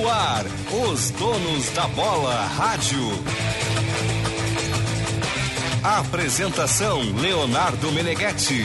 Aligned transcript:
No 0.00 0.08
ar, 0.08 0.46
os 0.88 1.10
donos 1.10 1.68
da 1.72 1.86
bola 1.88 2.34
rádio. 2.56 3.06
Apresentação 5.84 7.00
Leonardo 7.20 7.92
Meneghetti. 7.92 8.64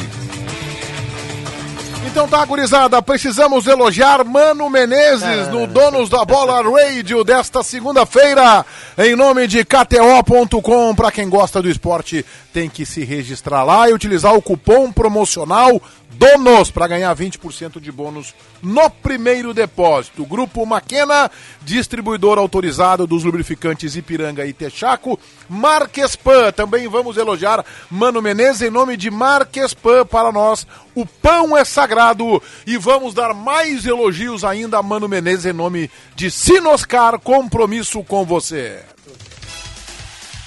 Então 2.08 2.26
tá, 2.26 2.46
gurizada, 2.46 3.02
precisamos 3.02 3.68
elogiar 3.68 4.24
Mano 4.24 4.70
Menezes 4.70 5.50
no 5.50 5.68
Donos 5.68 6.08
da 6.08 6.24
Bola 6.24 6.62
Radio 6.62 7.22
desta 7.26 7.62
segunda-feira, 7.62 8.66
em 8.98 9.14
nome 9.14 9.46
de 9.46 9.66
KTO.com. 9.66 10.96
Pra 10.96 11.12
quem 11.12 11.28
gosta 11.28 11.62
do 11.62 11.70
esporte, 11.70 12.26
tem 12.54 12.70
que 12.70 12.86
se 12.86 13.04
registrar 13.04 13.64
lá 13.66 13.90
e 13.90 13.94
utilizar 13.94 14.34
o 14.36 14.42
cupom 14.42 14.90
promocional 14.90 15.82
DONOS 16.18 16.72
para 16.72 16.88
ganhar 16.88 17.16
20% 17.16 17.80
de 17.80 17.92
bônus 17.92 18.34
no 18.62 18.90
primeiro 18.90 19.54
depósito. 19.54 20.26
Grupo 20.26 20.66
Maquena, 20.66 21.30
distribuidor 21.62 22.38
autorizado 22.38 23.06
dos 23.06 23.24
lubrificantes 23.24 23.96
Ipiranga 23.96 24.46
e 24.46 24.54
Texaco. 24.54 25.20
Marquespan, 25.50 26.52
também 26.52 26.88
vamos 26.88 27.18
elogiar 27.18 27.66
Mano 27.92 28.22
Menezes 28.22 28.62
em 28.62 28.70
nome 28.70 28.96
de 28.96 29.12
Marquespan 29.12 30.06
para 30.06 30.32
nós. 30.32 30.66
O 30.96 31.06
pão 31.06 31.58
é 31.58 31.66
sagrado 31.66 32.42
e 32.66 32.78
vamos 32.78 33.14
dar 33.14 33.34
mais 33.34 33.86
elogios 33.86 34.44
ainda 34.44 34.78
a 34.78 34.84
Mano 34.84 35.10
Menezes 35.10 35.46
em 35.46 35.54
nome 35.54 35.92
de 36.16 36.32
Sinoscar, 36.32 37.20
compromisso 37.20 38.02
com 38.04 38.26
você. 38.26 38.95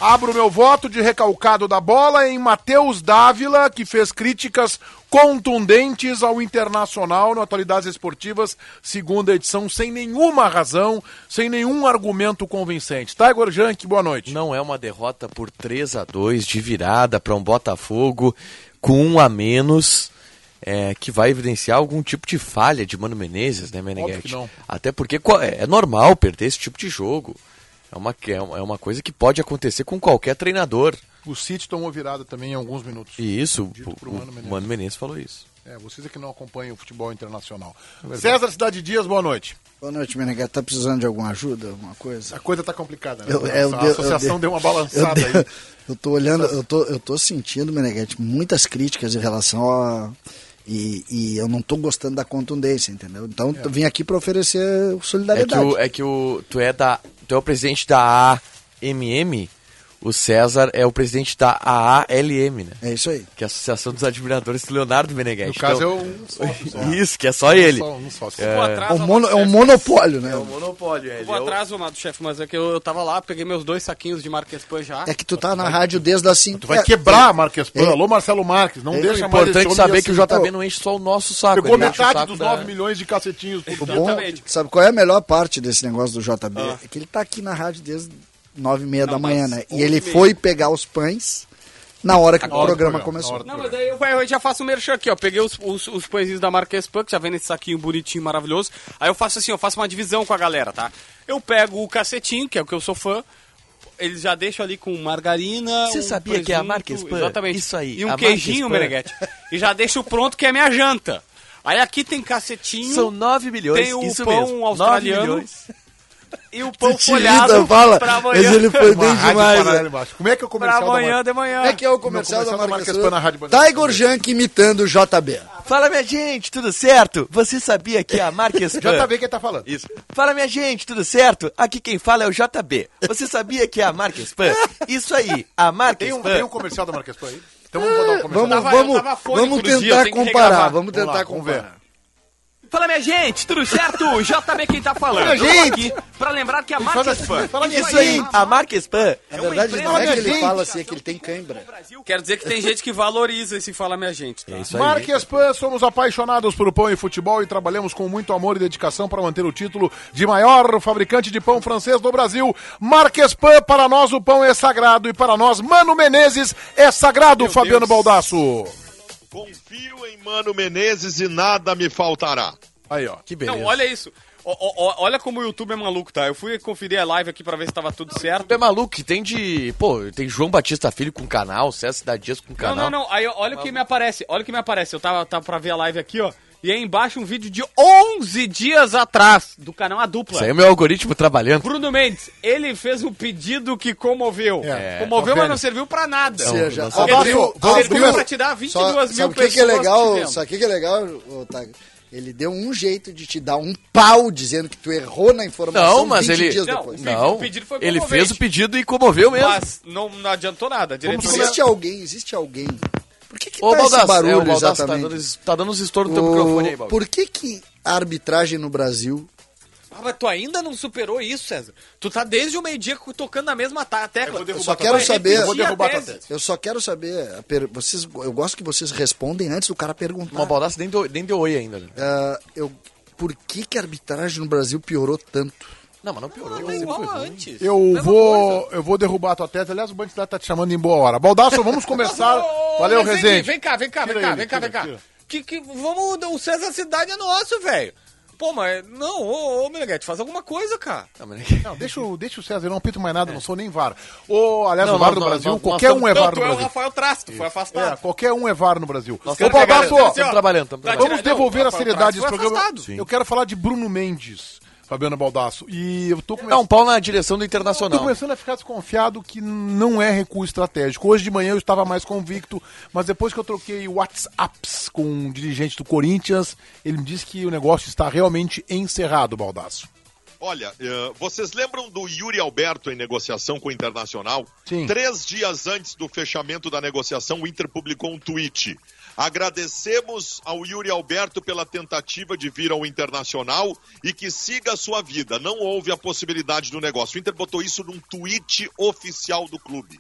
Abro 0.01 0.33
meu 0.33 0.49
voto 0.49 0.89
de 0.89 1.01
recalcado 1.01 1.67
da 1.67 1.81
bola 1.81 2.29
em 2.29 2.39
Matheus 2.39 3.03
Dávila, 3.03 3.69
que 3.69 3.85
fez 3.85 4.13
críticas 4.13 4.79
contundentes 5.11 6.23
ao 6.23 6.41
Internacional 6.41 7.35
no 7.35 7.41
Atualidades 7.41 7.89
Esportivas, 7.89 8.57
segunda 8.81 9.35
edição, 9.35 9.69
sem 9.69 9.91
nenhuma 9.91 10.47
razão, 10.47 11.03
sem 11.29 11.49
nenhum 11.49 11.85
argumento 11.85 12.47
convincente. 12.47 13.17
Tiger 13.17 13.51
Junk, 13.51 13.89
boa 13.89 14.01
noite. 14.01 14.33
Não 14.33 14.55
é 14.55 14.61
uma 14.61 14.79
derrota 14.79 15.29
por 15.29 15.51
3 15.51 15.97
a 15.97 16.05
2 16.05 16.47
de 16.47 16.61
virada 16.61 17.19
para 17.19 17.35
um 17.35 17.43
Botafogo 17.43 18.37
com 18.81 19.05
um 19.05 19.19
a 19.19 19.29
menos. 19.29 20.17
É, 20.61 20.93
que 20.99 21.13
vai 21.13 21.31
evidenciar 21.31 21.79
algum 21.79 22.03
tipo 22.03 22.27
de 22.27 22.37
falha 22.37 22.85
de 22.85 22.99
Mano 22.99 23.15
Menezes, 23.15 23.71
né, 23.71 23.81
Meneghetti? 23.81 24.35
Até 24.67 24.91
porque 24.91 25.21
é 25.41 25.67
normal 25.69 26.17
perder 26.17 26.47
esse 26.47 26.59
tipo 26.59 26.77
de 26.77 26.89
jogo. 26.89 27.37
É 27.91 27.97
uma, 27.97 28.15
é 28.31 28.63
uma 28.63 28.79
coisa 28.79 29.03
que 29.03 29.13
pode 29.13 29.41
acontecer 29.41 29.85
com 29.85 29.99
qualquer 29.99 30.37
treinador. 30.37 30.97
O 31.27 31.35
City 31.35 31.69
tomou 31.69 31.91
virada 31.91 32.25
também 32.25 32.53
em 32.53 32.55
alguns 32.55 32.83
minutos. 32.83 33.15
E 33.19 33.41
isso, 33.41 33.65
o, 33.65 34.13
Mano, 34.13 34.27
Menezes. 34.27 34.51
Mano 34.51 34.67
Menezes 34.67 34.97
falou 34.97 35.19
isso. 35.19 35.47
É, 35.65 35.77
vocês 35.77 36.07
é 36.07 36.09
que 36.09 36.19
não 36.19 36.31
acompanham 36.31 36.73
o 36.73 36.77
futebol 36.77 37.13
internacional. 37.13 37.77
É 38.11 38.17
César 38.17 38.51
Cidade 38.51 38.81
Dias, 38.81 39.07
boa 39.07 39.21
noite. 39.21 39.55
Boa 39.79 39.93
noite, 39.93 40.17
Meneghete. 40.17 40.49
Tá 40.49 40.63
precisando 40.63 41.01
de 41.01 41.07
alguma 41.07 41.29
ajuda, 41.29 41.69
alguma 41.69 41.95
coisa? 41.97 42.37
A 42.37 42.41
coisa 42.41 42.65
tá 42.65 42.73
complicada, 42.73 43.25
né? 43.25 43.35
Eu, 43.35 43.47
é, 43.47 43.65
eu, 43.65 43.75
a 43.75 43.83
associação 43.83 44.41
deu 44.41 44.51
uma 44.51 44.61
balançada 44.61 45.21
eu, 45.21 45.27
aí. 45.27 45.47
Eu 45.87 45.97
tô 45.97 46.11
olhando, 46.13 46.45
eu 46.45 46.65
tô, 46.65 46.85
eu 46.85 46.99
tô 46.99 47.19
sentindo, 47.19 47.71
Meneghete, 47.71 48.21
muitas 48.21 48.65
críticas 48.67 49.15
em 49.15 49.19
relação 49.19 49.71
a... 49.71 50.11
E, 50.69 51.03
e, 51.11 51.37
eu 51.39 51.49
não 51.49 51.63
tô 51.63 51.79
gostando 51.79 52.17
da 52.17 52.25
contundência, 52.27 52.93
entendeu? 52.93 53.25
Então 53.25 53.57
é. 53.59 53.69
vim 53.69 53.85
aqui 53.85 54.05
para 54.05 54.19
oferecer 54.19 54.61
solidariedade. 55.01 55.63
É 55.63 55.65
que, 55.65 55.75
o, 55.75 55.79
é 55.79 55.89
que 55.89 56.03
o, 56.03 56.43
tu 56.51 56.61
é 56.61 56.75
da, 56.75 57.01
tu 57.27 57.35
é 57.35 57.39
o 57.39 57.43
presidente 57.43 57.87
da 57.87 58.39
AMM, 58.83 59.49
o 60.01 60.13
César 60.13 60.71
é 60.73 60.87
o 60.87 60.93
presidente 60.93 61.37
da 61.37 61.59
AALM, 61.61 62.65
né? 62.65 62.73
É 62.83 62.93
isso 62.93 63.11
aí. 63.11 63.25
Que 63.37 63.43
é 63.43 63.47
a 63.47 63.49
Associação 63.49 63.93
dos 63.93 64.05
Admiradores 64.05 64.63
do 64.65 64.73
Leonardo 64.73 65.13
Meneghetti. 65.15 65.49
No 65.49 65.55
caso 65.55 65.77
então, 65.77 65.99
é 65.99 66.03
um 66.03 66.29
sócio 66.29 66.71
só. 66.71 66.83
Isso, 66.95 67.19
que 67.19 67.27
é 67.27 67.33
só 67.33 67.55
ele. 67.55 67.83
Um 67.83 68.11
só, 68.11 68.27
um 68.27 68.31
só. 68.31 68.43
É, 68.43 68.93
um 68.93 68.99
mono, 68.99 69.29
é 69.29 69.35
um 69.35 69.47
monopólio, 69.47 70.21
né? 70.21 70.33
É 70.33 70.37
um 70.37 70.45
monopólio, 70.45 71.11
é. 71.11 71.21
Eu 71.23 71.27
vou 71.27 71.35
atrás, 71.35 71.71
Ronaldo, 71.71 71.99
chefe, 71.99 72.23
mas 72.23 72.39
é 72.39 72.47
que 72.47 72.57
eu, 72.57 72.71
eu 72.71 72.81
tava 72.81 73.03
lá, 73.03 73.21
peguei 73.21 73.45
meus 73.45 73.65
dois 73.65 73.83
saquinhos 73.83 74.23
de 74.23 74.31
Marquespan 74.31 74.83
já. 74.83 75.05
É 75.07 75.15
que 75.15 75.25
tu 75.25 75.37
tá 75.37 75.57
na 75.57 75.69
rádio 75.69 75.99
desde 75.99 76.29
assim. 76.29 76.57
Tu 76.57 76.69
vai 76.69 76.83
quebrar 76.83 77.31
a 77.31 77.33
Marquespan. 77.33 77.83
É. 77.83 77.87
Alô, 77.87 78.07
Marcelo 78.07 78.45
Marques, 78.45 78.85
não 78.85 78.95
é. 78.95 79.01
deixa 79.01 79.27
mais. 79.27 79.49
É 79.49 79.51
importante 79.51 79.75
saber 79.75 80.03
que 80.03 80.13
o 80.13 80.15
JB 80.15 80.51
não 80.53 80.63
enche 80.63 80.81
só 80.81 80.95
o 80.95 80.99
nosso 80.99 81.35
saco. 81.35 81.63
Pegou 81.63 81.77
metade 81.77 82.27
dos 82.27 82.39
9 82.39 82.65
milhões 82.65 82.99
de 82.99 83.05
cacetinhos. 83.05 83.65
O 83.81 83.87
bom, 83.87 84.07
sabe 84.47 84.71
qual 84.71 84.85
é 84.85 84.89
a 84.89 84.93
melhor 84.93 85.21
parte 85.23 85.61
desse 85.61 85.85
negócio 85.85 86.15
do 86.15 86.23
JB? 86.23 86.61
É 86.85 86.89
que 86.89 86.99
ele 86.99 87.07
tá 87.07 87.21
aqui 87.21 87.43
na 87.43 87.53
rádio 87.53 87.83
desde 87.83 88.11
nove 88.59 88.85
e 88.85 88.87
meia 88.87 89.07
não, 89.07 89.15
da 89.15 89.19
manhã, 89.19 89.49
né? 89.49 89.65
E 89.71 89.83
ele 89.83 90.01
foi 90.01 90.35
pegar 90.35 90.71
os 90.71 90.85
pães 90.85 91.47
na 92.03 92.17
hora 92.17 92.39
que 92.39 92.47
o 92.47 92.49
programa, 92.49 93.01
começou. 93.01 93.45
Não, 93.45 93.59
mas 93.59 93.75
aí 93.75 93.89
eu, 93.89 93.99
eu 93.99 94.27
já 94.27 94.39
faço 94.39 94.63
o 94.63 94.67
merchan 94.67 94.95
aqui, 94.95 95.11
ó. 95.11 95.17
Peguei 95.17 95.41
os, 95.41 95.59
os, 95.61 95.89
os 95.89 96.07
pãezinhos 96.07 96.41
da 96.41 96.51
Marques 96.51 96.87
Pan, 96.87 97.05
que 97.05 97.13
já 97.13 97.19
vem 97.19 97.31
nesse 97.31 97.47
saquinho 97.47 97.79
bonitinho, 97.79 98.23
maravilhoso. 98.23 98.71
Aí 99.01 99.09
eu 99.09 99.15
faço 99.15 99.39
assim, 99.39 99.51
eu 99.51 99.59
faço 99.59 99.81
uma 99.81 99.89
divisão 99.89 100.25
com 100.25 100.33
a 100.33 100.39
galera, 100.39 100.73
tá? 100.73 100.93
Eu 101.27 101.41
pego 101.41 101.83
o 101.83 101.89
cacetinho, 101.89 102.49
que 102.49 102.59
é 102.59 102.63
o 102.63 102.67
que 102.67 102.75
eu 102.75 102.81
sou 102.81 102.95
fã. 102.95 103.23
Eles 103.99 104.21
já 104.21 104.35
deixam 104.35 104.65
ali 104.65 104.77
com 104.77 104.97
margarina. 104.97 105.87
Você 105.87 105.99
um 105.99 106.03
sabia 106.03 106.35
presunto, 106.35 106.47
que 106.47 106.53
é 106.53 106.57
a 106.57 106.63
Marques 106.63 107.03
Pan? 107.03 107.17
Exatamente. 107.17 107.59
Isso 107.59 107.77
aí. 107.77 107.99
E 107.99 108.05
um 108.05 108.17
queijinho, 108.17 108.71
Meneghete. 108.71 109.13
e 109.51 109.59
já 109.59 109.73
deixo 109.73 110.05
pronto, 110.05 110.37
que 110.37 110.47
é 110.47 110.53
minha 110.53 110.71
janta. 110.71 111.23
Aí 111.65 111.81
aqui 111.81 112.05
tem 112.05 112.23
cacetinho. 112.23 112.95
São 112.95 113.11
9 113.11 113.51
milhões. 113.51 113.85
Tem 113.85 113.93
o 113.93 114.03
isso 114.05 114.25
pão 114.25 114.41
mesmo. 114.41 114.65
australiano 114.65 115.45
e 116.53 116.63
o 116.63 116.73
pão 116.73 116.97
folhado 116.97 117.67
fala, 117.67 117.99
pra 117.99 118.15
amanhã. 118.17 118.43
Mas 118.43 118.53
ele 118.53 118.71
foi 118.71 118.95
bem 118.95 119.15
demais. 119.17 119.65
Né? 119.65 120.07
Como 120.17 120.29
é 120.29 120.37
que 120.37 120.45
é 120.45 120.47
o 120.47 120.51
comercial 120.51 120.83
pra 120.83 120.91
amanhã 120.91 121.23
de 121.23 121.33
manhã. 121.33 121.57
Como 121.59 121.69
é 121.69 121.73
que 121.73 121.85
é 121.85 121.91
o 121.91 121.99
comercial, 121.99 122.45
da, 122.45 122.57
da 122.57 122.67
Marques 122.67 122.97
na 122.97 123.19
rádio 123.19 123.41
Tiger 123.49 123.91
Junk 123.91 124.31
imitando 124.31 124.81
o 124.81 124.87
JB. 124.87 125.41
Fala, 125.65 125.91
minha 125.91 126.03
gente, 126.03 126.51
tudo 126.51 126.73
certo? 126.73 127.29
Você 127.31 127.61
sabia 127.61 128.03
que 128.03 128.19
a 128.19 128.31
Marques 128.31 128.73
JB 128.81 129.19
quem 129.19 129.29
tá 129.29 129.39
falando. 129.39 129.69
Isso. 129.69 129.87
Fala, 130.09 130.33
minha 130.33 130.49
gente, 130.49 130.87
tudo 130.87 131.05
certo? 131.05 131.53
Aqui 131.57 131.79
quem 131.79 131.99
fala 131.99 132.25
é 132.25 132.27
o 132.27 132.33
JB. 132.33 132.89
Você 133.07 133.27
sabia 133.27 133.69
que 133.69 133.83
é 133.83 133.85
a 133.85 133.93
Marques 133.93 134.33
Pan? 134.33 134.53
Isso 134.89 135.15
aí, 135.15 135.47
a 135.57 135.71
Marques 135.71 136.09
tem 136.09 136.17
um, 136.17 136.23
Pan. 136.23 136.35
Tem 136.35 136.43
um 136.43 136.49
comercial 136.49 136.87
da 136.87 136.93
Marques 136.93 137.17
Pan 137.17 137.29
aí? 137.29 137.43
Então 137.69 137.83
vamos 137.83 137.97
botar 137.99 138.13
um 138.13 138.21
comercial. 138.21 138.63
Vamos, 138.63 139.03
vamos, 139.03 139.21
vamos 139.25 139.63
tentar 139.63 140.11
comparar. 140.11 140.69
Vamos 140.71 140.93
tentar 140.93 141.13
lá, 141.13 141.25
comparar. 141.25 141.79
Fala 142.71 142.87
minha 142.87 143.01
gente, 143.01 143.47
tudo 143.47 143.65
certo? 143.65 144.05
JB 144.23 144.67
quem 144.67 144.83
tá 144.83 144.95
falando. 144.95 145.25
Fala, 145.25 145.37
gente. 145.37 145.69
aqui 145.69 145.93
pra 146.19 146.31
lembrar 146.31 146.63
que 146.63 146.75
a 146.75 146.81
Marquespan. 146.81 147.49
Fala 147.49 147.69
isso 147.69 147.97
aí, 147.97 148.23
a 148.33 148.45
Marquespan. 148.45 149.17
Na 149.31 149.41
verdade 149.41 149.83
não 149.83 149.97
é 149.97 150.07
que 150.07 150.19
ele 150.19 150.41
fala 150.41 150.63
assim, 150.63 150.81
é 150.81 150.85
que 150.85 150.95
ele 150.95 151.01
tem 151.01 151.19
cãibra. 151.19 151.65
Quero 152.05 152.23
dizer 152.23 152.39
que 152.39 152.47
tem 152.47 152.61
gente 152.61 152.83
que 152.83 152.93
valoriza 152.93 153.57
esse 153.57 153.73
Fala 153.73 153.97
Minha 153.97 154.13
Gente. 154.13 154.45
Tá? 154.45 154.57
É 154.57 154.61
isso 154.61 154.77
aí. 154.77 154.83
Marquespan, 154.83 155.53
somos 155.55 155.83
apaixonados 155.83 156.55
por 156.55 156.71
pão 156.73 156.91
e 156.91 156.97
futebol 156.97 157.43
e 157.43 157.47
trabalhamos 157.47 157.95
com 157.95 158.09
muito 158.09 158.33
amor 158.33 158.57
e 158.57 158.61
dedicação 158.61 159.09
para 159.09 159.23
manter 159.23 159.45
o 159.45 159.53
título 159.53 159.91
de 160.13 160.27
maior 160.27 160.81
fabricante 160.81 161.31
de 161.31 161.41
pão 161.41 161.61
francês 161.63 162.01
do 162.01 162.11
Brasil. 162.11 162.55
Marquespan, 162.81 163.63
para 163.63 163.89
nós 163.89 164.13
o 164.13 164.21
pão 164.21 164.45
é 164.45 164.53
sagrado 164.53 165.09
e 165.09 165.13
para 165.13 165.37
nós 165.37 165.61
Mano 165.61 165.95
Menezes 165.95 166.55
é 166.77 166.91
sagrado, 166.91 167.45
Meu 167.45 167.53
Fabiano 167.53 167.87
Deus. 167.87 167.89
Baldasso. 167.89 168.88
Confio 169.31 170.07
em 170.07 170.17
Mano 170.19 170.55
Menezes 170.55 171.21
e 171.21 171.29
nada 171.29 171.75
me 171.75 171.91
faltará. 171.91 172.55
Aí, 172.89 173.07
ó. 173.07 173.17
Que 173.25 173.37
beleza. 173.37 173.59
Não, 173.59 173.67
olha 173.67 173.85
isso. 173.85 174.13
O, 174.45 174.53
o, 174.53 175.03
olha 175.03 175.19
como 175.19 175.41
o 175.41 175.43
YouTube 175.43 175.73
é 175.73 175.77
maluco, 175.77 176.11
tá? 176.11 176.27
Eu 176.27 176.35
fui 176.35 176.59
conferir 176.59 176.99
a 176.99 177.05
live 177.05 177.29
aqui 177.29 177.45
pra 177.45 177.57
ver 177.57 177.67
se 177.67 177.73
tava 177.73 177.93
tudo 177.93 178.19
certo. 178.19 178.51
É 178.51 178.57
maluco, 178.57 179.05
tem 179.05 179.23
de. 179.23 179.75
Pô, 179.79 180.01
tem 180.11 180.27
João 180.27 180.49
Batista 180.49 180.91
Filho 180.91 181.13
com 181.13 181.27
canal, 181.27 181.71
César 181.71 181.93
Cidade 181.93 182.23
Dias 182.23 182.41
com 182.41 182.55
canal. 182.55 182.77
Não, 182.77 182.91
não, 182.91 183.01
não. 183.01 183.13
Aí 183.13 183.27
olha 183.27 183.59
o 183.59 183.63
que 183.63 183.71
me 183.71 183.81
aparece. 183.81 184.25
Olha 184.27 184.43
o 184.43 184.45
que 184.45 184.53
me 184.53 184.59
aparece. 184.59 184.97
Eu 184.97 185.01
tava, 185.01 185.27
tava 185.27 185.45
pra 185.45 185.59
ver 185.59 185.71
a 185.73 185.77
live 185.77 185.99
aqui, 185.99 186.21
ó. 186.21 186.33
E 186.61 186.73
aí 186.73 186.83
embaixo 186.83 187.21
um 187.21 187.25
vídeo 187.25 187.49
de 187.49 187.63
11 187.79 188.47
dias 188.49 188.95
atrás, 188.95 189.53
do 189.57 189.73
canal 189.73 190.01
A 190.01 190.07
Dupla. 190.07 190.35
Isso 190.35 190.45
aí 190.45 190.51
é 190.51 190.53
o 190.53 190.57
meu 190.57 190.67
algoritmo 190.67 191.15
trabalhando. 191.15 191.63
Bruno 191.63 191.93
Mendes, 191.93 192.31
ele 192.43 192.75
fez 192.75 193.05
um 193.05 193.13
pedido 193.13 193.77
que 193.77 193.95
comoveu. 193.95 194.63
É, 194.65 194.99
comoveu, 194.99 195.35
tá 195.35 195.43
mas 195.43 195.51
não 195.51 195.57
serviu 195.57 195.87
pra 195.87 196.09
nada. 196.09 196.43
Ou 196.45 196.51
seja, 196.51 196.89
não, 196.89 197.07
não 197.07 197.19
abriu, 197.19 197.55
serviu 197.77 198.13
pra 198.13 198.25
te 198.25 198.37
dar 198.37 198.55
22 198.55 198.73
só, 198.73 198.93
mil 198.93 199.09
sabe 199.09 199.35
pessoas. 199.35 199.55
Que 199.55 199.61
é 199.61 199.65
legal, 199.65 200.29
sabe 200.29 200.47
o 200.47 200.49
que, 200.49 200.59
que 200.59 200.65
é 200.65 200.69
legal, 200.69 201.07
Otávio? 201.29 201.75
Ele 202.11 202.33
deu 202.33 202.51
um 202.51 202.73
jeito 202.73 203.13
de 203.13 203.27
te 203.27 203.39
dar 203.39 203.59
um 203.59 203.75
pau 203.93 204.31
dizendo 204.31 204.69
que 204.69 204.79
tu 204.79 204.91
errou 204.91 205.33
na 205.35 205.45
informação 205.45 205.99
não, 205.99 206.07
mas 206.07 206.27
20 206.27 206.41
ele... 206.41 206.51
dias 206.51 206.67
não, 206.67 206.77
depois. 206.77 207.03
Não, 207.03 207.35
o 207.35 207.39
pedido 207.39 207.67
foi 207.67 207.79
ele 207.83 208.01
fez 208.01 208.31
o 208.31 208.35
pedido 208.35 208.79
e 208.79 208.85
comoveu 208.85 209.31
mesmo. 209.31 209.49
Mas 209.49 209.81
não, 209.85 210.09
não 210.09 210.31
adiantou 210.31 210.69
nada. 210.69 210.99
Existe 211.23 211.61
alguém, 211.61 212.01
existe 212.01 212.35
alguém. 212.35 212.67
Por 213.29 213.39
que, 213.39 213.51
que 213.51 213.65
Ô, 213.65 213.71
tá 213.71 213.77
Baldasso, 213.77 213.97
esse 213.97 214.07
barulho 214.07 214.33
é, 214.33 214.37
o 214.37 214.45
Baldasso 214.45 214.83
exatamente? 214.83 215.03
Tá 215.03 215.09
dando, 215.09 215.39
tá 215.45 215.57
dando 215.57 215.71
uns 215.71 215.81
estouros 215.81 216.13
no 216.13 216.17
teu 216.17 216.31
microfone 216.31 216.69
aí, 216.69 216.77
Baldasso. 216.77 216.91
Por 216.91 217.07
que 217.07 217.27
que 217.27 217.63
a 217.85 217.95
arbitragem 217.95 218.59
no 218.59 218.71
Brasil 218.71 219.29
ah, 219.99 220.01
mas 220.03 220.17
tu 220.17 220.29
ainda 220.29 220.63
não 220.63 220.75
superou 220.75 221.21
isso, 221.21 221.45
César. 221.45 221.75
Tu 221.99 222.09
tá 222.09 222.23
desde 222.23 222.57
o 222.57 222.63
meio-dia 222.63 222.97
tocando 223.17 223.47
na 223.47 223.57
mesma 223.57 223.85
tecla. 223.85 224.41
Eu, 224.41 224.47
eu 224.47 224.63
só 224.63 224.77
quero 224.77 225.05
saber. 225.05 225.39
Eu 225.39 225.47
vou 225.47 225.57
derrubar 225.57 225.87
a 225.87 226.01
tese. 226.01 226.21
Eu 226.31 226.39
só 226.39 226.57
quero 226.57 226.81
saber. 226.81 227.43
Vocês, 227.73 228.05
eu 228.05 228.33
gosto 228.33 228.57
que 228.57 228.63
vocês 228.63 228.93
respondem 228.93 229.49
antes 229.49 229.69
do 229.69 229.75
cara 229.75 229.95
perguntar. 229.95 230.37
Uma 230.37 230.47
baldaça 230.47 230.79
nem 230.79 230.89
deu, 230.89 231.09
nem 231.11 231.25
deu 231.25 231.39
oi 231.41 231.57
ainda. 231.57 231.81
Né? 231.81 231.87
Uh, 231.97 232.39
eu, 232.55 232.73
por 233.17 233.35
que, 233.35 233.67
que 233.67 233.77
a 233.77 233.81
arbitragem 233.81 234.39
no 234.39 234.47
Brasil 234.47 234.79
piorou 234.79 235.19
tanto? 235.19 235.67
Não, 236.03 236.13
mas 236.13 236.23
não 236.23 236.31
piorou. 236.31 236.61
Não, 236.61 236.73
igual 236.73 237.03
antes. 237.17 237.61
Eu 237.61 238.03
vou, 238.03 238.69
eu 238.71 238.83
vou 238.83 238.97
derrubar 238.97 239.33
a 239.33 239.37
tua 239.37 239.49
tese. 239.49 239.73
Aliás, 239.73 239.91
o 239.91 239.95
Bandido 239.95 240.27
tá 240.27 240.39
te 240.39 240.47
chamando 240.47 240.73
em 240.73 240.79
boa 240.79 240.97
hora. 240.97 241.19
Baldaço, 241.19 241.63
vamos 241.63 241.85
começar. 241.85 242.41
Valeu, 242.79 243.03
Rezende. 243.03 243.43
Vem 243.43 243.59
cá, 243.59 243.77
vem 243.77 243.91
cá, 243.91 244.07
vem 244.07 244.21
cá, 244.21 244.35
vem 244.35 244.47
cá, 244.47 244.59
vem 244.61 244.71
cá. 244.71 244.87
Que, 245.27 245.43
que, 245.43 245.61
vamos, 245.61 246.19
o 246.31 246.39
César 246.39 246.73
Cidade 246.73 247.11
é 247.11 247.17
nosso, 247.17 247.61
velho. 247.61 247.93
Pô, 248.39 248.53
mas 248.53 248.87
não, 248.87 249.21
ô, 249.21 249.67
ô 249.67 249.69
Meneghete, 249.69 250.07
faz 250.07 250.21
alguma 250.21 250.45
coisa, 250.45 250.79
cara. 250.79 251.09
Não, 251.19 251.27
não 251.27 251.77
deixa, 251.77 252.01
o, 252.01 252.17
deixa 252.17 252.41
o 252.41 252.43
César, 252.43 252.67
eu 252.67 252.71
não 252.71 252.77
apito 252.77 253.01
mais 253.01 253.13
nada, 253.13 253.33
é. 253.33 253.35
não 253.35 253.41
sou 253.41 253.57
nem 253.57 253.69
VAR. 253.69 253.97
Ô, 254.29 254.69
aliás, 254.69 254.89
não, 254.89 254.95
o 254.95 254.99
VAR 254.99 255.13
no 255.13 255.25
Brasil, 255.25 255.53
nós, 255.53 255.61
qualquer 255.61 255.91
nós, 255.91 256.01
um 256.01 256.07
é 256.07 256.15
VAR 256.15 256.31
no 256.31 256.37
Brasil. 256.37 256.55
Tu 256.55 256.57
é 256.57 256.61
o 256.61 256.63
Rafael 256.63 256.93
Trasto, 256.93 257.33
foi 257.33 257.47
afastado. 257.49 257.95
É, 257.95 257.97
qualquer 257.97 258.33
um 258.33 258.47
é 258.47 258.55
VAR 258.55 258.79
no 258.79 258.87
Brasil. 258.87 259.21
Nós 259.25 259.41
Ô, 259.41 259.51
Baldasso, 259.51 259.99
estamos 259.99 260.31
trabalhando, 260.31 260.65
estamos 260.65 260.83
trabalhando. 260.85 261.09
Vamos 261.09 261.23
devolver 261.23 261.67
a 261.67 261.71
seriedade 261.73 262.21
desse 262.21 262.29
programa. 262.29 262.73
Eu 262.97 263.05
quero 263.05 263.25
falar 263.25 263.45
de 263.45 263.57
Bruno 263.57 263.89
Mendes. 263.89 264.61
Fabiano 264.89 265.19
Baldasso. 265.19 265.67
E 265.69 266.09
eu 266.09 266.23
tô 266.23 266.35
começando. 266.35 266.57
Dá 266.57 266.59
um 266.59 266.67
pau 266.67 266.85
na 266.85 266.99
direção 266.99 267.37
do 267.37 267.45
Internacional. 267.45 267.99
Tô 267.99 268.05
começando 268.05 268.31
a 268.31 268.37
ficar 268.37 268.55
desconfiado 268.55 269.23
que 269.23 269.39
não 269.39 270.01
é 270.01 270.11
recuo 270.11 270.45
estratégico. 270.45 271.09
Hoje 271.09 271.25
de 271.25 271.31
manhã 271.31 271.51
eu 271.51 271.59
estava 271.59 271.85
mais 271.85 272.07
convicto, 272.07 272.63
mas 272.91 273.05
depois 273.05 273.35
que 273.35 273.39
eu 273.39 273.45
troquei 273.45 273.87
WhatsApps 273.87 274.89
com 274.89 275.03
um 275.03 275.31
dirigente 275.31 275.77
do 275.77 275.85
Corinthians, 275.85 276.57
ele 276.83 276.97
me 276.97 277.05
disse 277.05 277.27
que 277.27 277.45
o 277.45 277.51
negócio 277.51 277.89
está 277.89 278.09
realmente 278.09 278.65
encerrado, 278.69 279.37
Baldasso. 279.37 279.87
Olha, 280.41 280.71
uh, 280.71 281.15
vocês 281.15 281.53
lembram 281.53 281.91
do 281.91 282.07
Yuri 282.07 282.39
Alberto 282.39 282.93
em 282.93 282.95
negociação 282.95 283.59
com 283.59 283.71
o 283.71 283.73
Internacional? 283.73 284.47
Sim. 284.65 284.87
Três 284.87 285.27
dias 285.27 285.67
antes 285.67 285.97
do 285.97 286.09
fechamento 286.09 286.71
da 286.71 286.81
negociação, 286.81 287.43
o 287.43 287.47
Inter 287.47 287.69
publicou 287.69 288.13
um 288.15 288.21
tweet. 288.21 288.79
Agradecemos 289.17 290.41
ao 290.45 290.65
Yuri 290.65 290.91
Alberto 290.91 291.43
pela 291.43 291.67
tentativa 291.67 292.37
de 292.37 292.49
vir 292.51 292.71
ao 292.71 292.87
Internacional 292.87 293.77
e 294.05 294.13
que 294.13 294.31
siga 294.31 294.75
a 294.75 294.77
sua 294.77 295.03
vida. 295.03 295.41
Não 295.41 295.59
houve 295.59 295.91
a 295.91 295.97
possibilidade 295.97 296.71
do 296.71 296.81
negócio. 296.81 297.17
O 297.17 297.19
Inter 297.19 297.35
botou 297.35 297.61
isso 297.61 297.83
num 297.83 297.99
tweet 297.99 298.71
oficial 298.79 299.49
do 299.49 299.59
clube. 299.59 299.99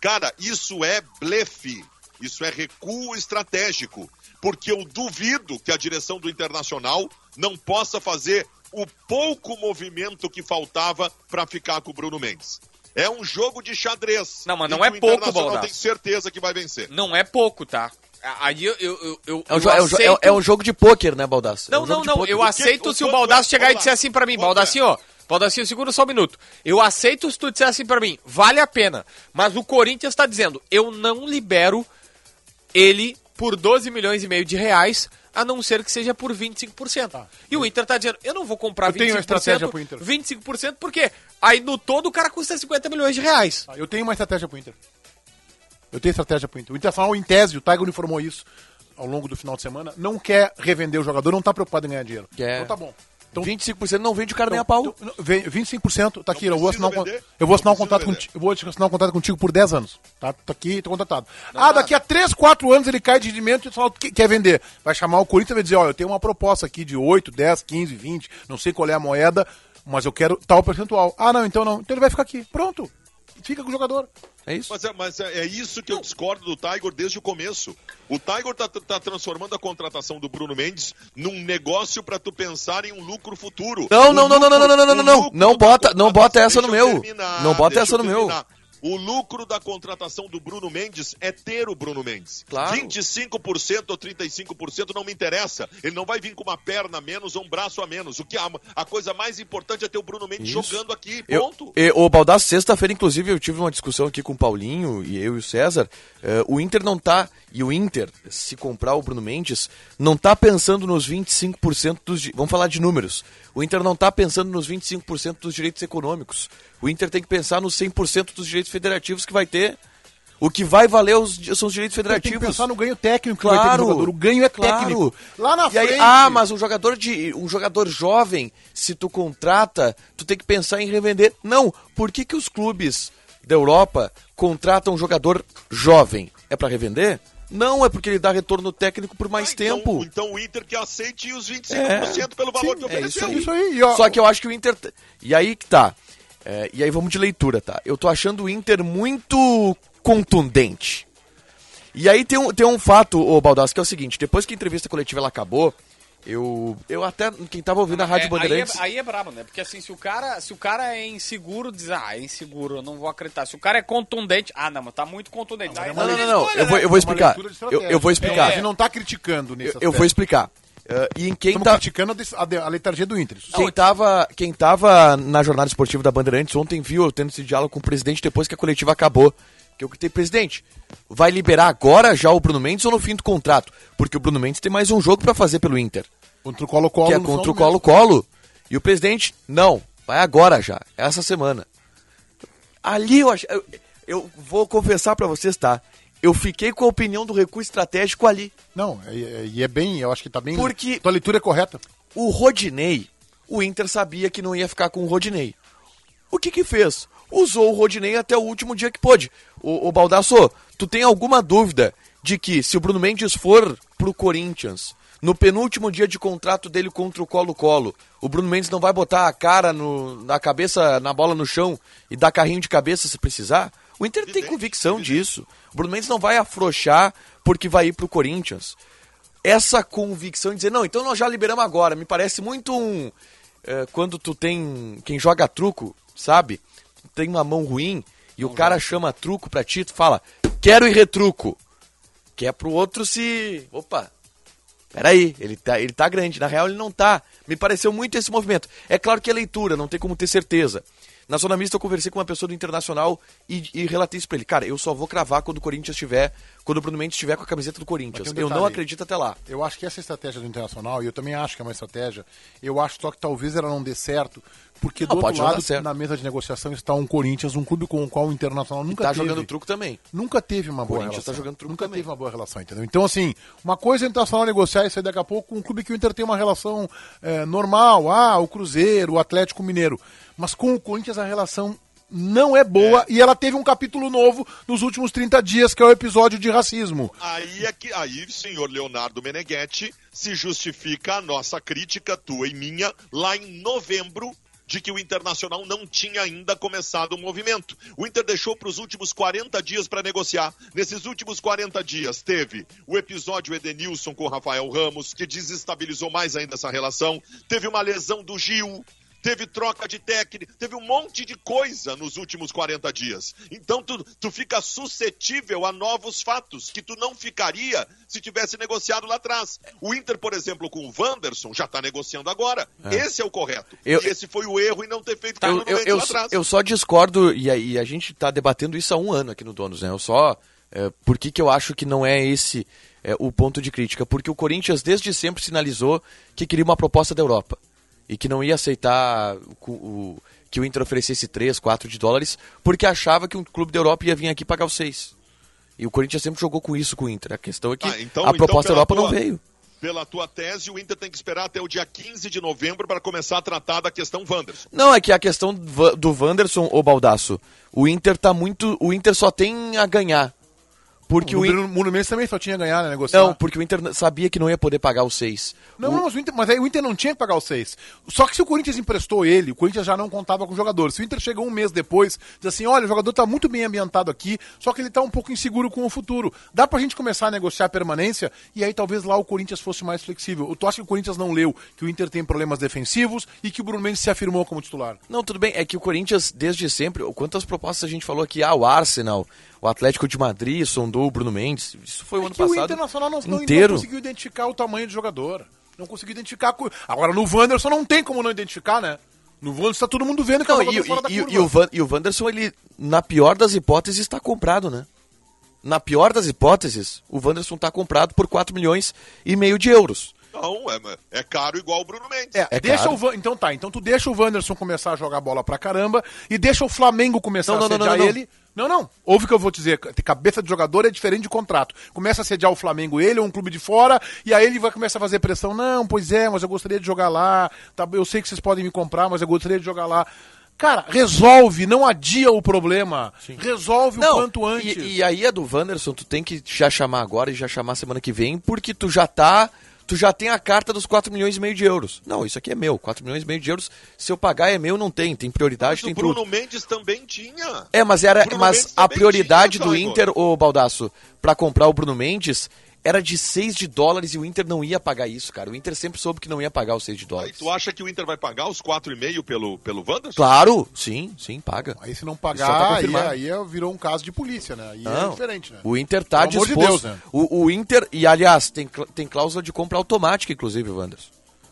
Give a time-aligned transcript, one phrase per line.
[0.00, 1.84] Cara, isso é blefe.
[2.20, 4.10] Isso é recuo estratégico.
[4.42, 10.42] Porque eu duvido que a direção do Internacional não possa fazer o pouco movimento que
[10.42, 12.60] faltava para ficar com o Bruno Mendes.
[12.94, 14.44] É um jogo de xadrez.
[14.46, 15.60] Não, mas não é pouco, Baldasso.
[15.60, 16.88] tem certeza que vai vencer.
[16.90, 17.92] Não é pouco, tá?
[18.40, 20.18] Aí eu, eu, eu, é, um eu aceito...
[20.22, 21.70] é, é, um jogo de pôquer, né, Baldasso?
[21.70, 22.26] Não, é um não, não.
[22.26, 24.98] Eu aceito se o Baldasso chegar e disser assim para mim, Baldassinho, ó.
[25.28, 26.38] Baldassinho, segura só um minuto.
[26.64, 29.04] Eu aceito se tu disser assim para mim, vale a pena.
[29.32, 31.84] Mas o Corinthians está dizendo, eu não libero
[32.72, 37.10] ele por 12 milhões e meio de reais, a não ser que seja por 25%.
[37.10, 37.28] Tá.
[37.50, 39.98] E o Inter está dizendo, eu não vou comprar eu 25%, tenho estratégia pro Inter.
[39.98, 43.66] 25% porque aí no todo o cara custa 50 milhões de reais.
[43.66, 44.72] Tá, eu tenho uma estratégia pro Inter.
[45.92, 46.72] Eu tenho estratégia pro Inter.
[46.72, 48.44] O Internacional, em tese, o Tiger informou isso
[48.96, 51.90] ao longo do final de semana, não quer revender o jogador, não está preocupado em
[51.90, 52.28] ganhar dinheiro.
[52.34, 52.62] Quer.
[52.62, 52.94] Então tá bom.
[53.42, 54.94] Então, 25% não vende o cara então, nem a pau.
[55.00, 57.04] Então, 25%, tá aqui, eu vou assinar um,
[57.38, 60.00] eu vou assinar um contrato contigo, eu vou assinar um contrato contigo por 10 anos.
[60.20, 61.26] Tá, tá aqui, tô contratado.
[61.52, 64.60] Não ah, daqui a 3, 4 anos ele cai de rendimento e só quer vender.
[64.84, 67.30] Vai chamar o Corinthians e vai dizer, olha, eu tenho uma proposta aqui de 8,
[67.30, 69.46] 10, 15, 20, não sei qual é a moeda,
[69.84, 71.14] mas eu quero tal percentual.
[71.18, 71.80] Ah, não, então não.
[71.80, 72.44] Então ele vai ficar aqui.
[72.50, 72.90] Pronto.
[73.42, 74.08] Fica com o jogador.
[74.46, 74.72] É isso?
[74.72, 77.76] Mas é, mas é, é isso que eu discordo do Tiger desde o começo.
[78.08, 82.84] O Tiger tá, tá transformando a contratação do Bruno Mendes num negócio para tu pensar
[82.84, 83.88] em um lucro futuro.
[83.90, 86.62] Não, não, não, não, não, não, não, não, não, não, não bota, não bota essa
[86.62, 87.02] no meu.
[87.42, 88.28] Não bota essa no meu.
[88.82, 92.44] O lucro da contratação do Bruno Mendes é ter o Bruno Mendes.
[92.48, 92.76] Claro.
[92.76, 95.68] 25% ou 35% não me interessa.
[95.82, 98.18] Ele não vai vir com uma perna a menos ou um braço a menos.
[98.18, 100.62] O que a, a coisa mais importante é ter o Bruno Mendes Isso.
[100.62, 101.22] jogando aqui.
[101.22, 101.72] Ponto.
[101.74, 105.16] Eu, eu, o Baldasso, sexta-feira, inclusive, eu tive uma discussão aqui com o Paulinho e
[105.18, 105.88] eu e o César.
[106.22, 107.28] Uh, o Inter não tá.
[107.56, 112.30] E o Inter, se comprar o Bruno Mendes, não tá pensando nos 25% dos.
[112.34, 113.24] Vamos falar de números.
[113.54, 116.50] O Inter não tá pensando nos 25% dos direitos econômicos.
[116.82, 119.78] O Inter tem que pensar nos 100% dos direitos federativos que vai ter.
[120.38, 122.30] O que vai valer os, são os direitos federativos.
[122.30, 124.08] Tem que pensar no ganho técnico claro, que vai ter jogador.
[124.10, 124.78] O ganho é claro.
[124.78, 125.14] técnico.
[125.38, 125.94] Lá na frente.
[125.94, 130.44] Aí, ah, mas um jogador de um jogador jovem, se tu contrata, tu tem que
[130.44, 131.32] pensar em revender.
[131.42, 131.72] Não.
[131.94, 133.10] Por que, que os clubes
[133.46, 136.30] da Europa contratam um jogador jovem?
[136.50, 137.18] É para revender?
[137.50, 140.04] Não, é porque ele dá retorno técnico por mais ah, então, tempo.
[140.04, 143.28] Então o Inter que aceite os 25% é, pelo valor sim, que ofereceu.
[143.28, 143.70] É isso aí.
[143.70, 143.96] Isso aí.
[143.96, 144.76] Só que eu acho que o Inter.
[145.22, 145.94] E aí que tá.
[146.44, 147.80] É, e aí vamos de leitura, tá?
[147.84, 151.06] Eu tô achando o Inter muito contundente.
[151.94, 154.52] E aí tem um, tem um fato, ô Baldassi, que é o seguinte, depois que
[154.52, 155.74] a entrevista coletiva ela acabou,
[156.26, 158.74] eu, eu até, quem tava ouvindo a Rádio é, Bandeirantes...
[158.76, 159.44] Aí é, aí é brabo, né?
[159.44, 162.82] Porque assim, se o cara, se o cara é inseguro, diz, ah, é inseguro, eu
[162.82, 163.46] não vou acreditar.
[163.46, 165.74] Se o cara é contundente, ah, não, mas tá muito contundente.
[165.74, 167.36] Não, não, não, não, não, eu, vou, eu vou explicar.
[167.70, 168.46] Eu, eu vou explicar.
[168.46, 168.48] É.
[168.48, 169.78] A gente não tá criticando nisso.
[169.80, 170.50] Eu, eu vou explicar.
[170.86, 171.72] Uh, e em quem Estamos tá...
[171.72, 173.38] criticando a, a, letargia do Inter.
[173.54, 177.70] Quem tava, quem tava na jornada esportiva da Bandeirantes ontem viu eu tendo esse diálogo
[177.70, 179.34] com o presidente depois que a coletiva acabou.
[179.76, 180.64] Que eu gritei, presidente,
[181.08, 183.72] vai liberar agora já o Bruno Mendes ou no fim do contrato?
[183.96, 186.04] Porque o Bruno Mendes tem mais um jogo para fazer pelo Inter.
[186.42, 187.08] Contra o Colo-Colo.
[187.08, 188.26] Que é contra o Colo-Colo.
[188.70, 191.66] E o presidente, não, vai agora já, essa semana.
[192.82, 193.46] Ali eu acho.
[193.48, 193.64] Eu,
[194.06, 195.82] eu vou confessar para vocês, tá?
[196.22, 198.52] eu fiquei com a opinião do recuo estratégico ali.
[198.74, 200.56] Não, e é, é, é, bem, eu acho que tá bem.
[200.56, 200.98] Porque.
[200.98, 201.80] Tua leitura é correta.
[202.14, 203.08] O Rodinei,
[203.48, 205.54] o Inter sabia que não ia ficar com o Rodinei.
[206.30, 207.08] O que que fez?
[207.30, 209.30] Usou o Rodinei até o último dia que pôde.
[209.60, 214.12] O, o Baldasso, tu tem alguma dúvida de que se o Bruno Mendes for pro
[214.14, 218.92] Corinthians, no penúltimo dia de contrato dele contra o Colo-Colo, o Bruno Mendes não vai
[218.92, 221.78] botar a cara no, na cabeça, na bola no chão
[222.10, 223.72] e dar carrinho de cabeça se precisar?
[223.98, 225.46] O Inter tem convicção disso.
[225.72, 228.76] O Bruno Mendes não vai afrouxar porque vai ir pro Corinthians.
[229.42, 231.96] Essa convicção de dizer, não, então nós já liberamos agora.
[231.96, 233.10] Me parece muito um.
[233.64, 234.98] É, quando tu tem.
[235.04, 236.60] Quem joga truco, sabe?
[237.14, 238.04] Tem uma mão ruim
[238.36, 240.20] e o cara chama truco pra ti, tu fala,
[240.60, 241.56] quero ir retruco.
[242.34, 243.66] Que é pro outro se.
[243.72, 244.10] Opa,
[244.96, 246.40] Peraí, ele tá, ele tá grande.
[246.40, 247.20] Na real, ele não tá.
[247.46, 248.66] Me pareceu muito esse movimento.
[248.88, 250.82] É claro que é leitura, não tem como ter certeza.
[251.28, 254.36] Na zona mista eu conversei com uma pessoa do Internacional e, e relatei isso pra
[254.36, 254.44] ele.
[254.46, 256.32] Cara, eu só vou cravar quando o Corinthians estiver,
[256.66, 258.32] quando o Bruno Mendes estiver com a camiseta do Corinthians.
[258.32, 259.36] Um eu não acredito até lá.
[259.48, 262.26] Eu acho que essa estratégia do Internacional, e eu também acho que é uma estratégia,
[262.60, 264.42] eu acho só que talvez ela não dê certo,
[264.80, 268.02] porque não, do outro lado, na mesa de negociação está um Corinthians, um clube com
[268.02, 269.20] o qual o Internacional nunca tá teve.
[269.20, 269.96] Tá jogando truco também.
[270.12, 271.34] Nunca teve uma boa Corinthians relação.
[271.34, 271.98] Tá jogando truco nunca também.
[271.98, 272.82] teve uma boa relação, entendeu?
[272.82, 273.32] Então, assim,
[273.64, 275.92] uma coisa é o Internacional negociar isso aí daqui a pouco com um clube que
[275.92, 276.90] o Inter tem uma relação
[277.22, 280.00] é, normal, ah, o Cruzeiro, o Atlético Mineiro.
[280.36, 281.78] Mas com o Corinthians a relação
[282.10, 283.12] não é boa é.
[283.12, 286.50] e ela teve um capítulo novo nos últimos 30 dias, que é o episódio de
[286.50, 287.12] racismo.
[287.20, 292.92] Aí é que aí, senhor Leonardo Meneghetti, se justifica a nossa crítica, tua e minha,
[293.12, 294.32] lá em novembro,
[294.66, 297.76] de que o Internacional não tinha ainda começado o movimento.
[297.96, 300.52] O Inter deixou para os últimos 40 dias para negociar.
[300.74, 306.34] Nesses últimos 40 dias teve o episódio Edenilson com o Rafael Ramos, que desestabilizou mais
[306.34, 307.22] ainda essa relação.
[307.48, 308.84] Teve uma lesão do Gil,
[309.26, 313.34] teve troca de técnico, teve um monte de coisa nos últimos 40 dias.
[313.50, 319.04] Então tu, tu fica suscetível a novos fatos que tu não ficaria se tivesse negociado
[319.04, 319.58] lá atrás.
[319.80, 322.68] O Inter, por exemplo, com o Wanderson, já está negociando agora.
[322.84, 322.94] É.
[322.94, 323.76] Esse é o correto.
[323.84, 326.32] Eu, e esse foi o erro em não ter feito eu, eu, eu, lá atrás.
[326.32, 329.42] Eu só discordo, e a, e a gente está debatendo isso há um ano aqui
[329.42, 329.88] no Donos, né?
[329.88, 330.36] Eu só.
[330.70, 332.64] É, por que, que eu acho que não é esse
[333.02, 334.06] é, o ponto de crítica?
[334.06, 336.00] Porque o Corinthians desde sempre sinalizou
[336.36, 337.58] que queria uma proposta da Europa
[338.08, 339.36] e que não ia aceitar
[339.66, 343.72] o, o, que o Inter oferecesse 3, 4 de dólares, porque achava que um clube
[343.72, 345.14] da Europa ia vir aqui pagar os 6.
[345.78, 347.34] E o Corinthians sempre jogou com isso com o Inter.
[347.34, 349.40] A questão é que ah, então, a proposta então, da Europa tua, não veio.
[349.80, 352.98] Pela tua tese, o Inter tem que esperar até o dia 15 de novembro para
[352.98, 354.68] começar a tratar da questão Wanderson.
[354.72, 357.38] Não, é que a questão do Wanderson, ô Baldaço,
[357.70, 358.78] o Inter tá muito.
[358.80, 360.32] O Inter só tem a ganhar
[361.08, 361.68] porque o, o.
[361.68, 362.90] Monumentos também só tinha ganhar, né?
[362.90, 363.20] Negociar.
[363.20, 365.54] Não, porque o Inter sabia que não ia poder pagar os seis.
[365.78, 365.92] Não, o...
[365.92, 367.76] não, mas, o Inter, mas aí o Inter não tinha que pagar os seis.
[368.08, 370.90] Só que se o Corinthians emprestou ele, o Corinthians já não contava com o jogador.
[370.90, 373.64] Se o Inter chegou um mês depois, diz assim: olha, o jogador tá muito bem
[373.64, 376.32] ambientado aqui, só que ele tá um pouco inseguro com o futuro.
[376.52, 379.84] Dá pra gente começar a negociar a permanência e aí talvez lá o Corinthians fosse
[379.84, 380.54] mais flexível.
[380.56, 383.60] Tu acha que o Corinthians não leu que o Inter tem problemas defensivos e que
[383.60, 384.96] o Bruno Mendes se afirmou como titular?
[385.08, 385.52] Não, tudo bem.
[385.54, 388.42] É que o Corinthians, desde sempre, quantas propostas a gente falou aqui?
[388.42, 389.26] Ah, o Arsenal
[389.60, 391.76] o Atlético de Madrid sondou o Bruno Mendes.
[391.84, 392.58] Isso foi o é ano passado.
[392.58, 393.74] O Internacional não, inteiro.
[393.74, 395.46] não conseguiu identificar o tamanho do jogador.
[395.78, 396.54] Não conseguiu identificar.
[396.88, 398.98] Agora no Wanderson não tem como não identificar, né?
[399.40, 401.32] No Wanderson tá todo mundo vendo que não, é e, fora da e, curva.
[401.32, 404.86] E o, Van, e o Wanderson, ele, na pior das hipóteses, está comprado, né?
[405.62, 408.94] Na pior das hipóteses, o Wanderson está comprado por 4 milhões
[409.24, 410.14] e meio de euros.
[410.32, 410.78] Não, é,
[411.10, 412.34] é caro igual o Bruno Mendes.
[412.34, 415.42] É, é deixa o Então tá, então tu deixa o Wanderson começar a jogar bola
[415.42, 418.20] pra caramba e deixa o Flamengo começar não, a sediar não, não, ele.
[418.20, 418.88] Não, não.
[419.04, 419.78] Ouve o que eu vou dizer.
[419.78, 421.74] Cabeça de jogador é diferente de contrato.
[421.92, 424.70] Começa a sediar o Flamengo, ele ou um clube de fora, e aí ele vai
[424.70, 425.54] começar a fazer pressão.
[425.54, 427.50] Não, pois é, mas eu gostaria de jogar lá.
[427.74, 430.06] Tá, eu sei que vocês podem me comprar, mas eu gostaria de jogar lá.
[430.56, 433.12] Cara, resolve, não adia o problema.
[433.20, 433.36] Sim.
[433.38, 434.76] Resolve não, o quanto antes.
[434.76, 437.74] E, e aí a do Wanderson, tu tem que já chamar agora e já chamar
[437.74, 439.50] semana que vem, porque tu já tá
[439.86, 442.02] tu já tem a carta dos 4 milhões e meio de euros.
[442.06, 442.78] Não, isso aqui é meu.
[442.78, 445.14] 4 milhões e meio de euros, se eu pagar é meu, não tem.
[445.14, 446.26] Tem prioridade, mas tem o Bruno tudo.
[446.26, 447.66] Mendes também tinha.
[447.72, 450.90] É, mas era, mas a prioridade tinha, do Inter, ô Baldaço,
[451.22, 452.50] para comprar o Bruno Mendes
[452.86, 455.50] era de 6 de dólares e o Inter não ia pagar isso, cara.
[455.50, 457.32] O Inter sempre soube que não ia pagar os 6 de dólares.
[457.32, 460.14] Aí tu acha que o Inter vai pagar os 4,5 pelo, pelo Wanderson?
[460.14, 461.76] Claro, sim, sim, paga.
[461.80, 464.70] Aí se não pagar, tá aí, aí é, virou um caso de polícia, né?
[464.70, 465.60] Aí é não, é diferente, né?
[465.64, 466.60] O Inter tá Pelo disposto.
[466.60, 466.98] De Deus, né?
[467.12, 471.10] o, o Inter, e aliás, tem, tem cláusula de compra automática, inclusive, Wanderson.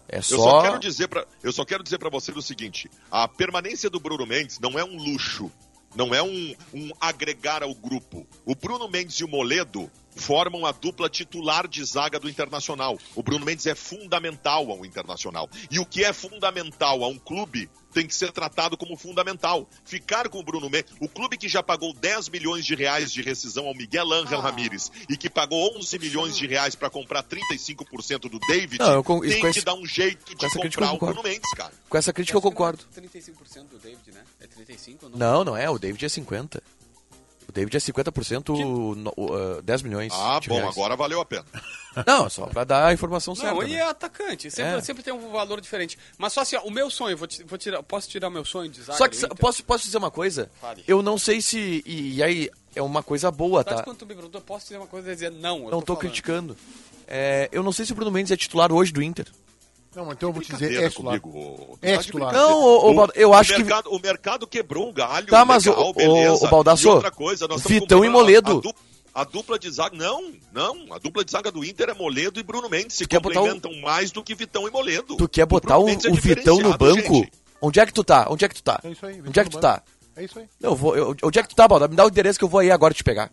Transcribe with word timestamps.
É 0.09 0.23
só... 0.23 0.37
Eu 0.37 0.41
só 0.41 0.63
quero 0.63 0.79
dizer 0.79 1.09
para 1.09 1.27
eu 1.43 1.53
só 1.53 1.65
quero 1.65 1.83
dizer 1.83 1.99
para 1.99 2.11
você 2.11 2.31
o 2.31 2.43
seguinte: 2.43 2.89
a 3.11 3.27
permanência 3.27 3.91
do 3.91 3.99
Bruno 3.99 4.25
Mendes 4.25 4.61
não 4.61 4.79
é 4.79 4.85
um 4.85 4.97
luxo, 4.97 5.51
não 5.97 6.15
é 6.15 6.23
um, 6.23 6.55
um 6.73 6.91
agregar 7.01 7.63
ao 7.65 7.75
grupo. 7.75 8.27
O 8.45 8.55
Bruno 8.55 8.89
Mendes 8.89 9.17
e 9.17 9.25
o 9.25 9.29
Moledo 9.29 9.91
formam 10.15 10.67
a 10.67 10.73
dupla 10.73 11.09
titular 11.09 11.67
de 11.69 11.85
zaga 11.85 12.19
do 12.19 12.29
Internacional. 12.29 12.99
O 13.15 13.23
Bruno 13.23 13.45
Mendes 13.45 13.67
é 13.67 13.75
fundamental 13.75 14.71
ao 14.71 14.85
Internacional. 14.85 15.49
E 15.71 15.79
o 15.79 15.87
que 15.87 16.05
é 16.05 16.13
fundamental 16.13 17.05
a 17.05 17.09
um 17.09 17.19
clube 17.19 17.69
tem 17.95 18.07
que 18.07 18.15
ser 18.15 18.33
tratado 18.33 18.77
como 18.77 18.97
fundamental. 18.97 19.69
Ficar 19.85 20.29
com 20.29 20.41
o 20.41 20.43
Bruno 20.43 20.69
Mendes, 20.69 20.93
o 21.01 21.09
clube 21.09 21.39
que 21.39 21.49
já 21.49 21.63
pagou 21.63 21.95
10 21.95 22.29
milhões 22.29 22.67
de 22.67 22.75
reais 22.75 23.13
de 23.13 23.23
rescisão 23.23 23.67
ao 23.67 23.75
Miguel 23.75 24.13
Ángel 24.13 24.41
ah. 24.41 24.43
Ramírez 24.43 24.91
e 25.09 25.17
que 25.17 25.31
pagou 25.31 25.79
11 25.79 25.99
milhões 26.01 26.37
de 26.37 26.47
reais 26.47 26.75
para 26.75 26.91
comprar 26.91 27.23
35% 27.23 28.29
do 28.29 28.41
David, 28.41 28.81
Não, 28.81 29.03
com, 29.03 29.21
tem 29.21 29.41
que 29.41 29.47
esse, 29.47 29.65
dar 29.65 29.75
um 29.75 29.87
jeito 29.87 30.35
de 30.35 30.51
comprar 30.51 30.93
o 30.93 30.99
Bruno 30.99 31.23
Mendes, 31.23 31.51
cara. 31.53 31.73
Com 31.89 31.97
essa 31.97 32.13
crítica 32.13 32.37
eu 32.37 32.43
concordo. 32.43 32.85
35% 32.97 33.69
do 33.69 33.79
David, 33.79 34.11
né? 34.13 34.25
É 34.41 34.47
35 34.47 35.09
não? 35.11 35.19
Não, 35.19 35.45
não 35.45 35.57
é, 35.57 35.71
o 35.71 35.79
David 35.79 36.05
é 36.05 36.09
50. 36.09 36.61
O 37.55 37.61
David 37.63 37.77
é 37.77 37.81
50%, 37.81 38.57
que... 38.57 39.21
uh, 39.21 39.63
10 39.63 39.83
milhões. 39.83 40.13
Ah, 40.13 40.41
bom, 40.47 40.57
reais. 40.57 40.77
agora 40.77 40.97
valeu 40.97 41.21
a 41.21 41.25
pena. 41.25 41.45
Não, 42.05 42.29
só 42.29 42.47
pra 42.47 42.65
dar 42.65 42.87
a 42.87 42.93
informação 42.93 43.37
certa. 43.37 43.55
Não, 43.55 43.63
ele 43.63 43.75
né? 43.75 43.79
é 43.79 43.89
atacante, 43.89 44.51
sempre, 44.51 44.73
é. 44.73 44.81
sempre 44.81 45.03
tem 45.05 45.15
um 45.15 45.31
valor 45.31 45.61
diferente. 45.61 45.97
Mas 46.19 46.33
só 46.33 46.41
assim, 46.41 46.57
ó, 46.57 46.63
o 46.63 46.71
meu 46.71 46.91
sonho, 46.91 47.17
vou, 47.17 47.29
vou 47.47 47.57
tirar, 47.57 47.81
posso 47.85 48.09
tirar 48.09 48.29
meu 48.29 48.45
sonho 48.45 48.69
de 48.69 48.83
zaga 48.83 48.99
Só 48.99 49.07
que, 49.07 49.17
posso, 49.37 49.63
posso 49.63 49.85
dizer 49.85 49.99
uma 49.99 50.11
coisa? 50.11 50.51
Fale. 50.61 50.83
Eu 50.89 51.01
não 51.01 51.17
sei 51.17 51.41
se, 51.41 51.85
e, 51.87 52.17
e, 52.17 52.23
aí, 52.25 52.51
é 52.75 52.83
uma 52.83 53.05
coisa 53.05 53.31
boa, 53.31 53.63
tá? 53.63 53.85
quando 53.85 53.99
tu 53.99 54.07
me 54.07 54.15
perguntou, 54.15 54.41
posso 54.41 54.65
dizer 54.65 54.79
uma 54.79 54.89
coisa 54.89 55.13
e 55.13 55.15
dizer 55.15 55.31
não, 55.31 55.61
Não 55.71 55.81
tô, 55.81 55.95
tô 55.95 55.97
criticando. 55.97 56.57
É, 57.07 57.49
eu 57.53 57.63
não 57.63 57.71
sei 57.71 57.87
se 57.87 57.93
o 57.93 57.95
Bruno 57.95 58.11
Mendes 58.11 58.33
é 58.33 58.37
titular 58.37 58.73
hoje 58.73 58.93
do 58.93 59.01
Inter. 59.01 59.27
Não, 59.95 60.11
então 60.13 60.29
eu 60.29 60.33
vou 60.33 60.43
te 60.43 60.53
dizer, 60.53 60.83
é 60.83 60.89
titular. 60.89 61.21
Comigo, 61.21 61.79
é 61.81 61.97
titular. 61.99 62.33
Não, 62.33 62.61
o, 62.61 63.05
o, 63.05 63.09
eu 63.15 63.33
acho 63.33 63.55
o 63.55 63.59
mercado, 63.59 63.91
que... 63.91 63.97
O 63.97 64.01
mercado 64.01 64.47
quebrou 64.47 64.89
um 64.89 64.93
galho. 64.93 65.27
Tá, 65.27 65.45
mas 65.45 65.65
legal, 65.65 65.91
o, 65.91 65.93
beleza. 65.95 66.45
o, 66.45 66.47
o 66.47 66.51
Baldassor, 66.51 67.11
coisa, 67.13 67.47
Vitão 67.67 68.05
e 68.05 68.09
Moledo. 68.09 68.63
A 69.15 69.23
dupla 69.23 69.59
de 69.59 69.71
zaga. 69.71 69.97
Não, 69.97 70.33
não. 70.53 70.93
A 70.93 70.99
dupla 70.99 71.25
de 71.25 71.31
zaga 71.31 71.53
do 71.53 71.65
Inter 71.65 71.91
é 71.91 71.95
Moledo 71.95 72.41
e 72.41 72.43
Bruno 72.43 72.69
Mendes. 72.69 72.97
Se 72.97 73.07
quer 73.07 73.21
botar 73.21 73.39
complementam 73.39 73.73
mais 73.81 74.11
do 74.11 74.25
que 74.25 74.35
Vitão 74.35 74.67
e 74.67 74.71
Moledo. 74.73 75.17
Tu 75.17 75.29
quer 75.29 75.47
botar 75.47 75.79
o, 75.79 75.87
Mendes 75.87 76.05
é 76.05 76.11
o 76.11 76.15
Vitão 76.15 76.59
no 76.59 76.77
banco? 76.77 77.15
gente. 77.15 77.33
Onde 77.63 77.79
é 77.79 77.87
que 77.87 77.93
tu 77.93 78.03
tá? 78.03 78.27
Onde 78.29 78.45
é 78.45 78.49
que 78.49 78.57
tu 78.57 78.63
tá? 78.63 78.81
É 78.83 78.91
isso 78.91 79.07
aí, 79.07 79.23
Onde 79.25 79.39
é 79.39 79.45
que 79.45 79.51
tu 79.51 79.61
tá? 79.61 79.83
É 80.17 80.25
isso 80.25 80.39
aí. 80.39 80.47
Não, 80.61 80.71
eu 80.71 80.77
vou, 80.77 80.97
eu- 80.97 81.17
onde 81.23 81.39
é 81.39 81.43
que 81.43 81.49
tu 81.49 81.55
tá, 81.55 81.67
Balda? 81.67 81.87
Me 81.89 81.95
dá 81.95 82.05
o 82.05 82.09
endereço 82.09 82.39
que 82.39 82.45
eu 82.45 82.49
vou 82.49 82.61
aí 82.61 82.71
agora 82.71 82.93
te 82.93 83.05
pegar. 83.05 83.31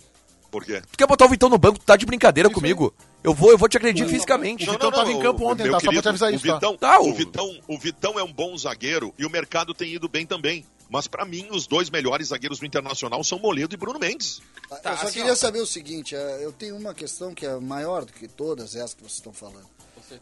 Por 0.52 0.66
quê? 0.66 0.82
Tu 0.92 0.98
quer 0.98 1.08
botar 1.08 1.26
o 1.26 1.30
Vitão 1.30 1.48
no 1.48 1.58
banco? 1.58 1.80
Tu 1.80 1.86
tá 1.86 1.96
de 1.96 2.06
brincadeira 2.06 2.50
comigo? 2.50 2.94
Eu 3.24 3.34
vou, 3.34 3.52
eu 3.52 3.58
vou 3.58 3.70
te 3.70 3.78
agredir 3.78 4.06
fisicamente. 4.08 4.68
O 4.68 4.74
Vitão 4.74 4.92
tava 4.92 5.10
em 5.12 5.20
campo 5.20 5.46
ontem, 5.50 5.72
tá? 5.72 5.80
Só 5.80 5.92
pra 5.92 6.02
te 6.02 6.10
avisar 6.10 6.32
o 6.32 6.36
isso, 6.36 6.46
tá? 6.46 6.54
Vitão, 6.56 6.78
Tá, 6.78 7.00
o... 7.00 7.14
Vitão, 7.14 7.60
o 7.70 7.78
Vitão 7.78 8.20
é 8.20 8.24
um 8.24 8.34
bom 8.34 8.58
zagueiro 8.58 9.14
e 9.18 9.26
o 9.26 9.30
mercado 9.30 9.74
tem 9.74 9.94
ido 9.94 10.10
bem 10.10 10.26
também. 10.26 10.66
Mas 10.90 11.08
pra 11.08 11.24
mim, 11.24 11.48
os 11.52 11.66
dois 11.66 11.90
melhores 11.90 12.28
zagueiros 12.28 12.60
do 12.60 12.66
Internacional 12.66 13.24
são 13.24 13.40
Moledo 13.40 13.74
e 13.74 13.78
Bruno 13.78 13.98
Mendes. 13.98 14.42
Tá, 14.84 14.92
eu 14.92 14.98
só 14.98 15.04
assim, 15.06 15.14
queria 15.20 15.32
ó. 15.32 15.36
saber 15.36 15.62
o 15.62 15.66
seguinte, 15.66 16.14
é, 16.18 16.44
eu 16.44 16.52
tenho 16.52 16.76
uma 16.76 16.94
questão 16.94 17.34
que 17.34 17.46
é 17.46 17.56
maior 17.58 18.04
do 18.04 18.12
que 18.12 18.28
todas 18.28 18.76
essas 18.76 18.94
que 18.94 19.00
vocês 19.02 19.14
estão 19.14 19.32
falando. 19.32 19.66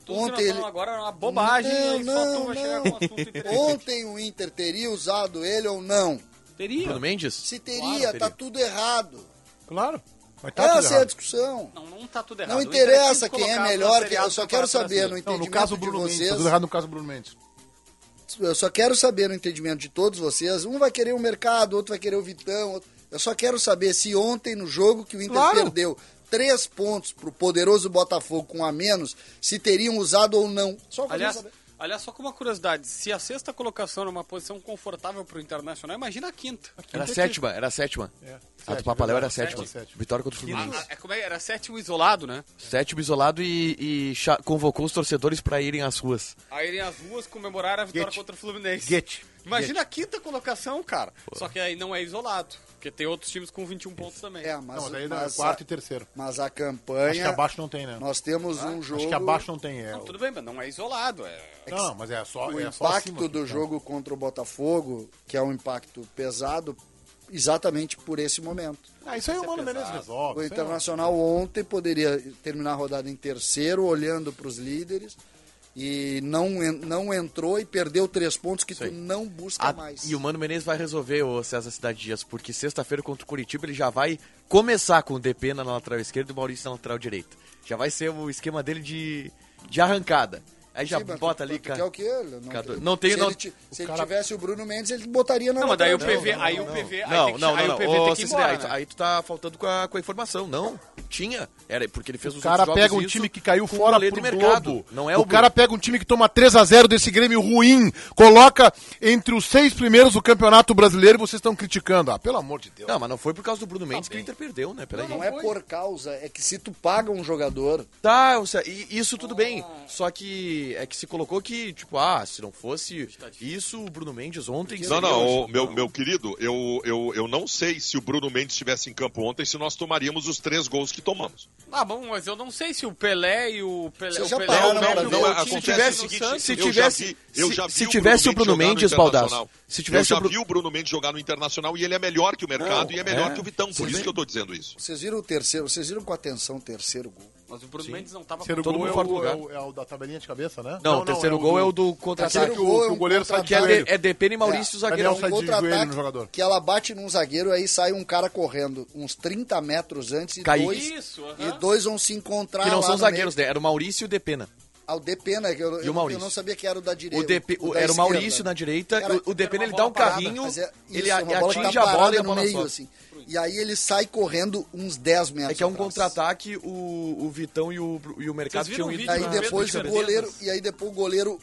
Nós 0.07 0.19
Ontem 0.19 0.43
ele- 0.43 0.61
agora 0.63 0.91
é 0.91 0.99
uma 0.99 1.11
bobagem 1.11 2.03
Não, 2.03 2.43
não, 2.45 2.53
não. 2.53 2.83
um. 2.83 3.71
Ontem 3.73 4.05
o 4.05 4.19
Inter 4.19 4.51
teria 4.51 4.91
usado 4.91 5.43
ele 5.43 5.67
ou 5.67 5.81
não? 5.81 6.19
Teria. 6.55 6.83
Bruno 6.83 6.99
Mendes? 6.99 7.33
Se 7.33 7.57
teria, 7.57 7.81
Claro, 7.81 8.19
tá 8.19 8.29
teria. 8.29 8.29
tudo 8.37 8.59
errado. 8.59 9.25
Claro. 9.67 9.99
Mas 10.41 10.53
tá 10.53 10.67
tudo 10.67 10.79
Essa 10.79 10.87
é 10.87 10.91
a 10.91 10.95
errado. 10.95 11.05
discussão. 11.07 11.71
Não, 11.75 11.85
não 11.87 12.07
tá 12.07 12.23
tudo 12.23 12.41
errado. 12.41 12.53
Não 12.53 12.61
é 12.61 12.63
interessa 12.63 13.29
quinto 13.29 13.43
quem 13.43 13.51
é 13.53 13.59
melhor, 13.59 14.03
A 14.03 14.07
eu 14.13 14.31
só 14.31 14.45
quero 14.47 14.67
saber 14.67 15.03
no 15.03 15.09
Brasileiro. 15.09 15.09
Não, 15.09 15.13
no 15.15 15.17
entendimento 15.19 15.51
caso 15.51 15.75
do 15.75 15.79
de 15.79 15.85
Bruno 15.89 15.99
Mendes. 16.05 16.17
Tá 16.17 16.23
vocês. 16.25 16.37
tudo 16.37 16.47
errado 16.47 16.61
no 16.61 16.67
caso 16.67 16.87
do 16.87 16.89
Bruno 16.91 17.07
Mendes. 17.07 17.37
Eu 18.39 18.55
só 18.55 18.69
quero 18.69 18.95
saber 18.95 19.27
no 19.27 19.33
entendimento 19.35 19.79
de 19.79 19.89
todos 19.89 20.19
vocês. 20.19 20.63
Um 20.63 20.77
vai 20.79 20.91
querer 20.91 21.13
o 21.13 21.19
mercado, 21.19 21.73
outro 21.75 21.91
vai 21.91 21.99
querer 21.99 22.15
o 22.15 22.21
Vitão. 22.21 22.73
outro- 22.73 22.89
Eu 23.11 23.17
só 23.19 23.33
quero 23.33 23.59
saber 23.59 23.93
se 23.93 24.15
ontem, 24.15 24.55
no 24.55 24.67
jogo 24.67 25.03
que 25.03 25.17
o 25.17 25.21
Inter 25.21 25.33
Claro. 25.35 25.55
perdeu 25.63 25.97
três 26.29 26.67
pontos 26.67 27.11
pro 27.11 27.31
poderoso 27.31 27.89
Botafogo 27.89 28.43
com 28.43 28.63
a 28.63 28.71
menos, 28.71 29.17
se 29.41 29.57
teriam 29.57 29.97
usado 29.97 30.35
ou 30.39 30.47
não. 30.47 30.77
Só 30.89 31.01
quero 31.03 31.13
Aliás, 31.15 31.35
saber. 31.37 31.51
Aliás, 31.79 32.01
só 32.01 32.11
com 32.11 32.21
uma 32.21 32.33
curiosidade, 32.33 32.85
se 32.85 33.11
a 33.11 33.17
sexta 33.19 33.53
colocação 33.53 34.03
era 34.03 34.09
uma 34.09 34.23
posição 34.23 34.59
confortável 34.59 35.23
pro 35.23 35.39
Internacional, 35.39 35.95
imagina 35.95 36.27
a 36.27 36.31
quinta. 36.31 36.69
Era 36.91 37.03
a 37.03 37.07
sétima, 37.07 37.51
era 37.51 37.67
a 37.67 37.71
sétima. 37.71 38.11
É. 38.23 38.37
A 38.67 38.75
do 38.75 38.83
Papaléu 38.83 39.17
era 39.17 39.27
a 39.27 39.29
Sétima, 39.29 39.65
sétima. 39.65 39.97
Vitória 39.97 40.23
contra 40.23 40.37
o 40.37 40.41
Fluminense. 40.41 40.77
Ah, 40.77 40.85
é 40.89 40.95
como 40.95 41.13
é, 41.13 41.19
era 41.21 41.39
sétimo 41.39 41.79
isolado, 41.79 42.27
né? 42.27 42.43
Sétimo 42.57 42.99
isolado 42.99 43.41
e, 43.41 44.11
e 44.11 44.13
convocou 44.43 44.85
os 44.85 44.91
torcedores 44.91 45.41
pra 45.41 45.61
irem 45.61 45.81
às 45.81 45.97
ruas. 45.97 46.35
Aí 46.51 46.67
irem 46.67 46.81
às 46.81 46.95
ruas 46.99 47.25
comemorar 47.25 47.79
a 47.79 47.85
vitória 47.85 48.11
Get. 48.11 48.17
contra 48.19 48.35
o 48.35 48.37
Fluminense. 48.37 48.87
Get. 48.87 49.21
Imagina 49.49 49.81
a 49.81 49.85
quinta 49.85 50.19
colocação, 50.19 50.83
cara. 50.83 51.11
Só 51.33 51.49
que 51.49 51.59
aí 51.59 51.75
não 51.75 51.95
é 51.95 52.01
isolado, 52.03 52.55
porque 52.73 52.91
tem 52.91 53.07
outros 53.07 53.31
times 53.31 53.49
com 53.49 53.65
21 53.65 53.93
pontos 53.93 54.21
também. 54.21 54.43
É, 54.45 54.55
mas, 54.57 54.77
Não, 54.77 54.83
mas 54.83 54.93
aí 54.93 55.03
é 55.03 55.07
mas 55.07 55.35
quarto 55.35 55.61
a, 55.61 55.63
e 55.63 55.65
terceiro. 55.65 56.07
mas 56.15 56.39
a 56.39 56.45
Acho 56.45 56.53
que 56.53 56.61
campanha. 56.63 57.29
abaixo 57.29 57.59
não 57.59 57.67
tem, 57.67 57.85
né? 57.85 57.97
Nós 57.99 58.21
temos 58.21 58.63
um 58.63 58.81
jogo. 58.81 59.01
Acho 59.01 59.09
que 59.09 59.13
abaixo 59.13 59.51
não 59.51 59.59
tem. 59.59 59.81
É. 59.81 59.91
Não, 59.91 60.05
tudo 60.05 60.19
bem, 60.19 60.31
mas 60.31 60.43
não 60.43 60.61
é 60.61 60.67
isolado. 60.67 61.25
É... 61.25 61.41
Não, 61.69 61.77
não, 61.77 61.95
mas 61.95 62.11
é 62.11 62.23
só. 62.25 62.47
o 62.49 62.59
é 62.59 62.71
só 62.71 62.85
impacto 62.85 63.09
acima, 63.09 63.19
do 63.19 63.25
então. 63.27 63.45
jogo 63.45 63.79
contra 63.79 64.13
o 64.13 64.17
Botafogo, 64.17 65.09
que 65.27 65.35
é 65.35 65.41
um 65.41 65.51
impacto 65.51 66.07
pesado, 66.15 66.75
exatamente 67.31 67.97
por 67.97 68.19
esse 68.19 68.41
momento. 68.41 68.79
Ah, 69.05 69.17
isso 69.17 69.31
aí 69.31 69.37
o 69.37 69.45
Mano 69.45 69.63
Menezes 69.63 69.89
resolve. 69.89 70.39
O 70.39 70.43
é- 70.43 70.45
Internacional 70.45 71.17
ontem 71.17 71.63
poderia 71.63 72.21
terminar 72.43 72.71
a 72.71 72.75
rodada 72.75 73.09
em 73.09 73.15
terceiro, 73.15 73.85
olhando 73.85 74.31
para 74.31 74.47
os 74.47 74.57
líderes, 74.57 75.17
e 75.81 76.19
não, 76.21 76.49
não 76.49 77.13
entrou 77.13 77.57
e 77.59 77.63
perdeu 77.65 78.07
três 78.07 78.35
pontos 78.35 78.65
que 78.65 78.75
tu 78.75 78.83
aí. 78.83 78.91
não 78.91 79.25
busca 79.25 79.65
A- 79.69 79.73
mais. 79.73 80.09
e 80.09 80.13
o 80.15 80.19
Mano 80.19 80.37
Menezes 80.37 80.65
vai 80.65 80.77
resolver 80.77 81.23
o 81.23 81.41
César 81.43 81.71
Cidade 81.71 81.99
Dias, 81.99 82.21
porque 82.23 82.51
sexta-feira 82.51 83.01
contra 83.01 83.23
o 83.23 83.27
Curitiba 83.27 83.65
ele 83.65 83.73
já 83.73 83.89
vai 83.89 84.19
começar 84.49 85.01
com 85.03 85.13
o 85.13 85.19
DP 85.19 85.53
na 85.53 85.63
lateral 85.63 85.99
esquerda 85.99 86.31
e 86.31 86.33
o 86.33 86.35
Maurício 86.35 86.65
na 86.65 86.71
lateral 86.75 86.97
direita. 86.99 87.37
Já 87.65 87.77
vai 87.77 87.89
ser 87.89 88.09
o 88.09 88.29
esquema 88.29 88.61
dele 88.61 88.81
de, 88.81 89.31
de 89.69 89.79
arrancada. 89.79 90.41
Aí 90.71 90.85
já 90.85 90.99
Sim, 90.99 91.03
bota 91.17 91.35
tu- 91.35 91.43
ali, 91.43 91.59
tu 91.59 91.67
cara. 91.67 91.85
o 91.85 91.91
quê? 91.91 92.03
Ele 92.03 92.39
Cada- 92.49 92.73
tem- 92.75 92.81
não 92.81 92.95
tem- 92.95 93.11
se 93.11 93.17
não- 93.17 93.27
ele, 93.31 93.37
se 93.71 93.81
ele 93.81 93.87
cara- 93.87 94.03
tivesse 94.03 94.33
o 94.33 94.37
Bruno 94.37 94.65
Mendes, 94.65 94.91
ele 94.91 95.07
botaria 95.07 95.51
na 95.51 95.61
Não, 95.61 95.67
mas 95.67 95.77
daí 95.77 95.89
o 95.93 95.97
lateral 95.97 96.15
PV, 96.21 96.23
direita. 96.31 96.43
aí 96.45 96.59
o 96.59 96.65
PV, 96.65 97.03
aí 97.03 97.09
Não, 97.09 97.25
tem 97.25 97.33
que- 97.35 97.41
não, 97.41 97.55
aí 97.55 97.67
não, 97.67 97.75
o 97.75 97.77
PV 97.77 97.93
não. 97.97 98.01
Ô, 98.03 98.05
tem 98.05 98.15
que 98.15 98.21
ir 98.21 98.25
embora, 98.25 98.45
aí, 98.51 98.57
tu- 98.57 98.63
né? 98.63 98.69
aí 98.71 98.85
tu 98.85 98.95
tá 98.95 99.23
faltando 99.23 99.57
com 99.57 99.65
a, 99.65 99.87
com 99.89 99.97
a 99.97 99.99
informação. 99.99 100.47
Não, 100.47 100.79
tinha. 101.09 101.49
Era 101.67 101.87
porque 101.89 102.11
ele 102.11 102.17
fez 102.17 102.33
os 102.33 102.39
O 102.39 102.43
cara 102.43 102.65
pega 102.65 102.93
um 102.93 103.01
isso 103.01 103.09
time 103.09 103.27
que 103.29 103.41
caiu 103.41 103.67
fora 103.67 103.99
pro 103.99 104.19
e 104.19 104.21
mercado. 104.21 104.85
Não 104.91 105.09
é 105.09 105.17
o 105.17 105.21
o 105.21 105.25
cara 105.25 105.49
pega 105.49 105.73
um 105.73 105.77
time 105.77 105.99
que 105.99 106.05
toma 106.05 106.29
3 106.29 106.55
a 106.55 106.63
0 106.63 106.87
desse 106.87 107.11
Grêmio 107.11 107.41
ruim, 107.41 107.91
coloca 108.15 108.73
entre 109.01 109.35
os 109.35 109.45
seis 109.45 109.73
primeiros 109.73 110.13
do 110.13 110.21
Campeonato 110.21 110.73
Brasileiro 110.73 111.17
e 111.17 111.19
vocês 111.19 111.39
estão 111.39 111.55
criticando. 111.55 112.11
Ah, 112.11 112.19
pelo 112.19 112.37
amor 112.37 112.59
de 112.59 112.69
Deus. 112.69 112.87
Não, 112.87 112.99
mas 112.99 113.09
não 113.09 113.17
foi 113.17 113.33
por 113.33 113.43
causa 113.43 113.59
do 113.59 113.67
Bruno 113.67 113.85
Mendes 113.85 114.09
que 114.09 114.17
o 114.17 114.19
Inter 114.19 114.35
perdeu, 114.35 114.73
né? 114.73 114.85
Peraí. 114.85 115.07
Não 115.07 115.23
é 115.23 115.31
por 115.31 115.61
causa, 115.63 116.11
é 116.13 116.29
que 116.29 116.41
se 116.41 116.57
tu 116.57 116.71
paga 116.71 117.11
um 117.11 117.23
jogador, 117.23 117.85
Tá, 118.01 118.37
ou 118.39 118.45
seja, 118.45 118.67
e 118.69 118.97
isso 118.97 119.17
tudo 119.17 119.35
bem. 119.35 119.63
Só 119.87 120.09
que 120.09 120.75
é 120.75 120.85
que 120.85 120.95
se 120.95 121.07
colocou 121.07 121.41
que, 121.41 121.73
tipo, 121.73 121.97
ah, 121.97 122.25
se 122.25 122.41
não 122.41 122.51
fosse 122.51 123.09
isso, 123.41 123.83
o 123.83 123.89
Bruno 123.89 124.13
Mendes 124.13 124.47
ontem. 124.47 124.79
Não, 124.87 125.01
não, 125.01 125.23
hoje. 125.23 125.43
ô, 125.43 125.47
meu, 125.47 125.71
meu 125.71 125.89
querido, 125.89 126.35
eu, 126.39 126.81
eu, 126.85 127.11
eu 127.15 127.27
não 127.27 127.47
sei 127.47 127.79
se 127.79 127.97
o 127.97 128.01
Bruno 128.01 128.29
Mendes 128.29 128.53
estivesse 128.55 128.89
em 128.89 128.93
campo 128.93 129.21
ontem 129.21 129.45
se 129.45 129.57
nós 129.57 129.75
tomaríamos 129.75 130.27
os 130.27 130.39
três 130.39 130.67
gols 130.67 130.91
que 130.91 130.98
tomamos. 131.01 131.47
Ah, 131.71 131.85
bom, 131.85 132.07
mas 132.07 132.25
eu 132.25 132.35
não 132.35 132.49
sei 132.49 132.73
se 132.73 132.83
o 132.87 132.91
Pelé 132.91 133.51
e 133.51 133.61
o 133.63 133.91
Pelé. 133.97 134.13
Vocês 134.13 134.31
o 134.31 134.37
Pelé 134.37 134.65
o 134.65 134.73
Não, 134.73 135.21
o 135.21 135.25
acontece 135.27 135.45
time 135.45 135.57
o 135.57 135.61
tivesse 135.61 135.97
seguinte, 136.09 136.39
se 136.41 136.51
eu 136.53 136.57
já 136.57 136.63
tivesse- 136.89 137.05
vi- 137.05 137.17
eu 137.35 137.47
se- 137.49 137.53
já 137.53 137.67
vi 137.67 137.73
se 137.73 137.85
o 137.85 137.89
tivesse 137.89 138.29
o 138.29 138.33
Bruno 138.33 138.57
Mendes. 138.57 138.91
Baldasso, 138.91 139.47
se 139.67 139.83
tivesse 139.83 140.11
eu 140.11 140.15
o 140.15 140.17
já 140.17 140.19
Bru- 140.21 140.29
vi 140.29 140.37
o 140.39 140.45
Bruno 140.45 140.71
Mendes 140.71 140.89
jogar 140.89 141.13
no 141.13 141.19
Internacional 141.19 141.77
e 141.77 141.83
ele 141.85 141.93
é 141.93 141.99
melhor 141.99 142.35
que 142.35 142.43
o 142.43 142.49
mercado 142.49 142.89
Não, 142.89 142.97
e 142.97 142.99
é 142.99 143.03
melhor 143.03 143.29
é. 143.29 143.33
que 143.35 143.39
o 143.39 143.43
Vitão, 143.43 143.67
por 143.67 143.85
Sim, 143.87 143.93
isso 143.93 144.01
que 144.01 144.09
eu 144.09 144.13
tô 144.13 144.25
dizendo 144.25 144.51
isso. 144.55 144.73
vocês 144.79 145.01
viram 145.01 145.19
o 145.19 145.23
terceiro, 145.23 145.69
vocês 145.69 145.89
viram 145.89 146.03
com 146.03 146.11
atenção 146.11 146.55
o 146.55 146.61
terceiro 146.61 147.11
gol. 147.11 147.31
Mas 147.49 147.63
o 147.63 147.67
Bruno 147.67 147.89
Mendes 147.89 148.13
não 148.13 148.23
tava 148.23 148.39
Terceiro 148.41 148.61
todo 148.61 148.73
gol 148.77 148.81
mundo 148.87 148.91
é 148.91 148.93
fora 148.93 149.07
do 149.07 149.13
o, 149.13 149.17
lugar. 149.17 149.33
é, 149.33 149.35
o, 149.35 149.51
é 149.51 149.59
o 149.59 149.71
da 149.71 149.83
tabelinha 149.85 150.19
de 150.19 150.27
cabeça, 150.27 150.61
né? 150.61 150.77
Não, 150.83 151.01
o 151.01 151.05
terceiro 151.05 151.39
gol 151.39 151.57
é 151.59 151.63
o 151.63 151.71
do 151.71 151.95
contra-ataque. 151.95 152.51
O, 152.51 152.51
é 152.51 152.55
que 152.55 152.61
um 152.61 152.93
o 152.93 152.95
goleiro 152.95 153.25
sai 153.25 153.41
de 153.41 153.47
Que 153.47 153.55
é, 153.55 153.59
contra-ataque. 153.59 153.83
de, 153.85 153.91
é 153.91 153.97
e 154.35 154.37
Maurício, 154.37 154.77
o. 154.77 154.81
Daniel 154.81 155.19
sai 155.19 155.29
de 155.31 155.35
Contra-ataque 155.37 155.67
joelho 155.73 155.85
no 155.87 155.93
jogador. 155.93 156.27
que 156.31 156.41
ela 156.41 156.59
bate 156.59 156.93
num 156.93 157.09
zagueiro, 157.09 157.51
aí 157.51 157.67
sai 157.67 157.91
um 157.91 158.03
cara 158.03 158.29
correndo 158.29 158.87
uns 158.93 159.15
30 159.15 159.59
metros 159.61 160.11
antes 160.11 160.37
e 160.37 160.41
Cai. 160.43 160.61
dois, 160.61 160.83
Isso, 160.83 161.25
aham. 161.25 161.35
e 161.55 161.59
dois 161.59 161.83
vão 161.85 161.97
se 161.97 162.13
encontrar 162.13 162.63
Que 162.65 162.69
não 162.69 162.77
lá 162.77 162.83
são 162.83 162.91
no 162.95 162.97
zagueiros, 163.01 163.35
meio. 163.35 163.45
né? 163.45 163.49
Era 163.49 163.59
o 163.59 163.61
Maurício 163.61 164.03
e 164.03 164.05
o 164.05 164.07
Depena. 164.07 164.47
Ah, 164.85 164.95
o 164.95 164.99
Depena, 164.99 165.53
que 165.53 165.61
eu, 165.61 165.71
E 165.81 165.83
o 165.83 165.85
eu, 165.85 165.93
Maurício. 165.93 166.19
eu 166.19 166.23
não 166.23 166.31
sabia 166.31 166.55
que 166.55 166.65
era 166.65 166.79
o 166.79 166.81
da 166.81 166.95
direita. 166.95 167.23
O 167.23 167.27
DP, 167.27 167.57
o- 167.61 167.73
da 167.75 167.79
era 167.79 167.91
o. 167.91 167.95
Maurício 167.95 168.43
na 168.43 168.53
direita, 168.53 168.95
Era- 168.97 169.13
o, 169.17 169.21
o 169.31 169.33
Depena 169.35 169.63
ele 169.65 169.73
dá 169.73 169.85
um 169.85 169.91
carrinho, 169.91 170.47
é, 170.47 170.71
ele 170.89 171.11
a- 171.11 171.21
bola 171.23 171.51
atinge 171.51 171.77
a 171.77 171.85
bola 171.85 172.15
e 172.15 172.17
a 172.17 172.23
no 172.23 172.29
bola 172.29 172.41
meio, 172.41 172.51
sobe. 172.53 172.65
assim. 172.65 172.89
E 173.29 173.37
aí 173.37 173.55
ele 173.57 173.75
sai 173.75 174.07
correndo 174.07 174.65
uns 174.73 174.97
10 174.97 175.29
metros 175.29 175.51
É 175.51 175.53
que 175.53 175.61
é 175.61 175.67
um 175.67 175.73
contra-ataque, 175.75 176.57
o, 176.57 177.15
o 177.19 177.29
Vitão 177.29 177.71
e 177.71 177.79
o, 177.79 178.01
e 178.17 178.27
o 178.27 178.33
Mercado 178.33 178.65
tinham 178.67 178.87
o 178.87 178.91
ido 178.91 179.09
Aí 179.09 179.23
depois 179.29 179.73
o 179.75 179.83
goleiro, 179.83 180.33
e 180.41 180.49
aí 180.49 180.59
depois 180.59 180.91
o 180.91 180.93
goleiro 180.95 181.39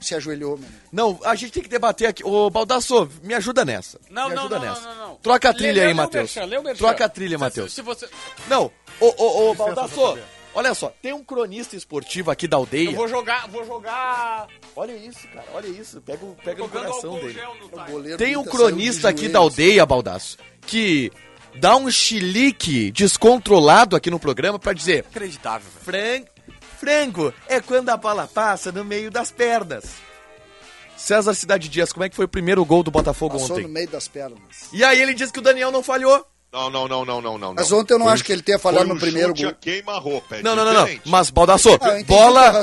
se 0.00 0.14
ajoelhou, 0.14 0.56
mano. 0.56 0.72
Não, 0.90 1.20
a 1.22 1.34
gente 1.34 1.52
tem 1.52 1.62
que 1.62 1.68
debater 1.68 2.08
aqui. 2.08 2.24
Ô, 2.24 2.48
Baldasso, 2.48 3.08
me 3.22 3.34
ajuda 3.34 3.62
nessa. 3.62 4.00
Não, 4.10 4.30
me 4.30 4.34
não, 4.34 4.42
ajuda 4.44 4.58
não, 4.58 4.64
nessa. 4.64 4.80
não, 4.80 4.94
não, 4.96 5.08
não. 5.08 5.16
Troca 5.16 5.50
a 5.50 5.54
trilha 5.54 5.82
lê- 5.82 5.86
aí, 5.88 5.92
o 5.92 5.96
Matheus. 5.96 6.34
o. 6.34 6.78
Troca 6.78 7.04
a 7.04 7.08
trilha, 7.10 7.38
Matheus. 7.38 7.72
Se 7.74 7.82
você... 7.82 8.08
Não, 8.48 8.72
ô, 8.98 9.14
ô, 9.22 9.50
ô, 9.50 9.54
Baldasso, 9.54 10.18
olha 10.54 10.74
só, 10.74 10.92
tem 11.02 11.12
um 11.12 11.22
cronista 11.22 11.76
esportivo 11.76 12.30
aqui 12.30 12.48
da 12.48 12.56
aldeia. 12.56 12.88
Eu 12.88 12.96
vou 12.96 13.06
jogar, 13.06 13.46
vou 13.48 13.64
jogar... 13.66 14.48
Olha 14.74 14.96
isso, 14.96 15.28
cara, 15.28 15.46
olha 15.54 15.68
isso. 15.68 16.00
Pega, 16.00 16.24
o- 16.24 16.34
pega 16.42 16.58
Jogando 16.58 16.86
coração 16.86 17.14
dele. 17.20 17.38
O 18.14 18.16
Tem 18.16 18.32
do 18.32 18.40
um 18.40 18.44
cronista 18.44 19.08
aqui 19.10 19.28
da 19.28 19.38
aldeia, 19.38 19.84
Baldasso, 19.86 20.36
que 20.66 21.10
dá 21.56 21.76
um 21.76 21.90
chilique 21.90 22.90
descontrolado 22.90 23.96
aqui 23.96 24.10
no 24.10 24.18
programa 24.18 24.58
pra 24.58 24.72
dizer: 24.72 25.04
Inacreditável, 25.04 25.68
velho. 25.84 26.24
Fran... 26.24 26.32
Frango 26.78 27.32
é 27.46 27.60
quando 27.60 27.90
a 27.90 27.96
bola 27.96 28.26
passa 28.26 28.72
no 28.72 28.84
meio 28.84 29.08
das 29.08 29.30
pernas. 29.30 29.84
César 30.96 31.32
Cidade 31.34 31.68
Dias, 31.68 31.92
como 31.92 32.04
é 32.04 32.08
que 32.08 32.16
foi 32.16 32.24
o 32.24 32.28
primeiro 32.28 32.64
gol 32.64 32.82
do 32.82 32.90
Botafogo 32.90 33.38
Passou 33.38 33.56
ontem? 33.56 33.66
no 33.66 33.72
meio 33.72 33.88
das 33.88 34.08
pernas. 34.08 34.40
E 34.72 34.82
aí 34.82 35.00
ele 35.00 35.14
disse 35.14 35.32
que 35.32 35.38
o 35.38 35.42
Daniel 35.42 35.70
não 35.70 35.82
falhou. 35.82 36.26
Não, 36.52 36.68
não, 36.68 36.86
não, 36.86 37.02
não, 37.02 37.20
não, 37.22 37.38
não. 37.38 37.54
Mas 37.54 37.72
ontem 37.72 37.94
eu 37.94 37.98
não 37.98 38.04
Foi 38.04 38.12
acho 38.12 38.24
que 38.24 38.30
ele 38.30 38.42
tenha 38.42 38.58
falhado 38.58 38.84
foi 38.84 38.94
no 38.94 39.00
primeiro 39.00 39.28
chute 39.30 39.42
gol. 39.44 39.50
a 39.52 39.54
queima-roupa. 39.54 40.36
é 40.36 40.42
Não, 40.42 40.54
não, 40.54 40.66
não, 40.66 40.74
não. 40.74 40.88
Mas, 41.06 41.30
Baldasso, 41.30 41.70
Ah, 41.80 42.02
bola. 42.06 42.62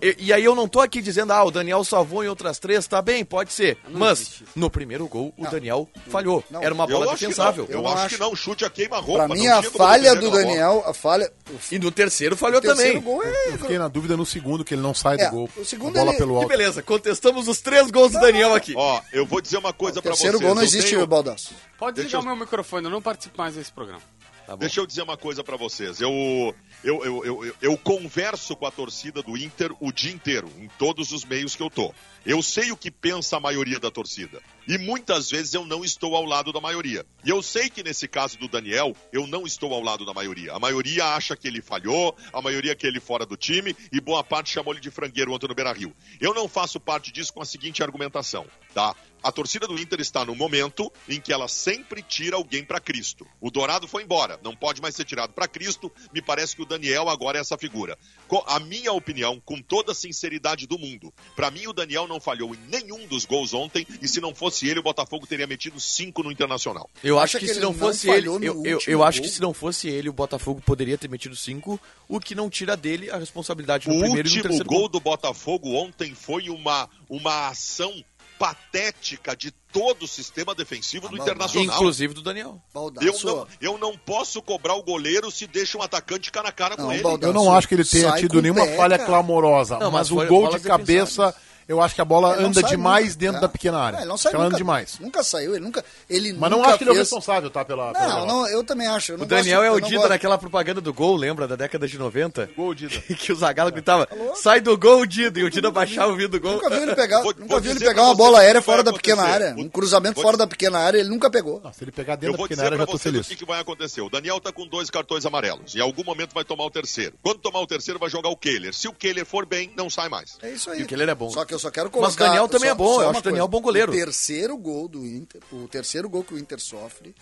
E, 0.00 0.16
e 0.18 0.32
aí 0.32 0.42
eu 0.42 0.54
não 0.54 0.66
tô 0.66 0.80
aqui 0.80 1.02
dizendo, 1.02 1.34
ah, 1.34 1.44
o 1.44 1.50
Daniel 1.50 1.84
salvou 1.84 2.24
em 2.24 2.28
outras 2.28 2.58
três, 2.58 2.86
tá 2.86 3.02
bem, 3.02 3.26
pode 3.26 3.52
ser. 3.52 3.76
Mas, 3.90 4.42
no 4.54 4.70
primeiro 4.70 5.06
gol, 5.06 5.34
o 5.36 5.46
Daniel 5.48 5.86
falhou. 6.08 6.42
Não. 6.50 6.62
Era 6.62 6.72
uma 6.72 6.84
Eu 6.84 6.88
bola 6.88 7.04
acho 7.12 7.16
que 7.18 7.20
defensável. 7.26 7.64
não. 7.68 7.74
Eu, 7.74 7.80
Eu 7.82 7.88
acho, 7.88 7.96
acho- 8.06 8.14
que 8.14 8.20
não. 8.22 8.34
Chute 8.34 8.64
a 8.64 8.70
queima-roupa. 8.70 9.26
Pra 9.26 9.34
mim, 9.36 9.46
a 9.48 9.62
falha 9.62 10.14
do. 10.14 10.30
Daniel, 10.30 10.82
a 10.86 10.94
falha. 10.94 11.30
E 11.70 11.78
no 11.78 11.90
terceiro 11.90 12.36
falhou 12.38 12.58
O 12.58 12.62
terceiro 12.62 13.00
também. 13.00 13.02
gol 13.02 13.22
é. 13.22 13.48
Eu 13.48 13.58
fiquei 13.58 13.78
na 13.78 13.86
dúvida 13.88 14.16
no 14.16 14.24
segundo, 14.24 14.64
que 14.64 14.72
ele 14.72 14.80
não 14.82 14.94
sai 14.94 15.16
É, 15.20 15.26
do 15.26 15.30
gol. 15.30 15.50
o 15.58 15.64
segundo 15.64 15.92
bola 15.92 16.08
ele- 16.10 16.16
pelo 16.18 16.32
Que 16.32 16.36
alto. 16.42 16.48
beleza, 16.48 16.82
contestamos 16.82 17.48
os 17.48 17.60
três 17.60 17.90
gols 17.90 18.12
do 18.12 18.18
Daniel 18.20 18.54
aqui. 18.54 18.72
Ó, 18.74 18.98
eu 19.12 19.26
vou 19.26 19.42
dizer 19.42 19.58
uma 19.58 19.74
coisa 19.74 19.98
O 19.98 20.02
pra 20.02 20.12
vocês. 20.12 20.22
terceiro 20.22 20.40
gol 20.44 20.54
não 20.54 20.62
existe, 20.62 20.96
Baldasso. 21.06 21.54
Pode 21.78 22.00
eu- 22.10 22.20
o 22.20 22.24
meu 22.24 22.34
microfone, 22.36 22.86
eu 22.86 22.90
não 22.90 23.02
participo 23.02 23.25
mais 23.36 23.54
desse 23.54 23.72
programa. 23.72 24.02
Tá 24.46 24.54
Deixa 24.54 24.80
eu 24.80 24.86
dizer 24.86 25.02
uma 25.02 25.16
coisa 25.16 25.42
para 25.42 25.56
vocês. 25.56 26.00
Eu, 26.00 26.54
eu, 26.84 27.04
eu, 27.04 27.24
eu, 27.24 27.54
eu 27.60 27.76
converso 27.76 28.54
com 28.54 28.64
a 28.64 28.70
torcida 28.70 29.20
do 29.20 29.36
Inter 29.36 29.72
o 29.80 29.90
dia 29.90 30.12
inteiro, 30.12 30.48
em 30.58 30.68
todos 30.78 31.10
os 31.10 31.24
meios 31.24 31.56
que 31.56 31.62
eu 31.62 31.68
tô. 31.68 31.92
Eu 32.26 32.42
sei 32.42 32.72
o 32.72 32.76
que 32.76 32.90
pensa 32.90 33.36
a 33.36 33.40
maioria 33.40 33.78
da 33.78 33.88
torcida. 33.88 34.42
E 34.66 34.76
muitas 34.78 35.30
vezes 35.30 35.54
eu 35.54 35.64
não 35.64 35.84
estou 35.84 36.16
ao 36.16 36.24
lado 36.24 36.52
da 36.52 36.60
maioria. 36.60 37.06
E 37.24 37.30
eu 37.30 37.40
sei 37.40 37.70
que 37.70 37.84
nesse 37.84 38.08
caso 38.08 38.36
do 38.36 38.48
Daniel, 38.48 38.96
eu 39.12 39.28
não 39.28 39.46
estou 39.46 39.72
ao 39.72 39.80
lado 39.80 40.04
da 40.04 40.12
maioria. 40.12 40.52
A 40.52 40.58
maioria 40.58 41.14
acha 41.14 41.36
que 41.36 41.46
ele 41.46 41.62
falhou, 41.62 42.16
a 42.32 42.42
maioria 42.42 42.74
que 42.74 42.84
ele 42.84 42.98
fora 42.98 43.24
do 43.24 43.36
time, 43.36 43.76
e 43.92 44.00
boa 44.00 44.24
parte 44.24 44.50
chamou 44.50 44.74
ele 44.74 44.80
de 44.80 44.90
frangueiro 44.90 45.32
ontem 45.32 45.46
no 45.46 45.54
Beira 45.54 45.72
Rio. 45.72 45.94
Eu 46.20 46.34
não 46.34 46.48
faço 46.48 46.80
parte 46.80 47.12
disso 47.12 47.32
com 47.32 47.42
a 47.42 47.46
seguinte 47.46 47.80
argumentação, 47.80 48.44
tá? 48.74 48.92
A 49.22 49.32
torcida 49.32 49.66
do 49.66 49.78
Inter 49.78 50.00
está 50.00 50.24
no 50.24 50.36
momento 50.36 50.92
em 51.08 51.20
que 51.20 51.32
ela 51.32 51.48
sempre 51.48 52.00
tira 52.02 52.36
alguém 52.36 52.64
para 52.64 52.78
Cristo. 52.78 53.26
O 53.40 53.50
Dourado 53.50 53.88
foi 53.88 54.04
embora, 54.04 54.38
não 54.42 54.54
pode 54.54 54.80
mais 54.80 54.94
ser 54.94 55.04
tirado 55.04 55.32
para 55.32 55.48
Cristo. 55.48 55.90
Me 56.12 56.22
parece 56.22 56.54
que 56.54 56.62
o 56.62 56.66
Daniel 56.66 57.08
agora 57.08 57.38
é 57.38 57.40
essa 57.40 57.58
figura. 57.58 57.98
A 58.46 58.60
minha 58.60 58.92
opinião, 58.92 59.40
com 59.40 59.60
toda 59.60 59.92
a 59.92 59.94
sinceridade 59.94 60.66
do 60.66 60.78
mundo, 60.78 61.12
para 61.34 61.50
mim 61.50 61.66
o 61.66 61.72
Daniel 61.72 62.06
não 62.06 62.15
falhou 62.20 62.54
em 62.54 62.58
nenhum 62.70 63.06
dos 63.06 63.24
gols 63.24 63.54
ontem 63.54 63.86
e 64.00 64.08
se 64.08 64.20
não 64.20 64.34
fosse 64.34 64.68
ele, 64.68 64.80
o 64.80 64.82
Botafogo 64.82 65.26
teria 65.26 65.46
metido 65.46 65.80
cinco 65.80 66.22
no 66.22 66.30
Internacional. 66.30 66.88
Eu 67.02 67.18
acho 67.18 67.38
que, 67.38 67.46
que 67.46 67.54
se 67.54 67.60
não 67.60 67.74
fosse 67.74 68.10
ele, 68.10 68.28
eu, 68.28 68.64
eu, 68.64 68.78
eu 68.86 69.02
acho 69.02 69.22
que 69.22 69.28
se 69.28 69.40
não 69.40 69.52
fosse 69.52 69.88
ele, 69.88 70.08
o 70.08 70.12
Botafogo 70.12 70.60
poderia 70.64 70.98
ter 70.98 71.08
metido 71.08 71.36
cinco, 71.36 71.80
o 72.08 72.20
que 72.20 72.34
não 72.34 72.50
tira 72.50 72.76
dele 72.76 73.10
a 73.10 73.16
responsabilidade 73.16 73.88
no 73.88 73.96
o 73.96 74.00
primeiro 74.00 74.28
e 74.28 74.36
no 74.36 74.42
terceiro 74.42 74.64
gol. 74.64 74.78
O 74.78 74.82
último 74.82 74.88
gol 74.88 74.88
do 74.88 75.00
Botafogo 75.00 75.74
ontem 75.74 76.14
foi 76.14 76.48
uma 76.48 76.88
uma 77.08 77.48
ação 77.48 78.04
patética 78.38 79.34
de 79.34 79.50
todo 79.72 80.04
o 80.04 80.08
sistema 80.08 80.54
defensivo 80.54 81.08
do 81.08 81.16
Internacional. 81.16 81.74
Inclusive 81.74 82.14
do 82.14 82.22
Daniel. 82.22 82.60
Eu 83.00 83.14
não, 83.24 83.46
eu 83.60 83.78
não 83.78 83.96
posso 83.96 84.40
cobrar 84.42 84.74
o 84.74 84.82
goleiro 84.82 85.30
se 85.30 85.46
deixa 85.46 85.76
um 85.76 85.82
atacante 85.82 86.30
cara 86.30 86.48
a 86.48 86.52
cara 86.52 86.76
com 86.76 86.92
ele. 86.92 87.02
eu 87.20 87.32
não 87.32 87.52
acho 87.52 87.68
que 87.68 87.74
ele 87.74 87.84
tenha 87.84 88.12
tido 88.16 88.40
nenhuma 88.40 88.66
pé, 88.66 88.76
falha 88.76 88.98
cara. 88.98 89.08
clamorosa, 89.08 89.78
não, 89.78 89.90
mas, 89.90 90.10
mas 90.10 90.24
o 90.24 90.26
gol 90.26 90.50
de 90.50 90.60
cabeça 90.60 91.34
eu 91.68 91.82
acho 91.82 91.94
que 91.96 92.00
a 92.00 92.04
bola 92.04 92.36
anda 92.38 92.62
demais 92.62 93.06
muito, 93.06 93.18
dentro 93.18 93.38
é. 93.38 93.40
da 93.40 93.48
pequena 93.48 93.78
área. 93.78 93.96
É, 93.96 94.00
ele 94.00 94.08
não 94.08 94.16
sai 94.16 94.32
ela 94.32 94.44
nunca, 94.44 94.54
anda 94.54 94.58
demais. 94.58 94.98
Nunca 95.00 95.22
saiu, 95.24 95.56
ele 95.56 95.64
nunca. 95.64 95.84
Ele 96.08 96.32
Mas 96.32 96.50
não 96.50 96.62
acho 96.62 96.78
que 96.78 96.84
ele 96.84 96.90
é 96.90 96.92
o 96.92 96.96
responsável, 96.96 97.50
tá? 97.50 97.64
Pela, 97.64 97.86
não, 97.86 97.92
pela 97.92 98.26
não, 98.26 98.48
eu 98.48 98.62
também 98.62 98.86
acho. 98.86 99.12
Eu 99.12 99.20
o 99.20 99.26
Daniel 99.26 99.62
gosto, 99.62 99.72
é 99.72 99.76
o 99.76 99.80
Dida 99.80 99.96
gosto. 99.96 100.08
naquela 100.10 100.38
propaganda 100.38 100.80
do 100.80 100.94
gol, 100.94 101.16
lembra? 101.16 101.48
Da 101.48 101.56
década 101.56 101.88
de 101.88 101.98
90? 101.98 102.50
Gol 102.56 102.72
Dida. 102.72 102.96
que 103.18 103.32
o 103.32 103.36
Zagallo 103.36 103.72
gritava: 103.72 104.08
sai 104.36 104.60
do 104.60 104.78
gol, 104.78 105.04
Dida. 105.04 105.40
E 105.40 105.44
o 105.44 105.50
Dida 105.50 105.70
baixava 105.72 106.12
o 106.12 106.28
do 106.28 106.40
gol. 106.40 106.52
Nunca 106.52 106.70
vi 106.70 106.82
ele 106.82 106.94
pegar, 106.94 107.22
vou, 107.22 107.34
nunca 107.34 107.46
vou 107.46 107.60
vi 107.60 107.70
ele 107.70 107.80
pegar 107.80 108.02
uma 108.04 108.14
bola 108.14 108.40
aérea 108.40 108.62
fora 108.62 108.84
da 108.84 108.92
pequena 108.92 109.24
área. 109.24 109.54
Um 109.58 109.68
cruzamento 109.68 110.20
fora 110.20 110.36
da 110.36 110.46
pequena 110.46 110.78
área, 110.78 110.98
ele 110.98 111.08
nunca 111.08 111.28
pegou. 111.28 111.60
se 111.72 111.82
ele 111.82 111.90
pegar 111.90 112.14
dentro 112.14 112.36
da 112.36 112.42
pequena 112.44 112.62
área, 112.62 112.74
eu 112.76 112.78
já 112.78 112.86
tô 112.86 112.98
feliz. 112.98 113.28
O 113.28 113.36
que 113.36 113.44
vai 113.44 113.60
acontecer? 113.60 114.00
O 114.02 114.08
Daniel 114.08 114.40
tá 114.40 114.52
com 114.52 114.68
dois 114.68 114.88
cartões 114.88 115.26
amarelos. 115.26 115.74
Em 115.74 115.80
algum 115.80 116.04
momento 116.04 116.32
vai 116.32 116.44
tomar 116.44 116.64
o 116.64 116.70
terceiro. 116.70 117.14
Quando 117.22 117.40
tomar 117.40 117.60
o 117.60 117.66
terceiro, 117.66 117.98
vai 117.98 118.08
jogar 118.08 118.28
o 118.28 118.36
Keller. 118.36 118.72
Se 118.72 118.86
o 118.86 118.92
Keller 118.92 119.26
for 119.26 119.44
bem, 119.44 119.72
não 119.76 119.90
sai 119.90 120.08
mais. 120.08 120.38
É 120.42 120.50
isso 120.50 120.70
aí. 120.70 120.80
E 120.80 120.82
o 120.84 120.86
Keller 120.86 121.08
é 121.08 121.14
bom. 121.14 121.30
Só 121.30 121.44
que 121.44 121.55
eu 121.56 121.60
só 121.60 121.70
quero 121.70 121.90
colocar. 121.90 122.08
Mas 122.08 122.14
o 122.14 122.18
Daniel 122.18 122.48
também 122.48 122.70
é 122.70 122.74
bom, 122.74 123.02
eu 123.02 123.10
acho 123.10 123.20
o 123.20 123.22
Daniel 123.22 123.44
é 123.44 123.48
bom 123.48 123.60
goleiro. 123.60 123.92
O 123.92 123.94
terceiro 123.94 124.56
gol 124.56 124.88
do 124.88 125.04
Inter, 125.04 125.40
o 125.50 125.66
terceiro 125.68 126.08
gol 126.08 126.22
que 126.22 126.34
o 126.34 126.38
Inter 126.38 126.60
sofre, 126.60 127.14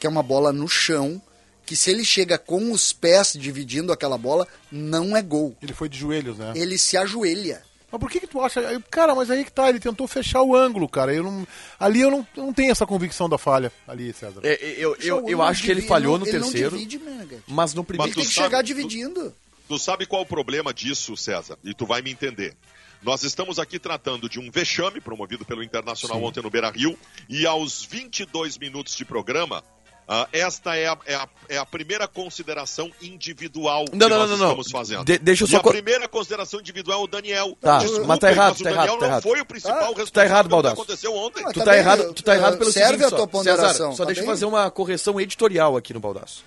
que 0.00 0.06
é 0.06 0.10
uma 0.10 0.22
bola 0.22 0.52
no 0.52 0.68
chão, 0.68 1.20
que 1.64 1.76
se 1.76 1.90
ele 1.90 2.04
chega 2.04 2.38
com 2.38 2.72
os 2.72 2.92
pés 2.92 3.34
dividindo 3.34 3.92
aquela 3.92 4.16
bola, 4.16 4.46
não 4.70 5.16
é 5.16 5.22
gol. 5.22 5.56
Ele 5.60 5.72
foi 5.72 5.88
de 5.88 5.98
joelhos, 5.98 6.38
né? 6.38 6.52
Ele 6.54 6.78
se 6.78 6.96
ajoelha. 6.96 7.62
Mas 7.90 8.00
por 8.00 8.10
que, 8.10 8.20
que 8.20 8.26
tu 8.26 8.40
acha. 8.40 8.60
Cara, 8.90 9.14
mas 9.14 9.30
aí 9.30 9.44
que 9.44 9.52
tá, 9.52 9.68
ele 9.68 9.78
tentou 9.78 10.06
fechar 10.08 10.42
o 10.42 10.56
ângulo, 10.56 10.88
cara. 10.88 11.14
Eu 11.14 11.22
não, 11.22 11.46
ali 11.78 12.00
eu 12.00 12.10
não, 12.10 12.26
eu 12.36 12.44
não 12.44 12.52
tenho 12.52 12.70
essa 12.70 12.86
convicção 12.86 13.28
da 13.28 13.38
falha, 13.38 13.72
ali, 13.86 14.12
César. 14.12 14.40
É, 14.42 14.54
eu, 14.76 14.96
eu, 14.96 15.20
eu, 15.20 15.28
eu 15.28 15.42
acho 15.42 15.62
que 15.62 15.70
ele 15.70 15.82
falhou 15.82 16.18
no 16.18 16.24
ele 16.24 16.32
terceiro. 16.32 16.76
Não 16.76 16.84
divide, 16.84 17.00
mas 17.46 17.74
no 17.74 17.84
primeiro. 17.84 18.10
Mas 18.10 18.16
ele 18.16 18.24
tem 18.24 18.28
que 18.28 18.34
sabe, 18.34 18.46
chegar 18.46 18.62
dividindo. 18.62 19.30
Tu, 19.30 19.34
tu 19.68 19.78
sabe 19.78 20.04
qual 20.04 20.22
é 20.22 20.24
o 20.24 20.28
problema 20.28 20.74
disso, 20.74 21.16
César? 21.16 21.58
E 21.64 21.74
tu 21.74 21.86
vai 21.86 22.02
me 22.02 22.10
entender. 22.10 22.56
Nós 23.02 23.22
estamos 23.22 23.58
aqui 23.58 23.78
tratando 23.78 24.28
de 24.28 24.40
um 24.40 24.50
vexame 24.50 25.00
promovido 25.00 25.44
pelo 25.44 25.62
Internacional 25.62 26.18
Sim. 26.18 26.24
ontem 26.24 26.42
no 26.42 26.50
Beira 26.50 26.70
Rio, 26.70 26.98
e 27.28 27.46
aos 27.46 27.84
22 27.84 28.58
minutos 28.58 28.94
de 28.94 29.04
programa, 29.04 29.62
Uh, 30.08 30.22
esta 30.32 30.76
é 30.76 30.86
a, 30.86 30.96
é, 31.04 31.16
a, 31.16 31.28
é 31.48 31.58
a, 31.58 31.66
primeira 31.66 32.06
consideração 32.06 32.92
individual 33.02 33.86
não, 33.92 34.06
que 34.06 34.14
não, 34.14 34.18
nós 34.20 34.38
não, 34.38 34.46
estamos 34.50 34.70
fazendo. 34.70 35.04
De, 35.04 35.18
deixa 35.18 35.42
eu 35.42 35.48
só... 35.48 35.56
a 35.56 35.62
primeira 35.64 36.06
consideração 36.06 36.60
individual 36.60 37.00
é 37.00 37.02
o 37.02 37.06
Daniel. 37.08 37.58
Tá, 37.60 37.78
Desculpa, 37.78 38.06
mas 38.06 38.18
tá 38.20 38.30
errado, 38.30 38.50
mas 38.50 38.62
tá 38.62 38.70
o 38.70 38.72
Daniel 38.72 38.86
errado, 38.86 39.00
tá 39.00 39.08
não 39.08 39.22
foi 39.22 39.40
o 39.40 39.44
principal 39.44 39.74
ah, 39.74 39.80
responsável 39.80 40.12
tá 40.12 40.24
errado, 40.24 40.48
pelo 40.48 40.62
que 40.62 40.68
aconteceu 40.68 41.12
ontem. 41.12 41.42
tu, 41.42 41.58
tá, 41.58 41.64
tá 41.64 41.76
errado, 41.76 42.14
tu 42.14 42.22
tá 42.22 42.36
errado 42.36 42.56
pelo 42.56 42.70
serve 42.70 42.98
seguinte, 42.98 43.14
a 43.14 43.16
tua 43.16 43.26
ponderação. 43.26 43.68
César, 43.72 43.96
só 43.96 44.04
tá 44.04 44.06
deixa 44.06 44.20
eu 44.20 44.26
fazer 44.26 44.44
uma 44.44 44.70
correção 44.70 45.20
editorial 45.20 45.76
aqui 45.76 45.92
no 45.92 45.98
Baldaço. 45.98 46.44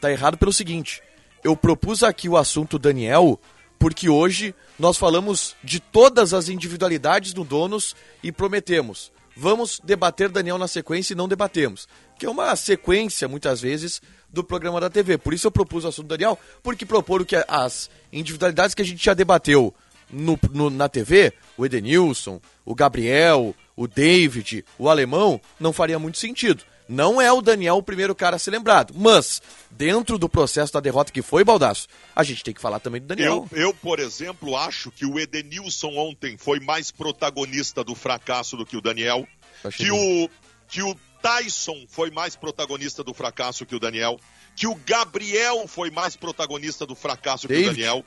Tá 0.00 0.10
errado 0.10 0.38
pelo 0.38 0.52
seguinte, 0.52 1.02
eu 1.44 1.54
propus 1.54 2.02
aqui 2.02 2.30
o 2.30 2.36
assunto 2.38 2.78
Daniel 2.78 3.38
porque 3.82 4.08
hoje 4.08 4.54
nós 4.78 4.96
falamos 4.96 5.56
de 5.64 5.80
todas 5.80 6.32
as 6.32 6.48
individualidades 6.48 7.32
do 7.32 7.42
Donos 7.42 7.96
e 8.22 8.30
prometemos. 8.30 9.10
Vamos 9.36 9.80
debater 9.82 10.28
Daniel 10.28 10.56
na 10.56 10.68
sequência 10.68 11.14
e 11.14 11.16
não 11.16 11.26
debatemos. 11.26 11.88
Que 12.16 12.24
é 12.24 12.30
uma 12.30 12.54
sequência, 12.54 13.26
muitas 13.26 13.60
vezes, 13.60 14.00
do 14.30 14.44
programa 14.44 14.80
da 14.80 14.88
TV. 14.88 15.18
Por 15.18 15.34
isso 15.34 15.48
eu 15.48 15.50
propus 15.50 15.84
o 15.84 15.88
assunto 15.88 16.06
Daniel, 16.06 16.38
porque 16.62 16.86
propor 16.86 17.26
que 17.26 17.34
as 17.48 17.90
individualidades 18.12 18.72
que 18.72 18.82
a 18.82 18.84
gente 18.84 19.04
já 19.04 19.14
debateu 19.14 19.74
no, 20.08 20.38
no, 20.52 20.70
na 20.70 20.88
TV, 20.88 21.32
o 21.58 21.66
Edenilson, 21.66 22.40
o 22.64 22.76
Gabriel, 22.76 23.52
o 23.74 23.88
David, 23.88 24.64
o 24.78 24.88
Alemão, 24.88 25.40
não 25.58 25.72
faria 25.72 25.98
muito 25.98 26.18
sentido. 26.18 26.62
Não 26.92 27.18
é 27.18 27.32
o 27.32 27.40
Daniel 27.40 27.76
o 27.76 27.82
primeiro 27.82 28.14
cara 28.14 28.36
a 28.36 28.38
ser 28.38 28.50
lembrado, 28.50 28.92
mas 28.94 29.40
dentro 29.70 30.18
do 30.18 30.28
processo 30.28 30.74
da 30.74 30.78
derrota 30.78 31.10
que 31.10 31.22
foi, 31.22 31.42
Baldaço, 31.42 31.88
a 32.14 32.22
gente 32.22 32.44
tem 32.44 32.52
que 32.52 32.60
falar 32.60 32.80
também 32.80 33.00
do 33.00 33.06
Daniel. 33.06 33.48
Eu, 33.50 33.58
eu, 33.58 33.74
por 33.74 33.98
exemplo, 33.98 34.54
acho 34.54 34.90
que 34.90 35.06
o 35.06 35.18
Edenilson 35.18 35.96
ontem 35.96 36.36
foi 36.36 36.60
mais 36.60 36.90
protagonista 36.90 37.82
do 37.82 37.94
fracasso 37.94 38.58
do 38.58 38.66
que 38.66 38.76
o 38.76 38.82
Daniel. 38.82 39.26
Que 39.74 39.90
o, 39.90 40.28
que 40.68 40.82
o 40.82 40.94
Tyson 41.22 41.86
foi 41.88 42.10
mais 42.10 42.36
protagonista 42.36 43.02
do 43.02 43.14
fracasso 43.14 43.64
que 43.64 43.74
o 43.74 43.80
Daniel. 43.80 44.20
Que 44.54 44.66
o 44.66 44.74
Gabriel 44.74 45.66
foi 45.66 45.90
mais 45.90 46.14
protagonista 46.14 46.84
do 46.84 46.94
fracasso 46.94 47.48
David. 47.48 47.64
que 47.64 47.70
o 47.70 47.74
Daniel. 47.74 48.04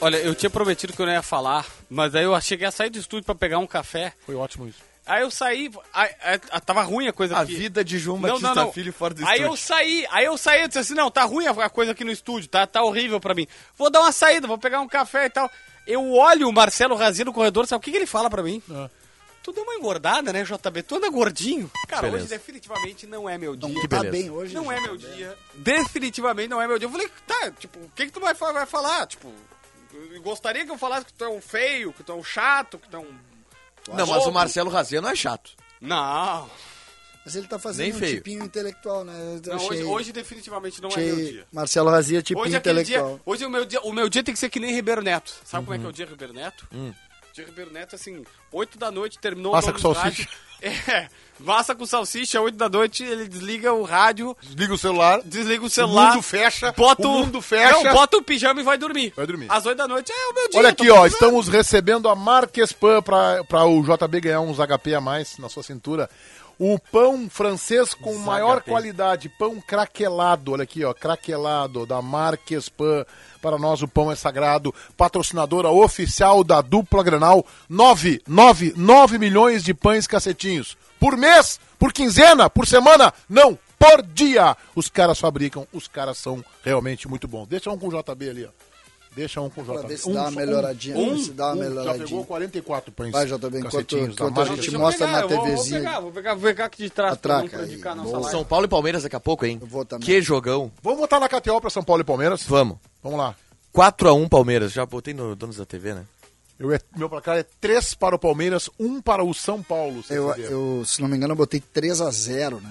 Olha, 0.00 0.16
eu 0.16 0.34
tinha 0.34 0.50
prometido 0.50 0.92
que 0.92 1.00
eu 1.00 1.06
não 1.06 1.12
ia 1.12 1.22
falar, 1.22 1.66
mas 1.88 2.14
aí 2.14 2.24
eu 2.24 2.40
cheguei 2.40 2.66
a 2.66 2.70
sair 2.70 2.90
do 2.90 2.98
estúdio 2.98 3.24
para 3.24 3.34
pegar 3.34 3.58
um 3.58 3.66
café. 3.66 4.12
Foi 4.26 4.34
ótimo 4.34 4.66
isso. 4.68 4.93
Aí 5.06 5.22
eu 5.22 5.30
saí, 5.30 5.70
aí, 5.92 6.10
aí, 6.22 6.38
tava 6.64 6.82
ruim 6.82 7.06
a 7.06 7.12
coisa 7.12 7.36
a 7.36 7.42
aqui. 7.42 7.54
A 7.54 7.58
vida 7.58 7.84
de 7.84 7.98
João 7.98 8.18
Batista 8.18 8.48
não, 8.48 8.54
não, 8.54 8.64
não. 8.64 8.72
Filho 8.72 8.92
fora 8.92 9.12
do 9.12 9.18
aí 9.18 9.24
estúdio. 9.24 9.44
Aí 9.44 9.50
eu 9.50 9.56
saí, 9.56 10.06
aí 10.10 10.24
eu 10.24 10.38
saí 10.38 10.62
e 10.62 10.66
disse 10.68 10.78
assim, 10.78 10.94
não, 10.94 11.10
tá 11.10 11.24
ruim 11.24 11.46
a 11.46 11.68
coisa 11.68 11.92
aqui 11.92 12.04
no 12.04 12.10
estúdio, 12.10 12.48
tá, 12.48 12.66
tá 12.66 12.82
horrível 12.82 13.20
pra 13.20 13.34
mim. 13.34 13.46
Vou 13.76 13.90
dar 13.90 14.00
uma 14.00 14.12
saída, 14.12 14.46
vou 14.46 14.56
pegar 14.56 14.80
um 14.80 14.88
café 14.88 15.26
e 15.26 15.30
tal. 15.30 15.50
Eu 15.86 16.12
olho 16.12 16.48
o 16.48 16.52
Marcelo 16.52 16.94
Razia 16.94 17.24
no 17.24 17.32
corredor, 17.32 17.66
sabe 17.66 17.80
o 17.80 17.82
que, 17.82 17.90
que 17.90 17.96
ele 17.98 18.06
fala 18.06 18.30
pra 18.30 18.42
mim? 18.42 18.62
Ah. 18.70 18.88
Tu 19.44 19.52
deu 19.52 19.62
uma 19.62 19.74
engordada, 19.74 20.32
né, 20.32 20.42
JB? 20.42 20.82
Tu 20.84 20.96
anda 20.96 21.10
gordinho. 21.10 21.70
Cara, 21.86 22.06
beleza. 22.06 22.24
hoje 22.24 22.28
definitivamente 22.30 23.06
não 23.06 23.28
é 23.28 23.36
meu 23.36 23.54
dia. 23.54 23.74
Não 23.74 23.86
tá 23.86 24.02
bem 24.02 24.30
hoje. 24.30 24.54
Não 24.54 24.72
é 24.72 24.80
meu 24.80 24.96
dia. 24.96 25.36
Definitivamente 25.52 26.48
não 26.48 26.62
é 26.62 26.66
meu 26.66 26.78
dia. 26.78 26.86
Eu 26.86 26.90
falei, 26.90 27.10
tá, 27.26 27.50
tipo, 27.50 27.78
o 27.78 27.90
que 27.94 28.06
que 28.06 28.12
tu 28.12 28.20
vai, 28.20 28.32
vai 28.32 28.64
falar? 28.64 29.06
Tipo, 29.06 29.30
gostaria 30.22 30.64
que 30.64 30.70
eu 30.70 30.78
falasse 30.78 31.04
que 31.04 31.12
tu 31.12 31.24
é 31.24 31.28
um 31.28 31.42
feio, 31.42 31.92
que 31.92 32.02
tu 32.02 32.12
é 32.12 32.14
um 32.14 32.24
chato, 32.24 32.78
que 32.78 32.88
tu 32.88 32.96
é 32.96 33.00
um... 33.00 33.14
Não, 33.88 34.06
mas 34.06 34.26
o 34.26 34.32
Marcelo 34.32 34.70
Razia 34.70 35.00
não 35.00 35.08
é 35.10 35.16
chato. 35.16 35.50
Não. 35.80 36.48
Mas 37.24 37.34
ele 37.36 37.46
tá 37.46 37.58
fazendo 37.58 37.86
Nem 37.86 37.94
um 37.94 37.98
feio. 37.98 38.16
tipinho 38.16 38.44
intelectual, 38.44 39.02
né? 39.04 39.14
Eu 39.44 39.52
Não, 39.52 39.56
hoje, 39.56 39.66
achei- 39.70 39.84
hoje 39.84 40.12
definitivamente 40.12 40.82
não 40.82 40.90
é 40.90 40.92
achei 40.92 41.06
meu 41.06 41.16
dia. 41.16 41.46
Marcelo 41.50 41.88
Razia 41.90 42.22
tipinho 42.22 42.44
Hoje, 42.44 42.54
é 42.54 42.58
aquele 42.58 42.82
dia, 42.84 42.96
intelectual. 42.98 43.20
hoje 43.24 43.46
o, 43.46 43.50
meu 43.50 43.64
dia, 43.64 43.80
o 43.80 43.92
meu 43.92 44.08
dia 44.10 44.22
tem 44.22 44.34
que 44.34 44.38
ser 44.40 44.50
que 44.50 44.60
nem 44.60 44.74
Ribeiro 44.74 45.00
Neto. 45.02 45.32
Sabe 45.44 45.64
como 45.64 45.74
é 45.74 45.78
que 45.78 45.86
é 45.86 45.88
o 45.88 45.92
dia 45.92 46.04
Ribeiro 46.04 46.34
Neto? 46.34 46.66
Dia 47.34 47.46
Ribeiro 47.46 47.72
Neto, 47.72 47.96
assim, 47.96 48.22
8 48.52 48.78
da 48.78 48.92
noite, 48.92 49.18
terminou 49.18 49.54
Massa 49.54 49.70
o 49.70 49.72
com 49.72 49.78
salsicha. 49.80 50.28
É, 50.62 51.08
massa 51.40 51.74
com 51.74 51.84
salsicha, 51.84 52.40
8 52.40 52.56
da 52.56 52.70
noite, 52.70 53.02
ele 53.04 53.28
desliga 53.28 53.74
o 53.74 53.82
rádio, 53.82 54.34
Desliga 54.40 54.72
o 54.72 54.78
celular. 54.78 55.20
desliga 55.22 55.62
o 55.62 55.68
celular. 55.68 56.12
mundo 56.12 56.22
fecha, 56.22 56.72
Bota 56.72 57.06
o 57.06 57.12
mundo 57.12 57.42
fecha. 57.42 57.82
Não, 57.82 57.92
bota 57.92 58.16
o 58.16 58.22
pijama 58.22 58.60
e 58.60 58.64
vai 58.64 58.78
dormir. 58.78 59.12
Vai 59.14 59.26
dormir. 59.26 59.46
Às 59.50 59.66
8 59.66 59.76
da 59.76 59.86
noite 59.86 60.10
é 60.10 60.30
o 60.30 60.34
meu 60.34 60.48
dia. 60.48 60.60
Olha 60.60 60.68
aqui, 60.70 60.88
ó, 60.88 61.04
estamos 61.04 61.48
recebendo 61.48 62.08
a 62.08 62.16
Marquespan 62.16 63.02
para 63.02 63.64
o 63.66 63.82
JB 63.82 64.20
ganhar 64.22 64.40
uns 64.40 64.56
HP 64.56 64.94
a 64.94 65.00
mais 65.02 65.36
na 65.36 65.50
sua 65.50 65.62
cintura. 65.62 66.08
O 66.58 66.78
pão 66.78 67.28
francês 67.28 67.94
com 67.94 68.16
maior 68.18 68.62
qualidade, 68.62 69.28
pão 69.28 69.60
craquelado, 69.60 70.52
olha 70.52 70.62
aqui, 70.62 70.84
ó, 70.84 70.94
craquelado 70.94 71.84
da 71.84 72.00
Marquespan. 72.00 73.04
Para 73.42 73.58
nós 73.58 73.82
o 73.82 73.88
pão 73.88 74.10
é 74.10 74.14
sagrado, 74.14 74.74
patrocinadora 74.96 75.68
oficial 75.68 76.44
da 76.44 76.60
dupla 76.60 77.02
Granal, 77.02 77.44
9, 77.68 78.22
9, 78.26 78.72
9 78.76 79.18
milhões 79.18 79.64
de 79.64 79.74
pães 79.74 80.06
cacetinhos. 80.06 80.76
Por 81.00 81.16
mês, 81.16 81.58
por 81.78 81.92
quinzena, 81.92 82.48
por 82.48 82.66
semana, 82.66 83.12
não, 83.28 83.58
por 83.78 84.02
dia. 84.02 84.56
Os 84.74 84.88
caras 84.88 85.18
fabricam, 85.18 85.66
os 85.72 85.88
caras 85.88 86.18
são 86.18 86.44
realmente 86.62 87.08
muito 87.08 87.26
bons. 87.26 87.46
Deixa 87.46 87.70
um 87.70 87.78
com 87.78 87.88
o 87.88 88.02
JB 88.02 88.30
ali, 88.30 88.44
ó. 88.46 88.73
Deixa 89.14 89.40
um 89.40 89.48
com 89.48 89.60
o 89.60 89.64
JB. 89.64 89.78
Pra 89.78 89.88
ver 89.88 89.96
se 89.98 90.08
Um 90.08 90.12
dá 90.14 90.22
uma 90.22 90.30
melhoradinha, 90.32 90.96
Um, 90.98 91.18
se 91.18 91.30
dá 91.32 91.46
uma 91.46 91.52
um, 91.54 91.56
já 91.62 91.68
melhoradinha. 91.68 92.06
pegou 92.06 92.24
44 92.24 92.92
pães. 92.92 93.12
Vai, 93.12 93.26
JB, 93.26 93.58
enquanto- 93.60 93.98
enquanto 93.98 94.40
a 94.40 94.44
gente 94.46 94.72
eu 94.74 94.80
mostra 94.80 95.06
pegar, 95.06 95.18
na 95.18 95.24
eu 95.24 95.28
vou- 95.28 95.44
TVzinha. 95.46 95.78
Vou 95.78 95.84
pegar, 95.84 96.00
vou 96.00 96.12
pegar, 96.12 96.34
vou 96.34 96.42
pegar 96.42 96.64
aqui 96.64 96.82
de 96.82 96.90
trás 96.90 97.16
pra 97.18 97.34
não 97.38 97.44
Atraca 97.46 97.56
aí. 97.56 97.62
prejudicar 97.66 97.94
nossa 97.94 98.10
live. 98.18 98.30
São 98.30 98.44
Paulo 98.44 98.64
e 98.66 98.68
Palmeiras 98.68 99.02
daqui 99.04 99.16
a 99.16 99.20
pouco, 99.20 99.46
hein? 99.46 99.58
Eu 99.60 99.66
vou 99.68 99.84
também. 99.84 100.04
Que 100.04 100.20
jogão. 100.20 100.72
Vamos 100.82 100.98
botar 100.98 101.20
na 101.20 101.28
KTO 101.28 101.60
para 101.60 101.70
São 101.70 101.84
Paulo 101.84 102.02
e 102.02 102.04
Palmeiras? 102.04 102.42
Vamos. 102.44 102.76
Vamos 103.02 103.18
lá. 103.18 103.36
4x1 103.72 104.28
Palmeiras. 104.28 104.72
Já 104.72 104.84
botei 104.84 105.14
no 105.14 105.34
Donos 105.36 105.56
da 105.56 105.64
TV, 105.64 105.94
né? 105.94 106.04
Eu, 106.58 106.72
é- 106.72 106.80
meu 106.96 107.08
placar 107.08 107.36
é 107.36 107.44
3 107.60 107.94
para 107.94 108.14
o 108.14 108.18
Palmeiras, 108.18 108.70
1 108.78 109.00
para 109.00 109.24
o 109.24 109.32
São 109.34 109.62
Paulo. 109.62 110.04
Eu, 110.10 110.28
CCD. 110.34 110.52
eu, 110.52 110.82
se 110.86 111.00
não 111.02 111.08
me 111.08 111.16
engano, 111.16 111.32
eu 111.32 111.36
botei 111.36 111.60
3 111.60 112.00
a 112.00 112.10
0 112.10 112.60
né? 112.60 112.70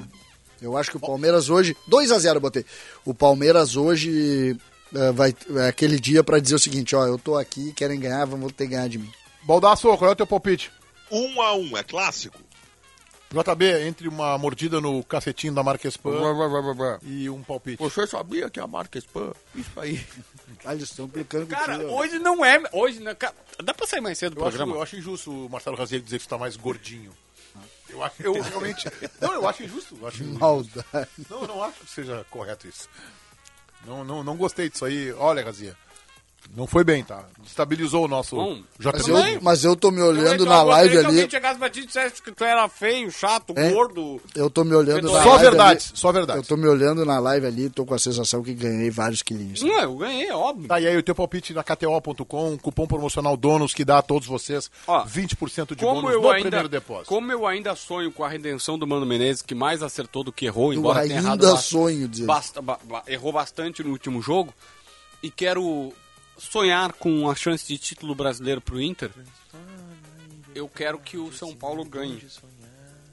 Eu 0.62 0.77
acho 0.77 0.89
que 0.89 0.95
o 0.95 0.99
Palmeiras 1.01 1.49
hoje. 1.49 1.75
2 1.88 2.10
a 2.12 2.17
0 2.19 2.38
eu 2.38 2.41
botei. 2.41 2.65
O 3.03 3.13
Palmeiras 3.13 3.75
hoje 3.75 4.56
é, 4.95 5.12
vai. 5.12 5.36
É 5.58 5.67
aquele 5.67 5.99
dia 5.99 6.23
pra 6.23 6.39
dizer 6.39 6.56
o 6.56 6.60
seguinte: 6.60 6.95
ó, 6.95 7.06
eu 7.06 7.17
tô 7.17 7.38
aqui, 7.38 7.73
querem 7.73 7.99
ganhar, 7.99 8.25
vamos 8.25 8.51
ter 8.53 8.65
que 8.65 8.71
ganhar 8.71 8.88
de 8.89 8.97
mim. 8.99 9.12
Baldaço, 9.43 9.88
qual 9.97 10.10
é 10.10 10.13
o 10.13 10.15
teu 10.15 10.27
palpite? 10.27 10.71
Um 11.12 11.41
a 11.41 11.53
um, 11.56 11.77
é 11.77 11.84
clássico. 11.84 12.39
JB, 13.32 13.88
entre 13.88 14.08
uma 14.08 14.38
mordida 14.38 14.79
no 14.79 15.03
cacetinho 15.03 15.53
da 15.53 15.63
marca 15.63 15.88
Spam 15.88 16.21
e 17.01 17.27
um 17.32 17.41
palpite. 17.41 17.82
Você 17.82 18.06
sabia 18.06 18.47
que 18.47 18.60
a 18.60 18.67
marca 18.67 18.99
Spam? 18.99 19.34
Isso 19.56 19.79
aí. 19.79 20.03
Ah, 20.65 20.73
eles 20.73 20.89
estão 20.89 21.10
clicando 21.10 21.47
Cara, 21.47 21.73
contigo. 21.73 21.91
hoje 21.91 22.19
não 22.19 22.45
é. 22.45 22.62
Hoje 22.71 23.01
não, 23.01 23.13
cara, 23.13 23.34
dá 23.62 23.73
pra 23.73 23.86
sair 23.86 23.99
mais 23.99 24.17
cedo 24.17 24.36
do 24.36 24.39
Eu 24.41 24.45
acho, 24.47 24.56
programa? 24.56 24.77
eu 24.79 24.82
acho 24.84 24.95
injusto 24.95 25.29
o 25.29 25.49
Marcelo 25.49 25.75
Raziel 25.75 25.99
dizer 25.99 26.17
que 26.19 26.23
você 26.23 26.29
tá 26.29 26.38
mais 26.38 26.56
gordinho. 26.56 27.12
Eu 27.89 28.01
acho, 28.01 28.23
eu 28.23 28.34
realmente. 28.39 28.88
Não, 29.19 29.34
eu 29.34 29.47
acho 29.49 29.63
injusto. 29.63 29.97
Eu 29.99 30.08
acho, 30.08 30.23
Maldade. 30.23 31.10
não, 31.29 31.41
eu 31.41 31.47
não 31.47 31.63
acho 31.63 31.79
que 31.82 31.89
seja 31.91 32.25
correto 32.29 32.65
isso. 32.67 32.88
Não, 33.86 34.04
não, 34.04 34.24
não 34.24 34.38
gostei 34.38 34.69
disso 34.69 34.86
aí. 34.86 35.12
Olha, 35.13 35.43
Razia. 35.43 35.76
Não 36.56 36.67
foi 36.67 36.84
bem, 36.84 37.03
tá? 37.03 37.23
Destabilizou 37.41 38.06
o 38.06 38.08
nosso 38.08 38.36
Bom, 38.36 38.62
Mas 38.79 39.08
eu, 39.08 39.41
mas 39.41 39.63
eu 39.63 39.75
tô 39.75 39.89
me 39.89 39.99
Eu 40.01 40.08
olhando 40.08 40.45
na 40.45 40.62
live 40.62 40.97
alguém 40.99 41.21
ali. 41.21 41.32
chegasse 41.32 41.58
pra 41.58 41.69
ti 41.69 41.79
e 41.79 41.86
dissesse 41.88 42.21
que 42.21 42.32
tu 42.32 42.43
era 42.43 42.69
feio, 42.69 43.10
chato, 43.12 43.53
É? 43.58 43.71
gordo. 43.71 44.21
Eu 44.36 44.49
tô 44.51 44.63
me 44.63 44.75
olhando 44.75 45.12
na 45.12 45.23
Só 45.23 45.38
verdade, 45.38 45.86
ali- 45.89 45.97
só 45.99 46.12
verdade. 46.12 46.39
Eu 46.39 46.43
tô 46.43 46.56
me 46.56 46.67
olhando 46.67 47.03
na 47.06 47.17
live 47.19 47.47
ali, 47.47 47.69
tô 47.71 47.86
com 47.86 47.95
a 47.95 47.99
sensação 47.99 48.43
que 48.43 48.53
ganhei 48.53 48.91
vários 48.91 49.23
quilinhos. 49.23 49.63
Não, 49.63 49.79
eu 49.82 49.95
ganhei, 49.95 50.27
é 50.27 50.36
óbvio. 50.36 50.67
Tá, 50.67 50.79
e 50.79 50.86
aí 50.88 50.95
o 50.95 51.01
teu 51.01 51.15
palpite 51.15 51.53
na 51.53 51.63
KTO.com, 51.63 52.58
cupom 52.60 52.86
promocional 52.88 53.36
DONOS 53.36 53.73
que 53.73 53.84
dá 53.84 53.97
a 53.97 54.01
todos 54.03 54.27
vocês 54.27 54.69
Ó, 54.86 55.03
20% 55.06 55.75
de 55.75 55.84
Como 55.84 56.01
bônus 56.01 56.13
eu, 56.13 56.21
no 56.21 56.29
ainda, 56.29 56.41
primeiro 56.49 56.69
depósito. 56.69 57.08
como 57.08 57.32
eu 57.32 57.47
ainda 57.47 57.75
sonho 57.75 58.12
com 58.12 58.23
a 58.23 58.29
redenção 58.29 58.77
do 58.77 58.86
Mano 58.86 59.06
Menezes, 59.08 59.41
que 59.41 59.56
mais 59.56 59.82
acertou 59.82 60.23
do 60.23 60.32
que 60.32 60.45
errou, 60.45 60.71
Eu 60.71 60.79
embora 60.79 61.01
tenha 61.01 61.15
errado 61.19 61.32
ainda 61.43 61.51
bast- 61.53 61.69
sonho, 61.71 62.08
dizer. 62.08 62.25
basta- 62.25 62.62
ba- 62.62 62.79
ba- 62.84 63.03
errou 63.08 63.32
bastante 63.34 63.84
no 63.84 63.89
último 63.89 64.21
jogo, 64.21 64.53
e 65.23 65.32
quero 65.32 65.91
sonhar 66.51 66.93
com 66.93 67.29
a 67.29 67.36
chance 67.36 67.65
de 67.67 67.77
título 67.77 68.13
brasileiro 68.15 68.62
pro 68.62 68.82
Inter, 68.82 69.12
eu 70.53 70.67
quero 70.67 70.99
que 70.99 71.17
o 71.17 71.32
São 71.32 71.56
Paulo 71.56 71.84
ganhe. 71.86 72.19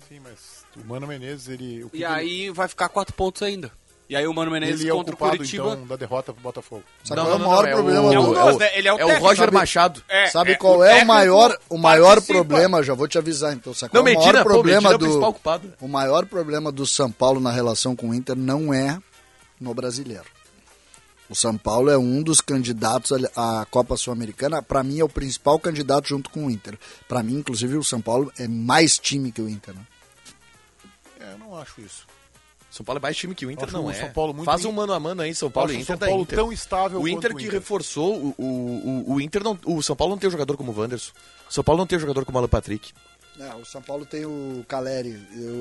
Sim, 0.09 0.21
mas 0.23 0.65
o 0.77 0.87
Mano 0.87 1.07
Menezes, 1.07 1.49
ele... 1.49 1.85
O 1.85 1.91
que 1.91 1.97
E 1.97 2.01
que 2.01 2.05
aí 2.05 2.51
vai 2.51 2.69
ficar 2.69 2.89
quatro 2.89 3.15
pontos 3.15 3.43
ainda. 3.43 3.71
E 4.09 4.17
aí 4.17 4.27
o 4.27 4.35
Mano 4.35 4.51
ele, 4.51 4.61
Menezes 4.61 4.81
ele 4.81 4.91
é 4.91 4.93
o 4.93 4.97
contra 4.97 5.15
o 5.15 5.17
culpado, 5.17 5.37
Curitiba... 5.37 5.69
então, 5.73 5.87
da 5.87 5.95
derrota 5.95 6.33
pro 6.33 6.43
Botafogo. 6.43 6.83
Sabe 7.05 7.21
qual 7.21 7.31
é 7.31 7.37
o 7.37 7.39
maior 7.39 7.71
problema 7.71 8.13
É 8.13 8.17
do... 8.17 8.23
um 8.23 8.35
dos, 8.35 8.59
né? 8.59 8.79
Ele 8.79 8.89
é 8.89 8.93
o 8.93 8.99
é 8.99 9.05
o 9.05 9.21
Roger 9.21 9.37
sabe? 9.45 9.53
Machado. 9.55 10.03
É, 10.09 10.27
Sabe 10.27 10.51
é, 10.51 10.55
qual 10.57 10.85
é 10.85 11.03
o 11.03 11.07
maior, 11.07 11.57
o 11.69 11.79
maior 11.79 12.15
participa. 12.15 12.45
problema? 12.45 12.83
Já 12.83 12.93
vou 12.95 13.07
te 13.07 13.19
avisar 13.19 13.53
então. 13.53 13.73
Sabe 13.73 13.95
Não, 13.95 14.03
qual 14.03 14.09
é 14.09 14.15
o 14.15 14.19
mentira, 14.19 14.33
maior 14.33 14.43
pô, 14.43 14.51
problema 14.51 14.81
mentira 14.81 14.93
é 14.93 14.97
o 14.97 14.99
do 14.99 15.05
principal 15.05 15.33
culpado. 15.33 15.73
O 15.81 15.87
maior 15.87 16.27
problema 16.27 16.73
do 16.73 16.85
São 16.87 17.11
Paulo 17.13 17.41
na 17.41 17.53
relação 17.53 17.95
com 17.95 18.11
o 18.11 18.15
Inter 18.15 18.35
não 18.35 18.75
é 18.75 18.99
no 19.61 19.73
brasileiro. 19.73 20.25
O 21.31 21.35
São 21.37 21.57
Paulo 21.57 21.89
é 21.91 21.97
um 21.97 22.23
dos 22.23 22.41
candidatos 22.41 23.13
à 23.37 23.65
Copa 23.71 23.97
Sul-Americana. 23.97 24.61
Para 24.61 24.83
mim 24.83 24.99
é 24.99 25.05
o 25.05 25.09
principal 25.09 25.61
candidato 25.61 26.09
junto 26.09 26.29
com 26.29 26.47
o 26.47 26.51
Inter. 26.51 26.77
Para 27.07 27.23
mim, 27.23 27.37
inclusive, 27.39 27.77
o 27.77 27.85
São 27.85 28.01
Paulo 28.01 28.33
é 28.37 28.49
mais 28.49 28.99
time 28.99 29.31
que 29.31 29.41
o 29.41 29.49
Inter. 29.49 29.73
Né? 29.75 29.81
É, 31.21 31.33
eu 31.35 31.39
não 31.39 31.57
acho 31.57 31.81
isso. 31.81 32.05
São 32.71 32.85
Paulo 32.85 32.99
é 32.99 33.03
mais 33.03 33.17
time 33.17 33.35
que 33.35 33.45
o 33.47 33.51
Inter, 33.51 33.65
Acho 33.67 33.77
não 33.77 33.87
o 33.87 33.91
é. 33.91 33.95
São 33.95 34.11
Paulo 34.13 34.33
muito 34.33 34.45
Faz 34.45 34.65
um 34.65 34.71
mano 34.73 34.93
a 34.93 35.01
mano 35.01 35.23
aí, 35.23 35.35
São 35.35 35.51
Paulo 35.51 35.71
Acho 35.71 35.79
e 35.79 35.81
o 35.81 35.83
Inter 35.83 35.99
São 35.99 36.09
Paulo 36.09 36.23
Inter. 36.23 36.39
tão 36.39 36.53
estável 36.53 36.99
o 36.99 37.03
quanto 37.03 37.13
Inter 37.17 37.33
o 37.33 37.37
que 37.37 37.43
Inter. 37.45 37.55
reforçou, 37.55 38.15
o, 38.17 38.35
o, 38.39 38.45
o, 38.45 39.15
o 39.15 39.21
Inter 39.21 39.43
não, 39.43 39.59
o 39.67 39.83
São 39.83 39.97
Paulo 39.97 40.13
não 40.15 40.19
tem 40.21 40.29
um 40.29 40.31
jogador 40.33 40.57
como 40.57 40.71
o 40.73 40.79
Wanderson. 40.79 41.11
O 41.49 41.53
São 41.53 41.65
Paulo 41.65 41.81
não 41.81 41.87
tem 41.87 41.99
um 41.99 42.01
jogador 42.01 42.25
como 42.25 42.37
o 42.37 42.41
Alan 42.41 42.49
Patrick. 42.49 42.93
É, 43.41 43.55
o 43.55 43.65
São 43.65 43.83
Paulo 43.83 44.07
tem 44.07 44.25
o 44.25 44.65
Caleri, 44.69 45.17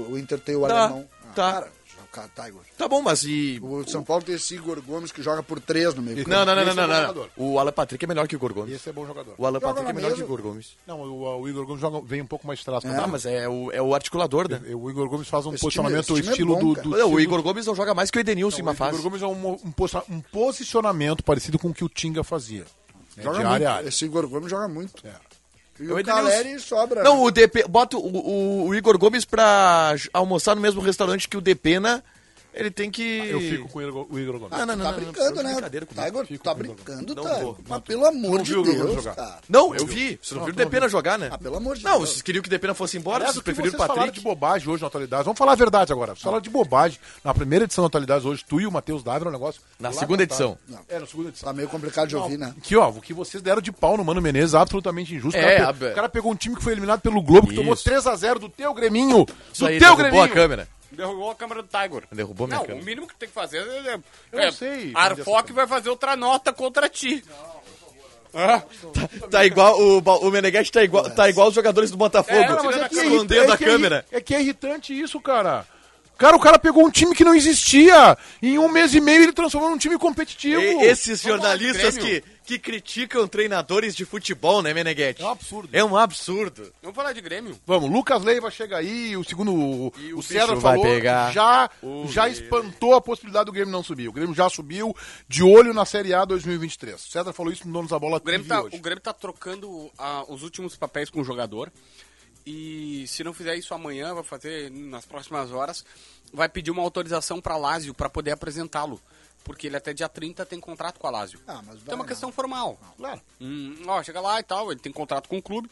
o 0.09 0.17
Inter 0.19 0.39
tem 0.39 0.55
o 0.55 0.67
Tá, 0.67 0.83
alemão. 0.83 1.07
Ah, 1.23 1.27
tá. 1.33 1.51
Cara, 1.53 1.71
tá, 2.11 2.27
tá. 2.27 2.49
Tá 2.77 2.87
bom, 2.87 3.01
mas 3.01 3.23
e 3.23 3.59
O 3.61 3.87
São 3.87 4.03
Paulo 4.03 4.23
tem 4.23 4.35
esse 4.35 4.55
Igor 4.55 4.81
Gomes 4.81 5.11
que 5.11 5.21
joga 5.21 5.41
por 5.43 5.59
três 5.59 5.93
no 5.95 6.01
meio. 6.01 6.17
campo. 6.17 6.29
Não, 6.29 6.45
não, 6.45 6.55
não, 6.55 6.73
não, 6.75 6.83
é 6.93 7.13
não. 7.13 7.27
O 7.37 7.59
Alan 7.59 7.71
Patrick 7.71 8.03
é 8.03 8.07
melhor 8.07 8.27
que 8.27 8.35
o 8.35 8.37
Igor 8.37 8.53
Gomes. 8.53 8.73
Esse 8.75 8.89
é 8.89 8.93
bom 8.93 9.05
jogador. 9.05 9.35
O 9.37 9.45
Alan 9.45 9.59
Joga 9.59 9.67
Patrick 9.73 9.89
é 9.89 9.93
melhor 9.93 10.13
que 10.13 10.21
o 10.21 10.25
Igor 10.25 10.41
Gomes. 10.41 10.77
Não, 10.87 10.99
o, 11.01 11.41
o 11.41 11.49
Igor 11.49 11.65
Gomes 11.65 11.81
joga, 11.81 12.01
vem 12.05 12.21
um 12.21 12.25
pouco 12.25 12.45
mais 12.47 12.59
atrás. 12.61 12.83
pra 12.83 12.93
É. 12.93 12.97
Ah, 12.97 13.07
mas 13.07 13.25
é 13.25 13.47
o, 13.47 13.71
é 13.71 13.81
o 13.81 13.93
articulador, 13.93 14.49
né? 14.49 14.59
O 14.75 14.89
Igor 14.89 15.07
Gomes 15.09 15.27
faz 15.27 15.45
um 15.45 15.53
Esse 15.53 15.61
posicionamento 15.61 16.05
time- 16.13 16.19
é 16.27 16.31
estilo 16.31 16.55
bom, 16.57 16.73
do, 16.73 16.89
Não, 16.97 17.11
o 17.13 17.19
Igor 17.19 17.41
Gomes 17.41 17.65
não 17.65 17.75
joga 17.75 17.93
mais 17.93 18.09
que 18.11 18.17
o 18.17 18.21
Edenilson 18.21 18.59
em 18.59 18.61
uma 18.61 18.71
o 18.71 18.75
fase. 18.75 18.97
Igor 18.97 19.03
Gomes 19.11 19.21
é 19.21 19.27
um, 19.27 19.51
um 19.65 19.71
posi- 19.71 20.01
um 20.09 20.19
posicionamento 20.21 21.23
parecido 21.23 21.57
com 21.59 21.69
o 21.69 21.73
que 21.73 21.83
o 21.83 21.89
Tinga 21.89 22.23
fazia. 22.23 22.65
né, 23.15 23.23
Joga 23.23 23.37
de 23.37 23.43
muito. 23.43 23.53
área 23.53 23.69
a 23.69 23.73
área. 23.75 23.87
Esse 23.87 24.05
Igor 24.05 24.27
Gomes 24.27 24.49
joga 24.49 24.67
muito. 24.67 25.05
É. 25.05 25.11
E 25.79 25.91
O 25.91 25.97
o 25.97 26.03
Caleri 26.03 26.59
sobra. 26.59 27.03
Não, 27.03 27.15
né? 27.15 27.21
o 27.23 27.31
DP. 27.31 27.65
Bota 27.67 27.97
o, 27.97 28.01
o, 28.01 28.67
o 28.67 28.75
Igor 28.75 28.97
Gomes 28.97 29.23
pra 29.23 29.95
almoçar 30.13 30.55
no 30.55 30.61
mesmo 30.61 30.81
restaurante 30.81 31.27
que 31.27 31.37
o 31.37 31.41
Depena. 31.41 32.03
Ele 32.59 32.69
tem 32.71 32.91
que. 32.91 33.01
Eu 33.29 33.39
fico 33.39 33.69
com 33.69 33.79
o 33.79 33.81
Igor, 33.81 34.07
o 34.09 34.19
Igor 34.19 34.39
Gomes. 34.39 34.53
Ah, 34.59 34.65
não, 34.65 34.75
não, 34.75 34.83
tá 34.85 34.91
não, 34.91 34.97
não, 34.99 35.05
brincando, 35.11 35.35
não, 35.43 35.61
né? 35.61 35.69
Tá, 35.95 36.07
Igor, 36.07 36.25
Fico 36.25 36.43
tá 36.43 36.53
brincando, 36.53 37.15
Não 37.15 37.23
tá? 37.23 37.33
vou, 37.35 37.57
Mas 37.67 37.79
pelo 37.81 38.05
amor 38.05 38.35
Não 38.37 38.43
de 38.43 38.51
viu 38.51 38.61
o 38.61 38.63
Igor 38.63 38.75
Gomes 38.75 38.91
Deus, 38.91 39.03
jogar? 39.03 39.15
cara. 39.15 39.39
Não, 39.47 39.73
eu 39.75 39.85
vi. 39.85 40.19
Vocês 40.21 40.37
não 40.37 40.45
viram 40.45 40.53
o 40.53 40.57
Depena 40.57 40.89
jogar, 40.89 41.17
né? 41.17 41.29
Ah, 41.31 41.37
pelo 41.37 41.55
amor 41.55 41.77
de 41.77 41.83
Não, 41.83 41.97
Deus. 41.97 42.09
vocês 42.09 42.21
queriam 42.21 42.41
que 42.41 42.47
o 42.47 42.51
Depena 42.51 42.73
fosse 42.73 42.97
embora, 42.97 43.17
Aliás, 43.17 43.33
vocês 43.35 43.37
o 43.37 43.41
que 43.41 43.45
preferiram 43.45 43.71
vocês 43.71 43.83
o 43.83 43.87
falaram 43.87 44.07
Patrick. 44.07 44.19
de 44.19 44.23
bobagem 44.23 44.69
hoje 44.69 44.81
na 44.81 44.87
atualidade. 44.87 45.23
Vamos 45.23 45.37
falar 45.37 45.51
a 45.53 45.55
verdade 45.55 45.93
agora. 45.93 46.11
Vocês 46.13 46.21
falaram 46.23 46.41
de 46.41 46.49
bobagem. 46.49 46.99
Na 47.23 47.33
primeira 47.33 47.65
edição 47.65 47.83
da 47.83 47.87
atualidade 47.87 48.27
hoje, 48.27 48.43
tu 48.47 48.59
e 48.59 48.67
o 48.67 48.71
Matheus 48.71 49.03
Dávila, 49.03 49.27
é 49.27 49.29
um 49.29 49.33
negócio. 49.33 49.61
Na 49.79 49.91
segunda 49.93 50.23
edição. 50.23 50.57
É, 50.89 50.99
na 50.99 51.05
segunda 51.07 51.29
edição. 51.29 51.47
Tá 51.47 51.53
meio 51.53 51.69
complicado 51.69 52.07
de 52.09 52.15
ouvir, 52.15 52.37
né? 52.37 52.53
Aqui, 52.57 52.75
ó, 52.75 52.89
o 52.89 53.01
que 53.01 53.13
vocês 53.13 53.41
deram 53.41 53.61
de 53.61 53.71
pau 53.71 53.95
no 53.95 54.03
Mano 54.03 54.21
Menezes, 54.21 54.53
absolutamente 54.55 55.15
injusto. 55.15 55.39
O 55.39 55.41
É, 55.41 55.57
cara, 55.59 55.71
o 55.91 55.95
cara 55.95 56.09
pegou 56.09 56.31
um 56.31 56.35
time 56.35 56.55
que 56.55 56.63
foi 56.63 56.73
eliminado 56.73 56.99
pelo 56.99 57.21
Globo, 57.21 57.47
que 57.47 57.55
tomou 57.55 57.73
Isso. 57.73 57.83
3x0 57.89 58.39
do 58.39 58.49
teu 58.49 58.73
Greminho. 58.73 59.25
Do 59.25 59.67
teu 59.79 59.95
Greminho. 59.95 60.23
a 60.23 60.27
câmera. 60.29 60.67
Derrubou 60.91 61.29
a 61.31 61.35
câmera 61.35 61.61
do 61.61 61.67
Tiger. 61.67 62.03
Derrubou 62.11 62.47
minha 62.47 62.57
não, 62.59 62.65
câmera. 62.65 62.83
o 62.83 62.85
mínimo 62.85 63.07
que 63.07 63.15
tem 63.15 63.29
que 63.29 63.35
fazer 63.35 63.57
é... 63.59 63.93
é 63.93 63.99
Eu 64.31 64.39
é, 64.39 64.51
sei, 64.51 64.91
Arfoc 64.95 65.49
vai 65.51 65.67
fazer 65.67 65.89
outra 65.89 66.15
nota 66.15 66.51
contra 66.51 66.89
ti. 66.89 67.23
Ah, 68.33 68.61
Tá 69.31 69.43
igual, 69.43 69.79
o, 69.79 69.97
o 69.99 70.31
Meneghetti 70.31 70.71
tá 70.71 70.83
igual, 70.83 71.09
tá 71.09 71.27
igual 71.29 71.47
os 71.47 71.55
jogadores 71.55 71.89
do 71.89 71.97
Botafogo. 71.97 72.37
É, 72.37 72.45
Cara, 72.47 72.61
mas 72.63 72.77
é 72.77 72.81
é, 72.81 72.85
escondendo 72.87 73.49
é 73.49 73.51
a 73.51 73.53
é 73.53 73.57
câmera. 73.57 74.05
irri- 74.07 74.17
É 74.17 74.21
que 74.21 74.35
é 74.35 74.41
irritante 74.41 74.99
isso, 74.99 75.19
cara. 75.19 75.65
Cara, 76.19 76.35
o 76.35 76.39
cara 76.39 76.59
pegou 76.59 76.85
um 76.85 76.91
time 76.91 77.15
que 77.15 77.23
não 77.23 77.33
existia. 77.33 78.17
E 78.41 78.49
em 78.49 78.59
um 78.59 78.67
mês 78.69 78.93
e 78.93 78.99
meio 78.99 79.23
ele 79.23 79.31
transformou 79.33 79.69
num 79.69 79.77
time 79.77 79.97
competitivo. 79.97 80.61
E- 80.61 80.83
esses 80.85 81.21
jornalistas 81.21 81.97
que, 81.97 82.21
que 82.45 82.59
criticam 82.59 83.25
treinadores 83.25 83.95
de 83.95 84.03
futebol, 84.03 84.61
né, 84.61 84.73
Meneghetti? 84.73 85.21
É 85.21 85.25
um 85.25 85.29
absurdo. 85.29 85.69
É 85.71 85.83
um 85.83 85.95
absurdo. 85.97 86.73
vamos 86.83 86.95
falar 86.95 87.13
de 87.13 87.21
Grêmio. 87.21 87.57
Vamos, 87.65 87.89
Lucas 87.89 88.21
Leiva 88.21 88.51
chega 88.51 88.77
aí, 88.77 89.15
o 89.15 89.23
segundo, 89.23 89.53
o, 89.55 89.93
E 89.97 90.13
o, 90.13 90.19
o 90.19 90.21
César 90.21 90.57
falou, 90.57 90.83
pegar. 90.83 91.31
já, 91.31 91.69
O 91.81 92.05
já 92.07 92.23
Grêmio. 92.27 92.43
espantou 92.43 92.95
a 92.95 93.01
possibilidade 93.01 93.45
do 93.45 93.53
Grêmio 93.53 93.71
não 93.71 93.81
subir. 93.81 94.09
O 94.09 94.13
Grêmio 94.13 94.35
já 94.35 94.49
subiu 94.49 94.93
de 95.27 95.41
olho 95.41 95.73
na 95.73 95.85
Série 95.85 96.13
A 96.13 96.25
2023. 96.25 96.95
O 96.95 97.09
César 97.09 97.31
falou 97.31 97.51
isso 97.53 97.65
no 97.65 97.71
Donos 97.71 97.91
da 97.91 97.97
Bola 97.97 98.17
O 98.17 98.19
Grêmio 98.19 98.45
TV 98.45 98.55
tá, 98.59 98.61
hoje. 98.67 98.75
o 98.75 98.79
Grêmio 98.81 99.01
tá 99.01 99.13
trocando 99.13 99.89
ah, 99.97 100.25
os 100.27 100.43
últimos 100.43 100.75
papéis 100.75 101.09
com 101.09 101.21
o 101.21 101.23
jogador. 101.23 101.71
E 102.49 103.07
se 103.07 103.23
não 103.23 103.33
fizer 103.33 103.55
isso 103.55 103.73
amanhã, 103.73 104.13
vai 104.13 104.23
fazer 104.23 104.69
nas 104.71 105.05
próximas 105.05 105.51
horas, 105.51 105.85
vai 106.33 106.49
pedir 106.49 106.71
uma 106.71 106.81
autorização 106.81 107.39
para 107.41 107.57
Lázio 107.57 107.93
para 107.93 108.09
poder 108.09 108.31
apresentá-lo. 108.31 108.99
Porque 109.43 109.67
ele 109.67 109.77
até 109.77 109.93
dia 109.93 110.09
30 110.09 110.45
tem 110.45 110.59
contrato 110.59 110.99
com 110.99 111.07
a 111.07 111.09
Lazio. 111.09 111.39
Ah, 111.47 111.61
mas 111.65 111.77
Então 111.81 111.93
é 111.93 111.95
uma 111.95 112.03
não. 112.03 112.05
questão 112.09 112.31
formal. 112.31 112.77
Claro. 112.97 113.21
Hum, 113.39 113.77
ó, 113.87 114.03
chega 114.03 114.19
lá 114.19 114.39
e 114.39 114.43
tal, 114.43 114.71
ele 114.71 114.79
tem 114.79 114.91
contrato 114.91 115.29
com 115.29 115.37
o 115.37 115.41
clube. 115.41 115.69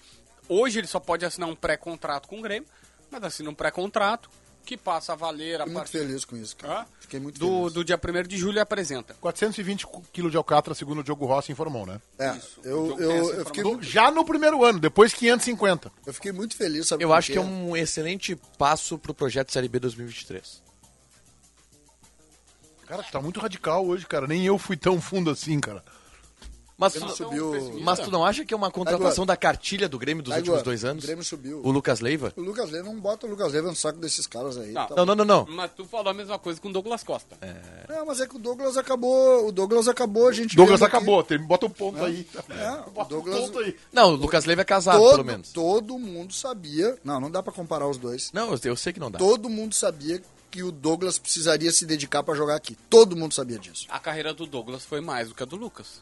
Hoje 0.48 0.80
ele 0.80 0.88
só 0.88 1.00
pode 1.00 1.26
assinar 1.26 1.50
um 1.50 1.56
pré-contrato 1.56 2.28
com 2.28 2.40
o 2.40 2.42
Grêmio, 2.42 2.68
mas 3.12 3.22
assina 3.24 3.50
um 3.50 3.54
pré-contrato 3.54 4.30
que 4.68 4.76
passa 4.76 5.14
a 5.14 5.16
valer 5.16 5.62
a 5.62 5.64
Fiquei 5.64 5.74
muito 5.74 5.90
feliz 5.90 6.26
com 6.26 6.36
isso, 6.36 6.58
cara. 6.58 6.82
Hã? 6.82 6.86
Fiquei 7.00 7.20
muito 7.22 7.40
do, 7.40 7.48
feliz. 7.48 7.74
do 7.74 7.86
dia 7.86 7.98
1 7.98 8.28
de 8.28 8.38
julho 8.38 8.58
e 8.58 8.60
apresenta. 8.60 9.16
420 9.22 9.88
quilos 10.12 10.30
de 10.30 10.38
alcatra, 10.38 10.76
segundo 10.76 11.00
o 11.00 11.04
Diogo 11.04 11.26
Rossi 11.26 11.54
informou, 11.54 11.86
né? 11.86 12.02
É, 12.20 12.36
Isso. 12.36 12.60
eu, 12.66 13.00
eu, 13.00 13.34
eu, 13.34 13.46
fiquei, 13.46 13.64
muito- 13.64 13.84
já 13.86 14.12
no 14.12 14.26
primeiro 14.26 14.66
ano, 14.66 14.78
depois 14.78 15.14
550. 15.14 15.90
eu 16.06 16.14
fiquei 16.14 16.34
muito 16.34 16.58
feliz, 16.58 16.90
sabe 16.90 17.02
Eu 17.04 17.14
acho 17.14 17.32
que 17.32 17.38
é 17.38 17.42
um 17.42 17.78
excelente 17.78 18.36
passo 18.58 18.98
pro 18.98 19.14
projeto 19.14 19.54
Série 19.54 19.70
B 19.70 19.80
2023. 19.80 20.62
Cara, 22.88 23.04
tu 23.04 23.12
tá 23.12 23.22
muito 23.22 23.40
radical 23.40 23.86
hoje, 23.86 24.06
cara. 24.06 24.28
Nem 24.28 24.46
eu 24.46 24.58
fui 24.58 24.76
tão 24.76 25.00
fundo 25.00 25.30
assim, 25.30 25.60
cara. 25.60 25.84
Mas 26.78 26.94
tu, 26.94 27.10
subiu... 27.10 27.80
mas 27.82 27.98
tu 28.00 28.12
não 28.12 28.24
acha 28.24 28.46
que 28.46 28.54
é 28.54 28.58
uma 28.58 28.70
contratação 28.70 29.26
da 29.26 29.36
cartilha 29.36 29.90
do 29.90 29.98
Grêmio 29.98 30.22
dos 30.22 30.32
Agora, 30.32 30.42
últimos 30.44 30.64
dois 30.64 30.86
anos? 30.86 31.04
O 31.04 31.08
Grêmio 31.08 31.24
subiu. 31.26 31.60
O 31.64 31.72
Lucas 31.72 32.00
Leiva? 32.02 32.32
O 32.36 32.42
Lucas 32.42 32.70
Leiva 32.70 32.88
não 32.88 33.00
bota 33.00 33.26
o 33.26 33.30
Lucas 33.32 33.52
Leiva 33.52 33.68
no 33.70 33.76
saco 33.76 33.98
desses 33.98 34.28
caras 34.28 34.58
aí. 34.58 34.74
Não. 34.74 34.86
tá 34.86 34.96
Não, 34.96 35.06
não, 35.08 35.16
não, 35.16 35.26
não. 35.26 35.46
Mas 35.50 35.72
tu 35.76 35.86
falou 35.86 36.12
a 36.12 36.14
mesma 36.14 36.38
coisa 36.38 36.62
com 36.62 36.70
o 36.70 36.72
Douglas 36.74 37.04
Costa. 37.04 37.36
Não, 37.90 38.06
mas 38.06 38.22
é 38.22 38.28
que 38.28 38.36
o 38.36 38.40
Douglas 38.40 38.78
acabou. 38.78 39.48
O 39.48 39.52
Douglas 39.52 39.88
acabou, 39.88 40.28
a 40.28 40.32
gente. 40.32 40.56
Douglas 40.56 40.84
acabou, 40.84 41.24
tem- 41.24 41.40
bota 41.40 41.66
um 41.66 41.70
ponto 41.72 42.04
aí. 42.06 42.28
É, 42.50 42.72
o 42.88 42.92
Bota 42.92 43.16
um 43.16 43.18
Douglas. 43.18 43.40
ponto 43.40 43.60
aí. 43.60 43.76
Não, 43.92 44.12
o 44.12 44.16
Lucas 44.16 44.46
Leiva 44.46 44.62
é 44.62 44.66
casado, 44.66 45.00
Todo, 45.00 45.12
pelo 45.14 45.26
menos. 45.26 45.52
todo 45.52 45.98
mundo 45.98 46.32
sabia. 46.32 46.96
Não, 47.04 47.20
não 47.20 47.32
dá 47.32 47.42
pra 47.42 47.52
comparar 47.52 47.88
os 47.88 47.98
dois. 47.98 48.32
Não, 48.32 48.52
eu, 48.52 48.60
eu 48.66 48.76
sei 48.76 48.94
que 48.94 49.00
não 49.00 49.10
dá. 49.10 49.18
Todo 49.18 49.50
mundo 49.50 49.74
sabia 49.74 50.22
que 50.52 50.62
o 50.64 50.72
Douglas 50.72 51.18
precisaria 51.18 51.72
se 51.72 51.86
dedicar 51.86 52.22
pra 52.24 52.36
jogar 52.36 52.56
aqui. 52.56 52.78
Todo 52.90 53.16
mundo 53.16 53.34
sabia 53.34 53.58
disso. 53.58 53.86
A 53.90 54.00
carreira 54.00 54.34
do 54.34 54.46
Douglas 54.46 54.86
foi 54.86 55.02
mais 55.02 55.30
do 55.30 55.36
que 55.36 55.42
a 55.44 55.46
do 55.46 55.56
Lucas. 55.56 56.02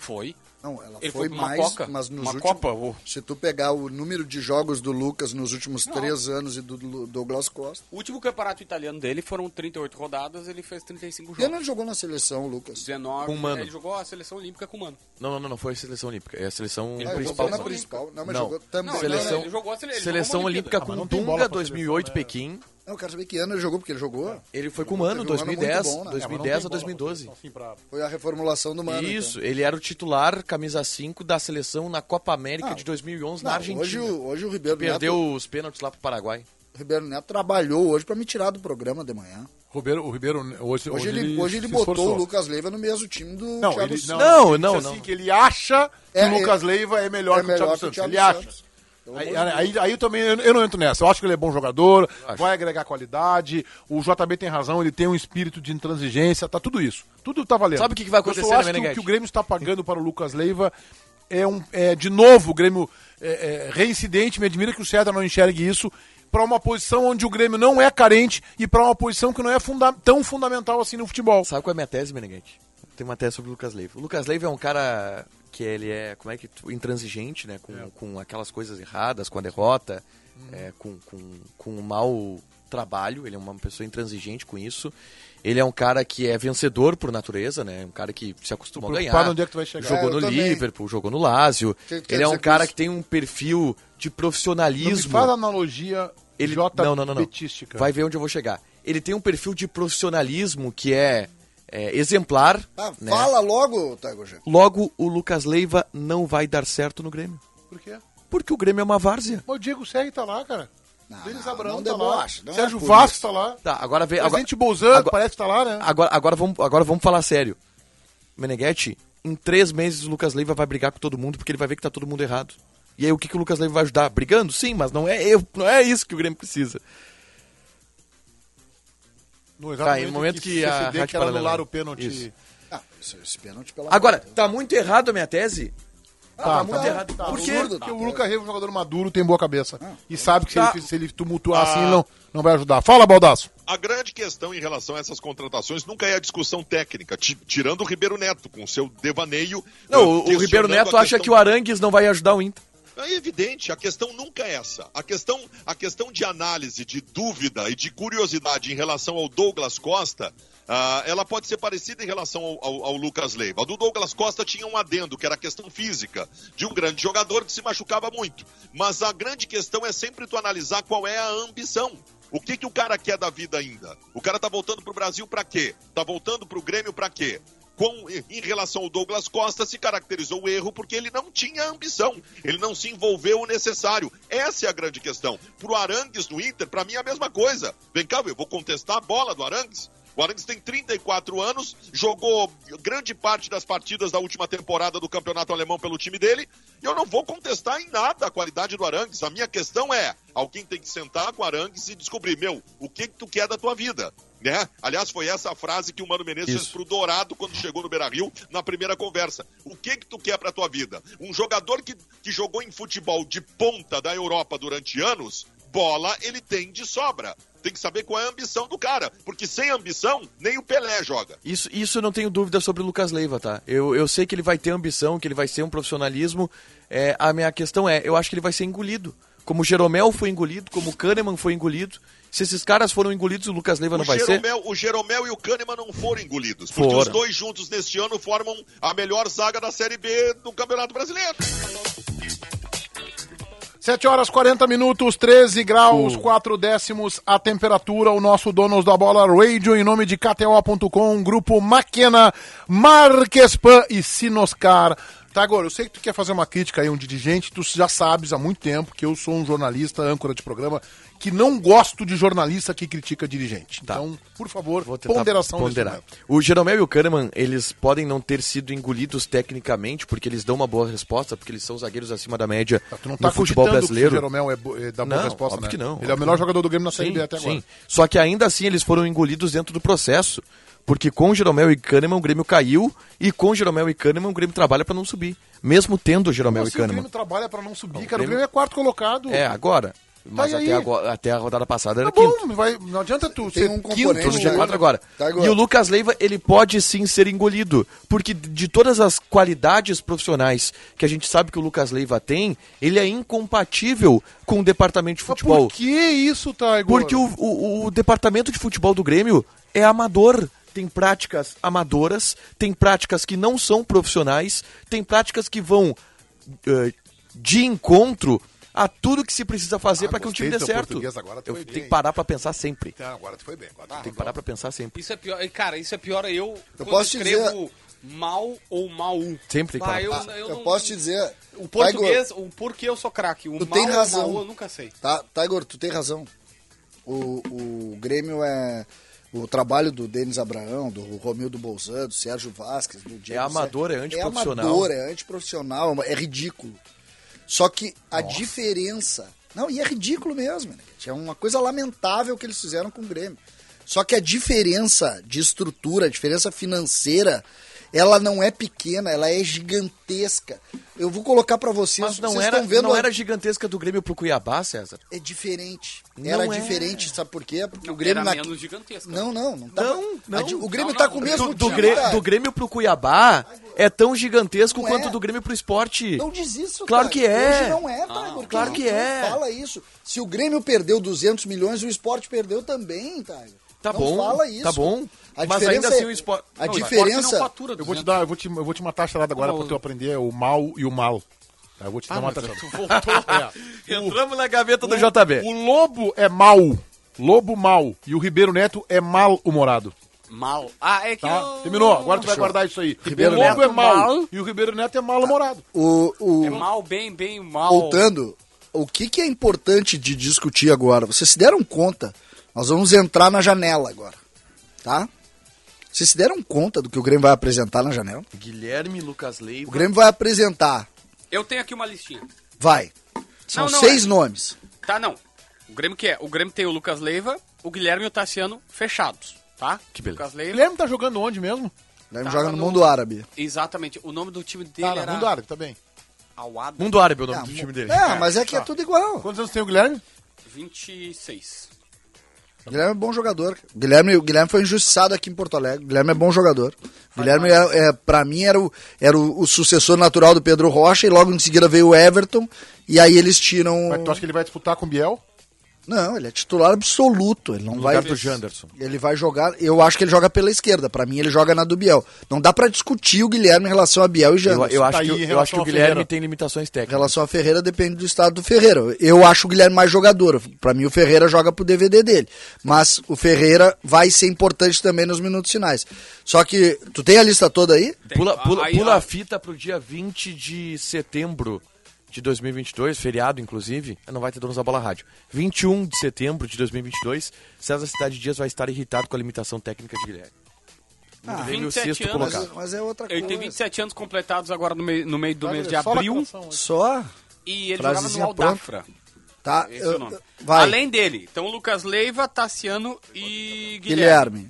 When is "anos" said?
6.28-6.58, 191.40-191.74, 215.00-215.46, 439.38-439.50, 492.10-492.20, 493.82-493.94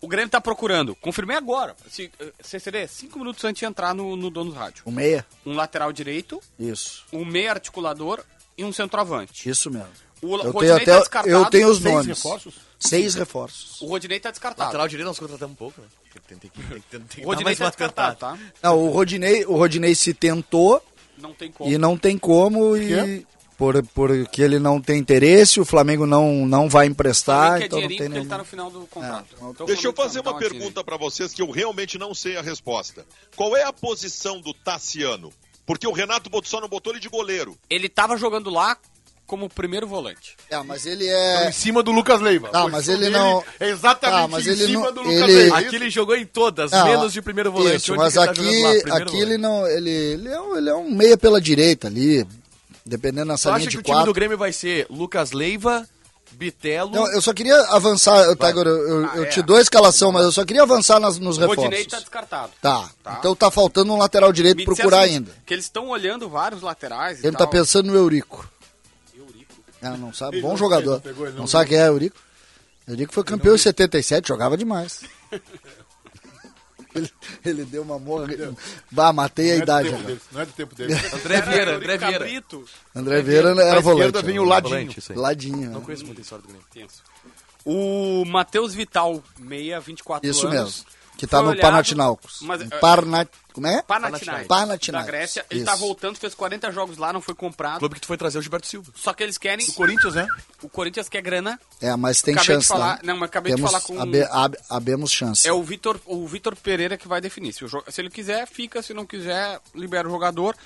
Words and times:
O 0.00 0.08
Grêmio 0.08 0.30
tá 0.30 0.40
procurando. 0.40 0.94
Confirmei 0.96 1.36
agora. 1.36 1.76
Se, 1.88 2.10
eh, 2.18 2.32
CCD, 2.40 2.88
cinco 2.88 3.18
minutos 3.18 3.44
antes 3.44 3.60
de 3.60 3.66
entrar 3.66 3.94
no, 3.94 4.16
no 4.16 4.30
Donos 4.30 4.54
Rádio. 4.54 4.82
O 4.86 4.90
meia? 4.90 5.26
Um 5.44 5.54
lateral 5.54 5.92
direito, 5.92 6.40
Isso. 6.58 7.04
um 7.12 7.24
meio 7.24 7.50
articulador 7.50 8.24
e 8.56 8.64
um 8.64 8.72
centroavante. 8.72 9.48
Isso 9.48 9.70
mesmo. 9.70 9.88
O 10.22 10.36
Eu 10.36 10.50
Rodinei 10.52 10.60
tenho, 10.62 10.74
até, 10.76 10.84
tá 10.92 10.98
descartado. 11.00 11.34
eu 11.34 11.44
tenho 11.46 11.68
os 11.68 11.78
Seis 11.78 11.94
nomes. 11.94 12.06
reforços? 12.06 12.54
Seis 12.78 13.14
reforços. 13.14 13.80
O 13.82 13.86
Rodinei 13.86 14.20
tá 14.20 14.30
descartado. 14.30 14.66
Lateral 14.68 14.88
direito 14.88 15.06
nós 15.08 15.18
contratamos 15.18 15.52
um 15.52 15.56
pouco, 15.56 15.80
né? 15.80 15.86
Tem, 16.26 16.38
tem 16.38 16.50
que, 16.50 16.62
tem, 16.62 16.80
tem, 16.90 17.00
tem 17.00 17.24
O 17.24 17.28
Rodinei 17.28 17.54
tá 17.56 17.66
descartado, 17.68 18.16
tá? 18.16 18.38
Não, 18.62 18.78
o 18.78 18.90
Rodinei, 18.90 19.44
o 19.46 19.56
Rodinei 19.56 19.94
se 19.94 20.12
tentou 20.12 20.82
Não 21.18 21.32
tem 21.32 21.50
como. 21.52 21.70
e 21.70 21.78
não 21.78 21.96
tem 21.96 22.18
como. 22.18 22.76
E... 22.76 22.86
quê? 22.88 23.26
Por, 23.60 23.82
porque 23.94 24.40
ele 24.40 24.58
não 24.58 24.80
tem 24.80 24.98
interesse, 24.98 25.60
o 25.60 25.66
Flamengo 25.66 26.06
não, 26.06 26.46
não 26.46 26.66
vai 26.66 26.86
emprestar, 26.86 27.60
então 27.60 27.78
não 27.78 27.88
tem 27.88 28.08
nenhum... 28.08 28.16
ele 28.22 28.26
tá 28.26 28.38
no 28.38 28.44
final 28.46 28.70
do 28.70 28.86
contrato. 28.86 29.36
É, 29.38 29.50
então, 29.50 29.66
Deixa 29.66 29.86
eu 29.86 29.92
fazer 29.92 30.20
uma 30.20 30.38
pergunta 30.38 30.82
para 30.82 30.96
vocês 30.96 31.34
que 31.34 31.42
eu 31.42 31.50
realmente 31.50 31.98
não 31.98 32.14
sei 32.14 32.38
a 32.38 32.40
resposta. 32.40 33.04
Qual 33.36 33.54
é 33.54 33.62
a 33.62 33.72
posição 33.72 34.40
do 34.40 34.54
Tassiano? 34.54 35.30
Porque 35.66 35.86
o 35.86 35.92
Renato 35.92 36.30
só 36.44 36.58
não 36.58 36.68
botou 36.68 36.90
ele 36.90 37.00
de 37.00 37.10
goleiro. 37.10 37.54
Ele 37.68 37.86
tava 37.86 38.16
jogando 38.16 38.48
lá 38.48 38.78
como 39.26 39.46
primeiro 39.46 39.86
volante. 39.86 40.36
É, 40.48 40.56
mas 40.62 40.86
ele 40.86 41.06
é. 41.06 41.34
Então, 41.36 41.48
em 41.50 41.52
cima 41.52 41.82
do 41.82 41.92
Lucas 41.92 42.18
Leiva. 42.22 42.48
Ah, 42.54 42.66
mas 42.66 42.88
ele 42.88 43.10
não. 43.10 43.44
É 43.60 43.68
exatamente 43.68 44.24
ah, 44.24 44.26
mas 44.26 44.46
em 44.46 44.50
ele 44.50 44.66
cima 44.68 44.86
não... 44.86 44.92
do 44.94 45.02
Lucas 45.02 45.22
ele... 45.22 45.32
Leiva. 45.34 45.58
Aqui 45.58 45.76
ele 45.76 45.90
jogou 45.90 46.16
em 46.16 46.24
todas, 46.24 46.72
ah, 46.72 46.84
menos 46.84 47.12
de 47.12 47.20
primeiro 47.20 47.52
volante. 47.52 47.76
Isso, 47.76 47.94
mas 47.94 48.14
tá 48.14 48.24
aqui, 48.24 48.82
tá 48.86 48.96
aqui 48.96 49.20
ele 49.20 49.36
não. 49.36 49.66
Ele, 49.66 49.90
ele, 49.90 50.28
é 50.28 50.40
um, 50.40 50.56
ele 50.56 50.70
é 50.70 50.74
um 50.74 50.90
meia 50.90 51.18
pela 51.18 51.40
direita 51.40 51.88
ali. 51.88 52.26
Dependendo 52.84 53.26
nessa 53.26 53.50
linha 53.56 53.68
de 53.68 53.76
quatro. 53.76 53.82
que 53.82 53.90
o 53.90 53.94
time 53.94 54.04
do 54.06 54.14
Grêmio 54.14 54.38
vai 54.38 54.52
ser 54.52 54.86
Lucas 54.88 55.32
Leiva, 55.32 55.86
Bitelo. 56.32 56.90
Não, 56.92 57.12
eu 57.12 57.20
só 57.20 57.32
queria 57.32 57.60
avançar, 57.68 58.24
Tiger, 58.36 58.66
eu, 58.66 58.88
eu, 58.88 59.06
ah, 59.06 59.16
eu 59.16 59.24
é. 59.24 59.26
te 59.26 59.42
dou 59.42 59.56
a 59.56 59.60
escalação, 59.60 60.12
mas 60.12 60.24
eu 60.24 60.32
só 60.32 60.44
queria 60.44 60.62
avançar 60.62 60.98
nas, 61.00 61.18
nos 61.18 61.36
reforços. 61.36 61.64
O 61.64 61.66
Rodinei 61.66 61.84
tá 61.84 61.98
descartado. 61.98 62.52
Tá. 62.60 62.90
tá. 63.02 63.16
Então 63.18 63.34
tá 63.34 63.50
faltando 63.50 63.92
um 63.92 63.98
lateral 63.98 64.32
direito 64.32 64.58
Me 64.58 64.64
procurar 64.64 65.02
assim, 65.02 65.14
ainda. 65.14 65.32
Que 65.44 65.54
eles 65.54 65.64
estão 65.64 65.88
olhando 65.88 66.28
vários 66.28 66.62
laterais. 66.62 67.22
Ele 67.22 67.36
tá 67.36 67.46
pensando 67.46 67.86
no 67.86 67.96
Eurico. 67.96 68.48
Ah, 69.82 69.96
não 69.96 70.12
sabe? 70.12 70.36
Ele 70.36 70.42
Bom 70.42 70.50
não 70.50 70.56
jogador. 70.56 71.00
Pegou, 71.00 71.26
não, 71.26 71.38
não 71.40 71.46
sabe 71.46 71.70
quem 71.70 71.78
é 71.78 71.86
Eurico? 71.86 72.16
Eurico 72.86 73.12
foi 73.12 73.24
campeão 73.24 73.54
em 73.54 73.58
77, 73.58 74.28
jogava 74.28 74.56
demais. 74.56 75.02
ele, 76.94 77.10
ele, 77.44 77.64
deu 77.64 77.82
uma 77.82 77.98
morra. 77.98 78.26
Bah, 78.90 79.12
matei 79.12 79.46
não 79.46 79.52
a 79.52 79.56
é 79.56 79.58
idade. 79.62 79.90
Dele, 79.90 80.20
não 80.32 80.40
é 80.40 80.46
do 80.46 80.52
tempo 80.52 80.74
dele. 80.74 80.94
André 81.14 81.40
Vieira, 81.42 81.76
André 81.76 81.98
Vieira. 81.98 82.26
André 82.94 83.22
Vieira 83.22 83.48
era 83.50 83.80
volante. 83.80 84.06
esquerda 84.06 84.22
vem 84.22 84.38
o 84.38 84.44
Ladinho. 84.44 84.94
Ladinho. 85.14 85.70
Não 85.70 85.80
conheço 85.80 86.04
muita 86.06 86.20
história 86.20 86.44
do 86.44 86.48
Grêmio. 86.48 86.88
O 87.64 88.24
Matheus 88.24 88.74
Vital, 88.74 89.22
meia, 89.38 89.80
24 89.80 90.28
Isso 90.28 90.46
anos. 90.46 90.70
Isso 90.70 90.84
mesmo. 90.84 91.00
Que 91.16 91.26
tá 91.26 91.42
no 91.42 91.54
Panathinaikos. 91.56 92.38
Mas, 92.42 92.62
Parna... 92.80 93.28
Como 93.60 93.66
é? 93.66 93.82
Panathinaikos. 93.82 94.46
Panathinaikos. 94.46 95.06
Da 95.06 95.18
Grécia. 95.18 95.46
Ele 95.50 95.64
tá 95.64 95.72
Isso. 95.72 95.80
tá 95.80 95.86
voltando, 95.86 96.16
fez 96.16 96.34
40 96.34 96.72
jogos 96.72 96.96
lá, 96.96 97.12
não 97.12 97.20
foi 97.20 97.34
comprado. 97.34 97.78
Clube 97.78 97.96
que 97.96 98.00
tu 98.00 98.06
foi 98.06 98.16
trazer 98.16 98.38
o 98.38 98.42
Gilberto 98.42 98.66
Silva. 98.66 98.90
Só 98.96 99.12
que 99.12 99.22
eles 99.22 99.36
querem... 99.36 99.66
O 99.66 99.72
Corinthians, 99.74 100.14
né? 100.14 100.26
O 100.62 100.68
Corinthians 100.68 101.10
quer 101.10 101.20
grana. 101.20 101.60
É, 101.78 101.94
mas 101.94 102.22
tem 102.22 102.32
acabei 102.32 102.54
chance, 102.54 102.62
de 102.62 102.68
falar... 102.68 103.00
Não, 103.02 103.16
mas 103.18 103.28
acabei 103.28 103.54
Temos, 103.54 103.70
de 103.70 103.76
falar 103.78 103.84
com... 103.84 104.00
Abe, 104.00 104.22
ab, 104.30 104.56
abemos 104.70 105.10
chance. 105.10 105.46
É 105.46 105.52
o 105.52 105.62
Vitor, 105.62 106.00
o 106.06 106.26
Vitor 106.26 106.56
Pereira 106.56 106.96
que 106.96 107.06
vai 107.06 107.20
definir. 107.20 107.52
Se, 107.52 107.62
o, 107.66 107.68
se 107.68 108.00
ele 108.00 108.08
quiser, 108.08 108.46
fica. 108.46 108.82
Se 108.82 108.94
não 108.94 109.04
quiser, 109.04 109.60
libera 109.74 110.08
o 110.08 110.10
jogador. 110.10 110.56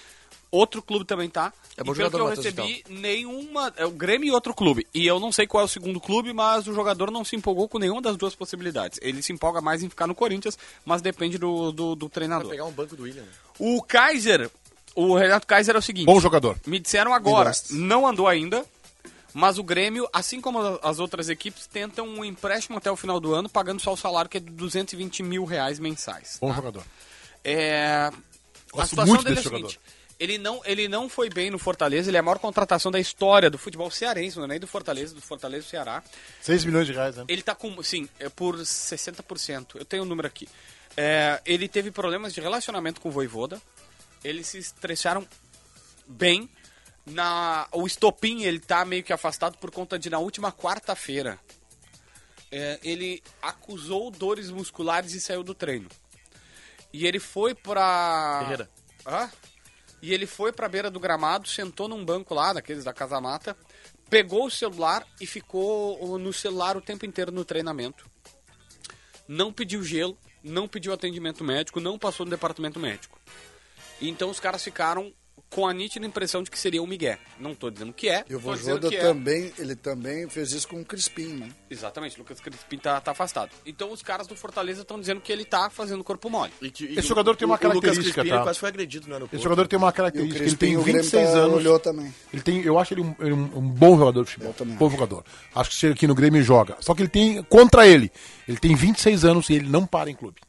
Outro 0.55 0.81
clube 0.81 1.05
também 1.05 1.29
tá. 1.29 1.53
É 1.77 1.83
bom 1.83 1.91
e 1.91 1.97
pelo 1.97 2.11
que 2.11 2.17
eu 2.17 2.27
recebi, 2.29 2.85
nenhuma. 2.89 3.73
É 3.77 3.85
o 3.85 3.91
Grêmio 3.91 4.29
e 4.29 4.31
outro 4.31 4.55
clube. 4.55 4.87
E 4.95 5.05
eu 5.05 5.19
não 5.19 5.33
sei 5.33 5.49
qual 5.49 5.63
é 5.63 5.65
o 5.65 5.69
segundo 5.69 6.01
clube, 6.01 6.33
mas 6.33 6.69
o 6.69 6.73
jogador 6.73 7.11
não 7.11 7.25
se 7.25 7.35
empolgou 7.35 7.69
com 7.69 7.77
nenhuma 7.77 8.01
das 8.01 8.17
duas 8.17 8.37
possibilidades. 8.37 9.01
Ele 9.03 9.21
se 9.21 9.33
empolga 9.33 9.61
mais 9.61 9.83
em 9.83 9.89
ficar 9.89 10.07
no 10.07 10.15
Corinthians, 10.15 10.57
mas 10.85 11.03
depende 11.03 11.39
do, 11.39 11.73
do, 11.73 11.97
do 11.97 12.09
treinador. 12.09 12.47
Vai 12.47 12.57
pegar 12.57 12.69
um 12.69 12.73
banco 12.73 12.95
do 12.95 13.03
William. 13.03 13.25
Né? 13.25 13.29
O 13.59 13.83
Kaiser, 13.83 14.49
o 14.95 15.17
Renato 15.17 15.45
Kaiser 15.45 15.75
é 15.75 15.79
o 15.79 15.83
seguinte. 15.83 16.07
Bom 16.07 16.21
jogador. 16.21 16.57
Me 16.65 16.79
disseram 16.79 17.13
agora, 17.13 17.51
não 17.71 18.07
andou 18.07 18.29
ainda. 18.29 18.65
Mas 19.33 19.59
o 19.59 19.65
Grêmio, 19.65 20.09
assim 20.13 20.41
como 20.41 20.61
as 20.81 21.01
outras 21.01 21.29
equipes, 21.29 21.67
tentam 21.67 22.07
um 22.07 22.25
empréstimo 22.25 22.79
até 22.79 22.89
o 22.93 22.95
final 22.95 23.19
do 23.19 23.35
ano, 23.35 23.49
pagando 23.49 23.81
só 23.81 23.93
o 23.93 23.97
salário 23.97 24.31
que 24.31 24.37
é 24.37 24.41
de 24.41 24.53
220 24.53 25.21
mil 25.25 25.45
reais 25.45 25.81
mensais. 25.81 26.39
Bom 26.41 26.51
tá? 26.51 26.55
jogador. 26.55 26.85
É... 27.43 28.13
a 28.79 28.87
situação 28.87 29.17
dele 29.17 29.35
é 29.35 29.41
a 29.41 29.43
seguinte. 29.43 29.61
Jogador. 29.75 30.04
Ele 30.19 30.39
não, 30.39 30.61
ele 30.65 30.89
não 30.89 31.09
foi 31.09 31.29
bem 31.29 31.51
no 31.51 31.59
Fortaleza, 31.59 32.09
ele 32.09 32.17
é 32.17 32.21
a 32.21 32.23
maior 32.23 32.39
contratação 32.39 32.91
da 32.91 33.01
história 33.01 33.51
do 33.51 33.59
futebol 33.59 33.91
cearense, 33.91 34.37
não 34.37 34.45
é 34.45 34.49
nem 34.49 34.61
do 34.61 34.67
Fortaleza, 34.67 35.15
do 35.15 35.21
Fortaleza 35.21 35.67
do 35.67 35.69
Ceará. 35.69 36.03
6 36.41 36.65
milhões 36.65 36.87
de 36.87 36.93
reais, 36.93 37.17
né? 37.17 37.25
Ele 37.29 37.43
tá 37.43 37.55
com, 37.55 37.83
sim, 37.83 38.09
é 38.19 38.29
por 38.29 38.57
60%. 38.57 39.77
Eu 39.77 39.85
tenho 39.85 40.03
o 40.03 40.07
um 40.07 40.09
número 40.09 40.29
aqui. 40.29 40.49
É, 40.97 41.41
ele 41.45 41.69
teve 41.69 41.91
problemas 41.91 42.33
de 42.33 42.41
relacionamento 42.41 43.01
com 43.01 43.09
o 43.09 43.13
Voivoda. 43.13 43.61
Eles 44.23 44.47
se 44.47 44.59
estrecharam 44.59 45.27
bem. 46.07 46.49
Na, 47.05 47.67
o 47.73 47.87
estopim 47.87 48.45
ele 48.45 48.59
tá 48.59 48.83
meio 48.85 49.03
que 49.03 49.13
afastado 49.13 49.59
por 49.59 49.71
conta 49.71 49.99
de 49.99 50.09
na 50.09 50.19
última 50.19 50.51
quarta-feira 50.51 51.39
é, 52.55 52.79
ele 52.85 53.21
acusou 53.43 54.13
dores 54.13 54.49
musculares 54.49 55.13
e 55.13 55.21
saiu 55.21 55.43
do 55.43 55.55
treino. 55.55 55.89
E 56.93 57.05
ele 57.05 57.19
foi 57.19 57.53
pra. 57.53 58.39
Ferreira. 58.43 58.71
Hã? 59.05 59.29
E 60.05 60.13
ele 60.13 60.27
foi 60.27 60.53
para 60.53 60.67
a 60.67 60.69
beira 60.69 60.91
do 60.91 61.01
gramado, 61.01 61.49
sentou 61.49 61.89
num 61.89 62.05
banco 62.05 62.35
lá, 62.35 62.53
daqueles 62.53 62.85
da 62.85 62.93
Casa 62.93 63.19
Mata, 63.23 63.57
pegou 64.11 64.45
o 64.45 64.51
celular 64.51 65.03
e 65.19 65.27
ficou 65.27 66.19
no 66.19 66.31
celular 66.31 66.77
o 66.77 66.81
tempo 66.83 67.07
inteiro 67.07 67.33
no 67.33 67.43
treinamento. 67.43 68.05
Não 69.27 69.51
pediu 69.51 69.83
gelo, 69.83 70.19
não 70.43 70.69
pediu 70.69 70.93
atendimento 70.93 71.43
médico, 71.43 71.81
não 71.81 71.99
passou 71.99 72.27
no 72.27 72.31
departamento 72.31 72.79
médico. 72.79 73.19
Então 73.99 74.29
os 74.29 74.39
caras 74.39 74.63
ficaram 74.63 75.11
com 75.55 75.69
a 75.69 75.73
nítida 75.73 76.05
impressão 76.05 76.43
de 76.43 76.51
que 76.51 76.59
seria 76.59 76.83
um 76.83 76.87
Miguel. 76.87 77.17
Não 77.39 77.53
estou 77.53 77.71
dizendo 77.71 77.93
que 77.93 78.09
é. 78.09 78.25
E 78.29 78.35
o 78.35 78.41
Vojoda 78.41 78.93
é. 78.93 78.99
também, 78.99 79.53
é. 79.57 79.63
ele 79.63 79.77
também 79.77 80.29
fez 80.29 80.51
isso 80.51 80.67
com 80.67 80.81
o 80.81 80.85
Crispim, 80.85 81.29
né? 81.29 81.49
Exatamente, 81.71 82.17
o 82.17 82.19
Lucas 82.19 82.41
Crispim 82.41 82.77
tá, 82.77 83.01
tá 83.01 83.13
afastado. 83.13 83.53
Então 83.65 83.93
os 83.93 84.03
caras 84.03 84.27
do 84.27 84.35
Fortaleza 84.35 84.83
estão 84.83 84.99
dizendo 84.99 85.21
que 85.21 85.31
ele 85.31 85.45
tá 85.45 85.71
fazendo 85.71 86.03
corpo 86.03 86.29
mole. 86.29 86.53
E 86.61 86.73
que, 86.73 86.87
e 86.87 86.99
Esse 86.99 87.07
jogador 87.07 87.37
tem 87.37 87.47
uma 87.47 87.57
característica, 87.57 88.23
Crispim, 88.23 88.37
tá? 88.37 88.43
quase 88.43 88.59
foi 88.59 88.69
agredido 88.69 89.07
no 89.07 89.13
aeroporto. 89.13 89.37
Esse 89.37 89.45
jogador 89.45 89.69
tem 89.69 89.79
uma 89.79 89.93
característica, 89.93 90.41
Crispim, 90.41 90.73
ele 90.73 90.83
tem 90.83 90.95
26 90.95 91.31
tá, 91.31 91.39
anos. 91.39 91.55
Olhou 91.55 91.79
também. 91.79 92.13
Ele 92.33 92.43
tem, 92.43 92.61
eu 92.63 92.77
acho 92.77 92.93
ele 92.95 93.03
um, 93.03 93.15
ele 93.21 93.33
um, 93.33 93.59
um 93.59 93.69
bom 93.69 93.97
jogador 93.97 94.25
de 94.25 94.31
futebol. 94.31 94.51
Eu 94.51 94.55
também. 94.55 94.75
Bom 94.75 94.91
jogador. 94.91 95.25
Acho 95.55 95.71
que 95.71 95.77
chega 95.77 95.95
aqui 95.95 96.09
no 96.09 96.17
Grêmio 96.17 96.41
e 96.41 96.43
joga. 96.43 96.77
Só 96.81 96.97
que 96.97 97.03
ele 97.03 97.09
tem, 97.09 97.41
contra 97.45 97.87
ele, 97.87 98.11
ele 98.49 98.59
tem 98.59 98.75
26 98.75 99.25
anos 99.25 99.49
e 99.51 99.55
ele 99.55 99.69
não 99.69 99.87
para 99.87 100.11
em 100.11 100.17
clube. 100.17 100.41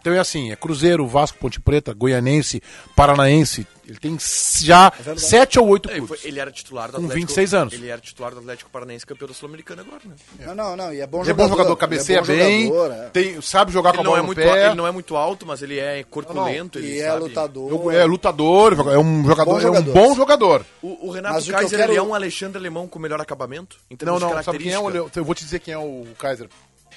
Então 0.00 0.12
é 0.12 0.18
assim, 0.18 0.50
é 0.50 0.56
Cruzeiro, 0.56 1.06
Vasco, 1.06 1.38
Ponte 1.38 1.60
Preta, 1.60 1.92
Goianense, 1.92 2.62
Paranaense. 2.96 3.66
Ele 3.90 3.98
tem 3.98 4.16
já 4.60 4.92
é 5.04 5.16
sete 5.16 5.58
ou 5.58 5.66
oito 5.66 5.88
clubes. 5.88 6.10
Ele, 6.10 6.20
foi, 6.20 6.28
ele 6.28 6.38
era 6.38 6.52
titular 6.52 6.86
do 6.86 6.92
com 6.92 6.98
Atlético. 6.98 7.20
Com 7.20 7.26
26 7.26 7.54
anos. 7.54 7.74
Ele 7.74 7.88
era 7.88 8.00
titular 8.00 8.32
do 8.32 8.38
Atlético 8.38 8.70
Paranaense, 8.70 9.04
campeão 9.04 9.26
da 9.26 9.34
Sul-Americana 9.34 9.82
agora, 9.82 10.00
né? 10.04 10.14
É. 10.38 10.46
Não, 10.46 10.54
não, 10.54 10.76
não. 10.76 10.94
E 10.94 11.00
é 11.00 11.06
bom 11.08 11.24
jogador. 11.24 11.30
É 11.30 11.34
bom 11.34 11.48
jogador, 11.48 11.76
cabeceia 11.76 12.18
é 12.18 12.20
bom 12.20 12.26
bem, 12.28 12.66
jogador, 12.68 12.92
é. 12.92 13.08
tem, 13.08 13.40
sabe 13.40 13.72
jogar 13.72 13.90
ele 13.90 13.96
com 13.96 14.02
a 14.02 14.04
bola 14.04 14.18
é 14.18 14.20
no 14.20 14.26
muito, 14.26 14.38
pé. 14.38 14.66
Ele 14.66 14.74
não 14.76 14.86
é 14.86 14.92
muito 14.92 15.16
alto, 15.16 15.44
mas 15.44 15.60
ele 15.60 15.80
é 15.80 16.04
corpulento. 16.04 16.78
Não, 16.78 16.86
não. 16.86 16.94
e 16.94 17.00
é 17.00 17.08
sabe. 17.08 17.22
lutador. 17.24 17.92
É 17.92 18.04
lutador, 18.04 18.72
é 18.92 18.98
um 18.98 19.24
jogador, 19.24 19.54
bom 19.54 19.60
jogador. 19.60 19.88
é 19.88 19.90
um 19.90 19.92
bom 19.92 20.14
jogador. 20.14 20.66
O, 20.80 21.08
o 21.08 21.10
Renato 21.10 21.34
mas 21.34 21.48
Kaiser 21.48 21.78
quero... 21.80 21.96
é 21.96 22.00
um 22.00 22.14
Alexandre 22.14 22.58
Alemão 22.58 22.86
com 22.86 23.00
melhor 23.00 23.20
acabamento? 23.20 23.76
Não, 24.02 24.20
não, 24.20 24.40
sabe 24.40 24.58
quem 24.58 24.72
é 24.72 24.78
o... 24.78 24.88
Eu 24.88 25.24
vou 25.24 25.34
te 25.34 25.44
dizer 25.44 25.58
quem 25.58 25.74
é 25.74 25.78
o 25.78 26.06
Kaiser. 26.16 26.48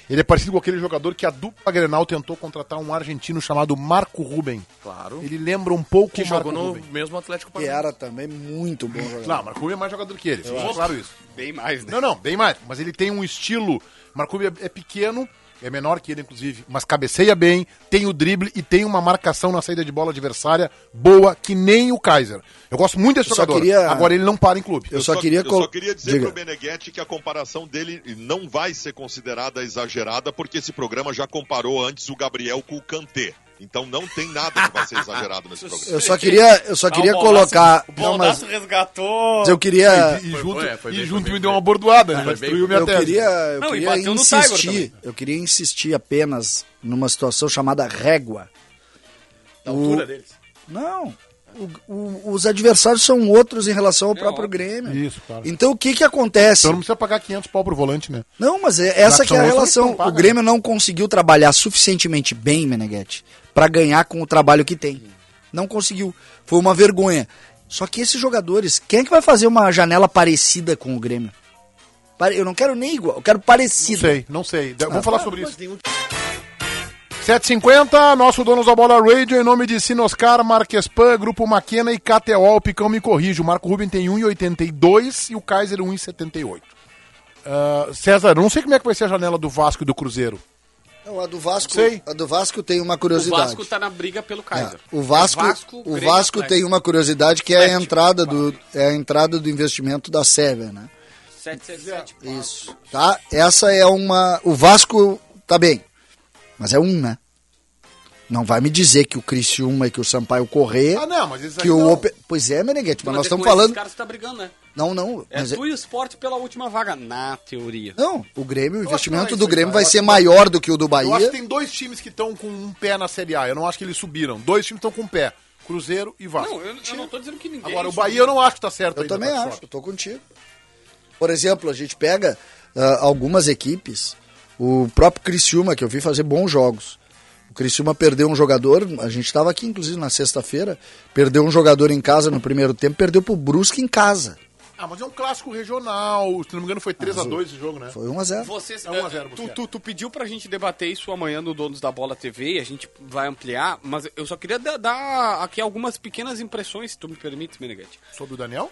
Ele 0.08 0.20
é 0.20 0.24
parecido 0.24 0.52
com 0.52 0.58
aquele 0.58 0.78
jogador 0.78 1.14
que 1.14 1.24
a 1.24 1.30
dupla 1.30 1.72
Grenal 1.72 2.04
tentou 2.04 2.36
contratar 2.36 2.78
um 2.78 2.92
argentino 2.92 3.40
chamado 3.40 3.76
Marco 3.76 4.22
Ruben. 4.22 4.64
Claro. 4.82 5.20
Ele 5.22 5.38
lembra 5.38 5.72
um 5.72 5.82
pouco 5.82 6.14
que 6.14 6.22
o 6.22 6.28
Marco 6.28 6.48
jogou 6.48 6.52
no 6.52 6.68
Ruben. 6.72 6.84
mesmo 6.92 7.16
Atlético 7.16 7.50
Paranaense. 7.50 7.80
Que 7.80 7.86
era 7.86 7.92
também 7.92 8.28
muito 8.28 8.86
bom 8.86 9.00
jogador. 9.00 9.26
Não, 9.26 9.42
Marco 9.42 9.60
Ruben 9.60 9.76
é 9.76 9.78
mais 9.78 9.90
jogador 9.90 10.16
que 10.18 10.28
ele. 10.28 10.42
claro 10.74 10.94
isso. 10.94 11.12
Bem 11.34 11.52
mais, 11.52 11.84
né? 11.84 11.92
Não, 11.92 12.00
não, 12.00 12.16
bem 12.16 12.36
mais. 12.36 12.56
Mas 12.68 12.80
ele 12.80 12.92
tem 12.92 13.10
um 13.10 13.24
estilo. 13.24 13.80
Marco 14.14 14.36
Ruben 14.36 14.52
é 14.60 14.68
pequeno, 14.68 15.28
é 15.62 15.70
menor 15.70 16.00
que 16.00 16.12
ele, 16.12 16.20
inclusive, 16.20 16.64
mas 16.68 16.84
cabeceia 16.84 17.34
bem, 17.34 17.66
tem 17.90 18.06
o 18.06 18.12
drible 18.12 18.50
e 18.54 18.62
tem 18.62 18.84
uma 18.84 19.00
marcação 19.00 19.52
na 19.52 19.62
saída 19.62 19.84
de 19.84 19.92
bola 19.92 20.10
adversária 20.10 20.70
boa, 20.92 21.34
que 21.34 21.54
nem 21.54 21.92
o 21.92 21.98
Kaiser. 21.98 22.40
Eu 22.70 22.78
gosto 22.78 22.98
muito 22.98 23.16
desse 23.16 23.30
eu 23.30 23.36
jogador. 23.36 23.60
Queria... 23.60 23.90
Agora 23.90 24.14
ele 24.14 24.24
não 24.24 24.36
para 24.36 24.58
em 24.58 24.62
clube. 24.62 24.88
Eu, 24.90 24.98
eu 24.98 25.02
só, 25.02 25.16
queria, 25.16 25.40
eu 25.40 25.50
só 25.50 25.66
queria 25.66 25.94
dizer 25.94 26.12
Diga. 26.12 26.26
pro 26.26 26.34
Meneghetti 26.34 26.90
que 26.90 27.00
a 27.00 27.04
comparação 27.04 27.66
dele 27.66 28.02
não 28.16 28.48
vai 28.48 28.74
ser 28.74 28.92
considerada 28.92 29.62
exagerada, 29.62 30.32
porque 30.32 30.58
esse 30.58 30.72
programa 30.72 31.12
já 31.12 31.26
comparou 31.26 31.84
antes 31.84 32.08
o 32.08 32.16
Gabriel 32.16 32.62
com 32.62 32.76
o 32.76 32.82
Kanté. 32.82 33.34
Então 33.60 33.86
não 33.86 34.06
tem 34.08 34.28
nada 34.32 34.50
que 34.50 34.72
vai 34.72 34.86
ser 34.86 34.98
exagerado 34.98 35.48
nesse 35.48 35.66
programa. 35.66 35.92
Eu 35.92 36.00
só 36.00 36.18
queria, 36.18 36.62
eu 36.66 36.76
só 36.76 36.90
queria 36.90 37.12
colocar. 37.12 37.84
O 37.96 38.00
não, 38.00 38.18
mas... 38.18 38.42
resgatou. 38.42 39.44
Eu 39.46 39.56
queria. 39.56 40.20
E, 40.22 40.26
e 40.26 40.30
junto, 40.32 40.60
foi, 40.60 40.76
foi, 40.76 40.94
e 40.94 41.04
junto 41.06 41.30
me 41.30 41.38
deu 41.38 41.50
uma 41.50 41.60
bordoada, 41.60 42.16
né? 42.22 42.32
Destruiu 42.32 42.66
minha 42.66 42.80
eu 42.80 42.86
tese. 42.86 42.98
Queria, 42.98 43.22
eu 43.22 43.60
não, 43.60 43.70
queria 43.70 43.96
insistir. 43.98 44.92
Eu 45.02 45.14
queria 45.14 45.36
insistir 45.36 45.94
apenas 45.94 46.64
numa 46.82 47.08
situação 47.08 47.48
chamada 47.48 47.86
régua. 47.86 48.50
Da 49.64 49.72
o... 49.72 49.82
altura 49.82 50.06
deles. 50.06 50.30
Não. 50.68 51.14
O, 51.56 51.92
o, 51.92 52.32
os 52.32 52.46
adversários 52.46 53.02
são 53.02 53.28
outros 53.28 53.68
em 53.68 53.72
relação 53.72 54.08
ao 54.08 54.16
é 54.16 54.18
próprio 54.18 54.44
óbvio. 54.44 54.58
Grêmio. 54.58 54.92
Isso, 54.92 55.22
claro. 55.24 55.42
Então 55.46 55.70
o 55.70 55.76
que 55.76 55.94
que 55.94 56.02
acontece? 56.02 56.62
Então 56.62 56.72
não 56.72 56.78
precisa 56.80 56.96
pagar 56.96 57.20
500 57.20 57.46
pau 57.46 57.62
pro 57.62 57.76
volante, 57.76 58.10
né? 58.10 58.24
Não, 58.36 58.60
mas 58.60 58.80
é, 58.80 59.00
essa 59.00 59.24
que 59.24 59.32
é 59.32 59.38
a 59.38 59.42
relação. 59.42 59.96
O 59.96 60.12
Grêmio 60.12 60.42
não 60.42 60.60
conseguiu 60.60 61.06
trabalhar 61.06 61.52
suficientemente 61.52 62.34
bem, 62.34 62.66
Meneghetti, 62.66 63.24
para 63.54 63.68
ganhar 63.68 64.04
com 64.04 64.20
o 64.20 64.26
trabalho 64.26 64.64
que 64.64 64.76
tem. 64.76 65.02
Não 65.52 65.66
conseguiu. 65.66 66.14
Foi 66.44 66.58
uma 66.58 66.74
vergonha. 66.74 67.28
Só 67.68 67.86
que 67.86 68.00
esses 68.00 68.20
jogadores, 68.20 68.82
quem 68.86 69.00
é 69.00 69.04
que 69.04 69.10
vai 69.10 69.22
fazer 69.22 69.46
uma 69.46 69.70
janela 69.70 70.08
parecida 70.08 70.76
com 70.76 70.94
o 70.96 71.00
Grêmio? 71.00 71.30
Eu 72.32 72.44
não 72.44 72.54
quero 72.54 72.74
nem 72.74 72.94
igual, 72.94 73.16
eu 73.16 73.22
quero 73.22 73.38
parecido. 73.38 74.02
Não 74.02 74.08
sei, 74.08 74.26
não 74.28 74.44
sei. 74.44 74.74
Vamos 74.78 74.96
ah, 74.96 75.02
falar 75.02 75.18
sobre 75.18 75.42
isso. 75.42 75.56
750, 77.24 78.16
nosso 78.16 78.44
dono 78.44 78.62
da 78.62 78.74
bola 78.74 79.00
radio, 79.00 79.40
em 79.40 79.42
nome 79.42 79.66
de 79.66 79.80
Sinoscar, 79.80 80.44
Marquespan, 80.44 81.18
Grupo 81.18 81.46
Maquena 81.46 81.90
e 81.90 81.98
KTO, 81.98 82.56
o 82.56 82.60
Picão 82.60 82.88
me 82.88 83.00
corrige. 83.00 83.40
O 83.40 83.44
Marco 83.44 83.66
Ruben 83.68 83.88
tem 83.88 84.06
1,82 84.08 85.30
e 85.30 85.34
o 85.34 85.40
Kaiser 85.40 85.78
1,78. 85.78 86.60
Uh, 87.46 87.94
César, 87.94 88.34
não 88.34 88.50
sei 88.50 88.62
como 88.62 88.74
é 88.74 88.78
que 88.78 88.84
vai 88.84 88.94
ser 88.94 89.04
a 89.04 89.08
janela 89.08 89.38
do 89.38 89.48
Vasco 89.48 89.82
e 89.82 89.86
do 89.86 89.94
Cruzeiro. 89.94 90.38
Não, 91.04 91.20
a 91.20 91.26
do 91.26 91.38
Vasco, 91.38 91.72
Sei. 91.72 92.02
a 92.06 92.12
do 92.14 92.26
Vasco 92.26 92.62
tem 92.62 92.80
uma 92.80 92.96
curiosidade. 92.96 93.42
O 93.42 93.44
Vasco 93.46 93.64
tá 93.66 93.78
na 93.78 93.90
briga 93.90 94.22
pelo 94.22 94.42
Kaiser. 94.42 94.80
É, 94.92 94.96
o 94.96 95.02
Vasco, 95.02 95.40
é 95.40 95.48
Vasco 95.48 95.82
o 95.84 96.00
Vasco 96.00 96.42
tem 96.42 96.64
uma 96.64 96.80
curiosidade 96.80 97.42
que 97.42 97.54
é 97.54 97.74
a 97.74 97.80
entrada 97.80 98.24
do 98.24 98.54
é 98.74 98.86
a 98.86 98.94
entrada 98.94 99.38
do 99.38 99.50
investimento 99.50 100.10
da 100.10 100.24
Sever, 100.24 100.72
né? 100.72 100.88
777. 101.42 102.40
Isso. 102.40 102.74
Tá? 102.90 103.18
Essa 103.30 103.70
é 103.72 103.84
uma 103.84 104.40
o 104.44 104.54
Vasco 104.54 105.20
tá 105.46 105.58
bem. 105.58 105.84
Mas 106.58 106.72
é 106.72 106.78
um, 106.78 107.00
né? 107.00 107.18
Não 108.30 108.42
vai 108.42 108.60
me 108.62 108.70
dizer 108.70 109.04
que 109.04 109.18
o 109.18 109.22
Criciúma 109.22 109.86
e 109.86 109.90
que 109.90 110.00
o 110.00 110.04
Sampaio 110.04 110.46
Correr. 110.46 110.96
Ah, 110.96 111.06
não, 111.06 111.28
mas 111.28 111.42
isso 111.42 111.60
que 111.60 111.70
o 111.70 111.78
não. 111.78 112.00
Pois 112.26 112.50
é, 112.50 112.64
Meneghete, 112.64 113.04
mas 113.04 113.14
nós 113.14 113.26
estamos 113.26 113.44
falando. 113.44 113.70
Os 113.70 113.74
caras 113.74 113.94
tá 113.94 114.06
brigando, 114.06 114.38
né? 114.38 114.50
Não, 114.74 114.92
não. 114.92 115.24
É 115.30 115.42
tu 115.44 115.64
é... 115.64 115.68
e 115.68 115.70
o 115.70 115.74
esporte 115.74 116.16
pela 116.16 116.36
última 116.36 116.68
vaga, 116.68 116.96
na 116.96 117.36
teoria. 117.36 117.94
Não, 117.96 118.24
o 118.34 118.44
Grêmio, 118.44 118.80
o 118.80 118.84
investimento 118.84 119.36
do 119.36 119.46
Grêmio 119.46 119.72
vai 119.72 119.84
ser 119.84 120.00
maior 120.00 120.48
do 120.48 120.60
que 120.60 120.70
o 120.70 120.76
do 120.76 120.88
Bahia. 120.88 121.10
Eu 121.10 121.14
acho 121.14 121.26
que 121.26 121.32
tem 121.32 121.46
dois 121.46 121.72
times 121.72 122.00
que 122.00 122.08
estão 122.08 122.34
com 122.34 122.48
um 122.48 122.72
pé 122.72 122.98
na 122.98 123.06
Série 123.06 123.36
A. 123.36 123.48
Eu 123.48 123.54
não 123.54 123.66
acho 123.66 123.78
que 123.78 123.84
eles 123.84 123.96
subiram. 123.96 124.40
Dois 124.40 124.66
times 124.66 124.78
estão 124.78 124.90
com 124.90 125.02
um 125.02 125.08
pé. 125.08 125.32
Cruzeiro 125.66 126.14
e 126.18 126.26
Vasco. 126.26 126.54
Não, 126.54 126.62
eu, 126.62 126.76
eu 126.88 126.96
não 126.96 127.08
tô 127.08 127.18
dizendo 127.18 127.38
que 127.38 127.48
ninguém. 127.48 127.72
Agora, 127.72 127.88
o 127.88 127.92
Bahia 127.92 128.18
eu 128.18 128.26
não 128.26 128.40
acho 128.40 128.56
que 128.56 128.60
tá 128.60 128.70
certo. 128.70 128.98
Eu 128.98 129.02
ainda, 129.02 129.14
também 129.14 129.30
acho, 129.30 129.60
eu 129.62 129.68
tô 129.68 129.80
contigo. 129.80 130.20
Por 131.18 131.30
exemplo, 131.30 131.70
a 131.70 131.72
gente 131.72 131.96
pega 131.96 132.36
uh, 132.74 132.80
algumas 133.00 133.48
equipes, 133.48 134.16
o 134.58 134.88
próprio 134.94 135.24
Criciúma, 135.24 135.74
que 135.74 135.82
eu 135.82 135.88
vi 135.88 136.00
fazer 136.00 136.22
bons 136.22 136.50
jogos. 136.50 136.98
O 137.50 137.54
Criciúma 137.54 137.94
perdeu 137.94 138.28
um 138.28 138.34
jogador, 138.34 138.86
a 139.00 139.08
gente 139.08 139.26
estava 139.26 139.50
aqui 139.50 139.64
inclusive 139.64 139.96
na 139.96 140.10
sexta-feira, 140.10 140.78
perdeu 141.14 141.44
um 141.44 141.50
jogador 141.50 141.90
em 141.90 142.00
casa 142.00 142.30
no 142.30 142.40
primeiro 142.40 142.74
tempo, 142.74 142.96
perdeu 142.96 143.22
pro 143.22 143.36
Brusque 143.36 143.80
em 143.80 143.86
casa. 143.86 144.36
Ah, 144.76 144.88
mas 144.88 145.00
é 145.00 145.04
um 145.04 145.10
clássico 145.10 145.52
regional, 145.52 146.42
se 146.42 146.52
não 146.52 146.60
me 146.60 146.64
engano 146.64 146.80
foi 146.80 146.92
3x2 146.92 147.42
esse 147.42 147.56
jogo, 147.56 147.78
né? 147.78 147.90
Foi 147.90 148.08
1x0. 148.08 148.44
Vocês, 148.44 148.84
é 148.84 148.90
1 148.90 149.06
a 149.06 149.08
0 149.08 149.30
tu, 149.30 149.48
tu, 149.48 149.66
tu, 149.68 149.80
pediu 149.80 150.10
pra 150.10 150.26
gente 150.26 150.48
debater 150.48 150.90
isso 150.90 151.12
amanhã 151.12 151.40
no 151.40 151.54
Donos 151.54 151.80
da 151.80 151.92
Bola 151.92 152.16
TV, 152.16 152.58
a 152.58 152.64
gente 152.64 152.88
vai 153.00 153.28
ampliar, 153.28 153.78
mas 153.82 154.08
eu 154.16 154.26
só 154.26 154.36
queria 154.36 154.58
dar, 154.58 154.76
dar 154.76 155.42
aqui 155.42 155.60
algumas 155.60 155.96
pequenas 155.96 156.40
impressões, 156.40 156.92
se 156.92 156.98
tu 156.98 157.08
me 157.08 157.14
permite, 157.14 157.60
Meneghete. 157.60 158.00
Sobre 158.12 158.34
o 158.34 158.36
Daniel? 158.36 158.70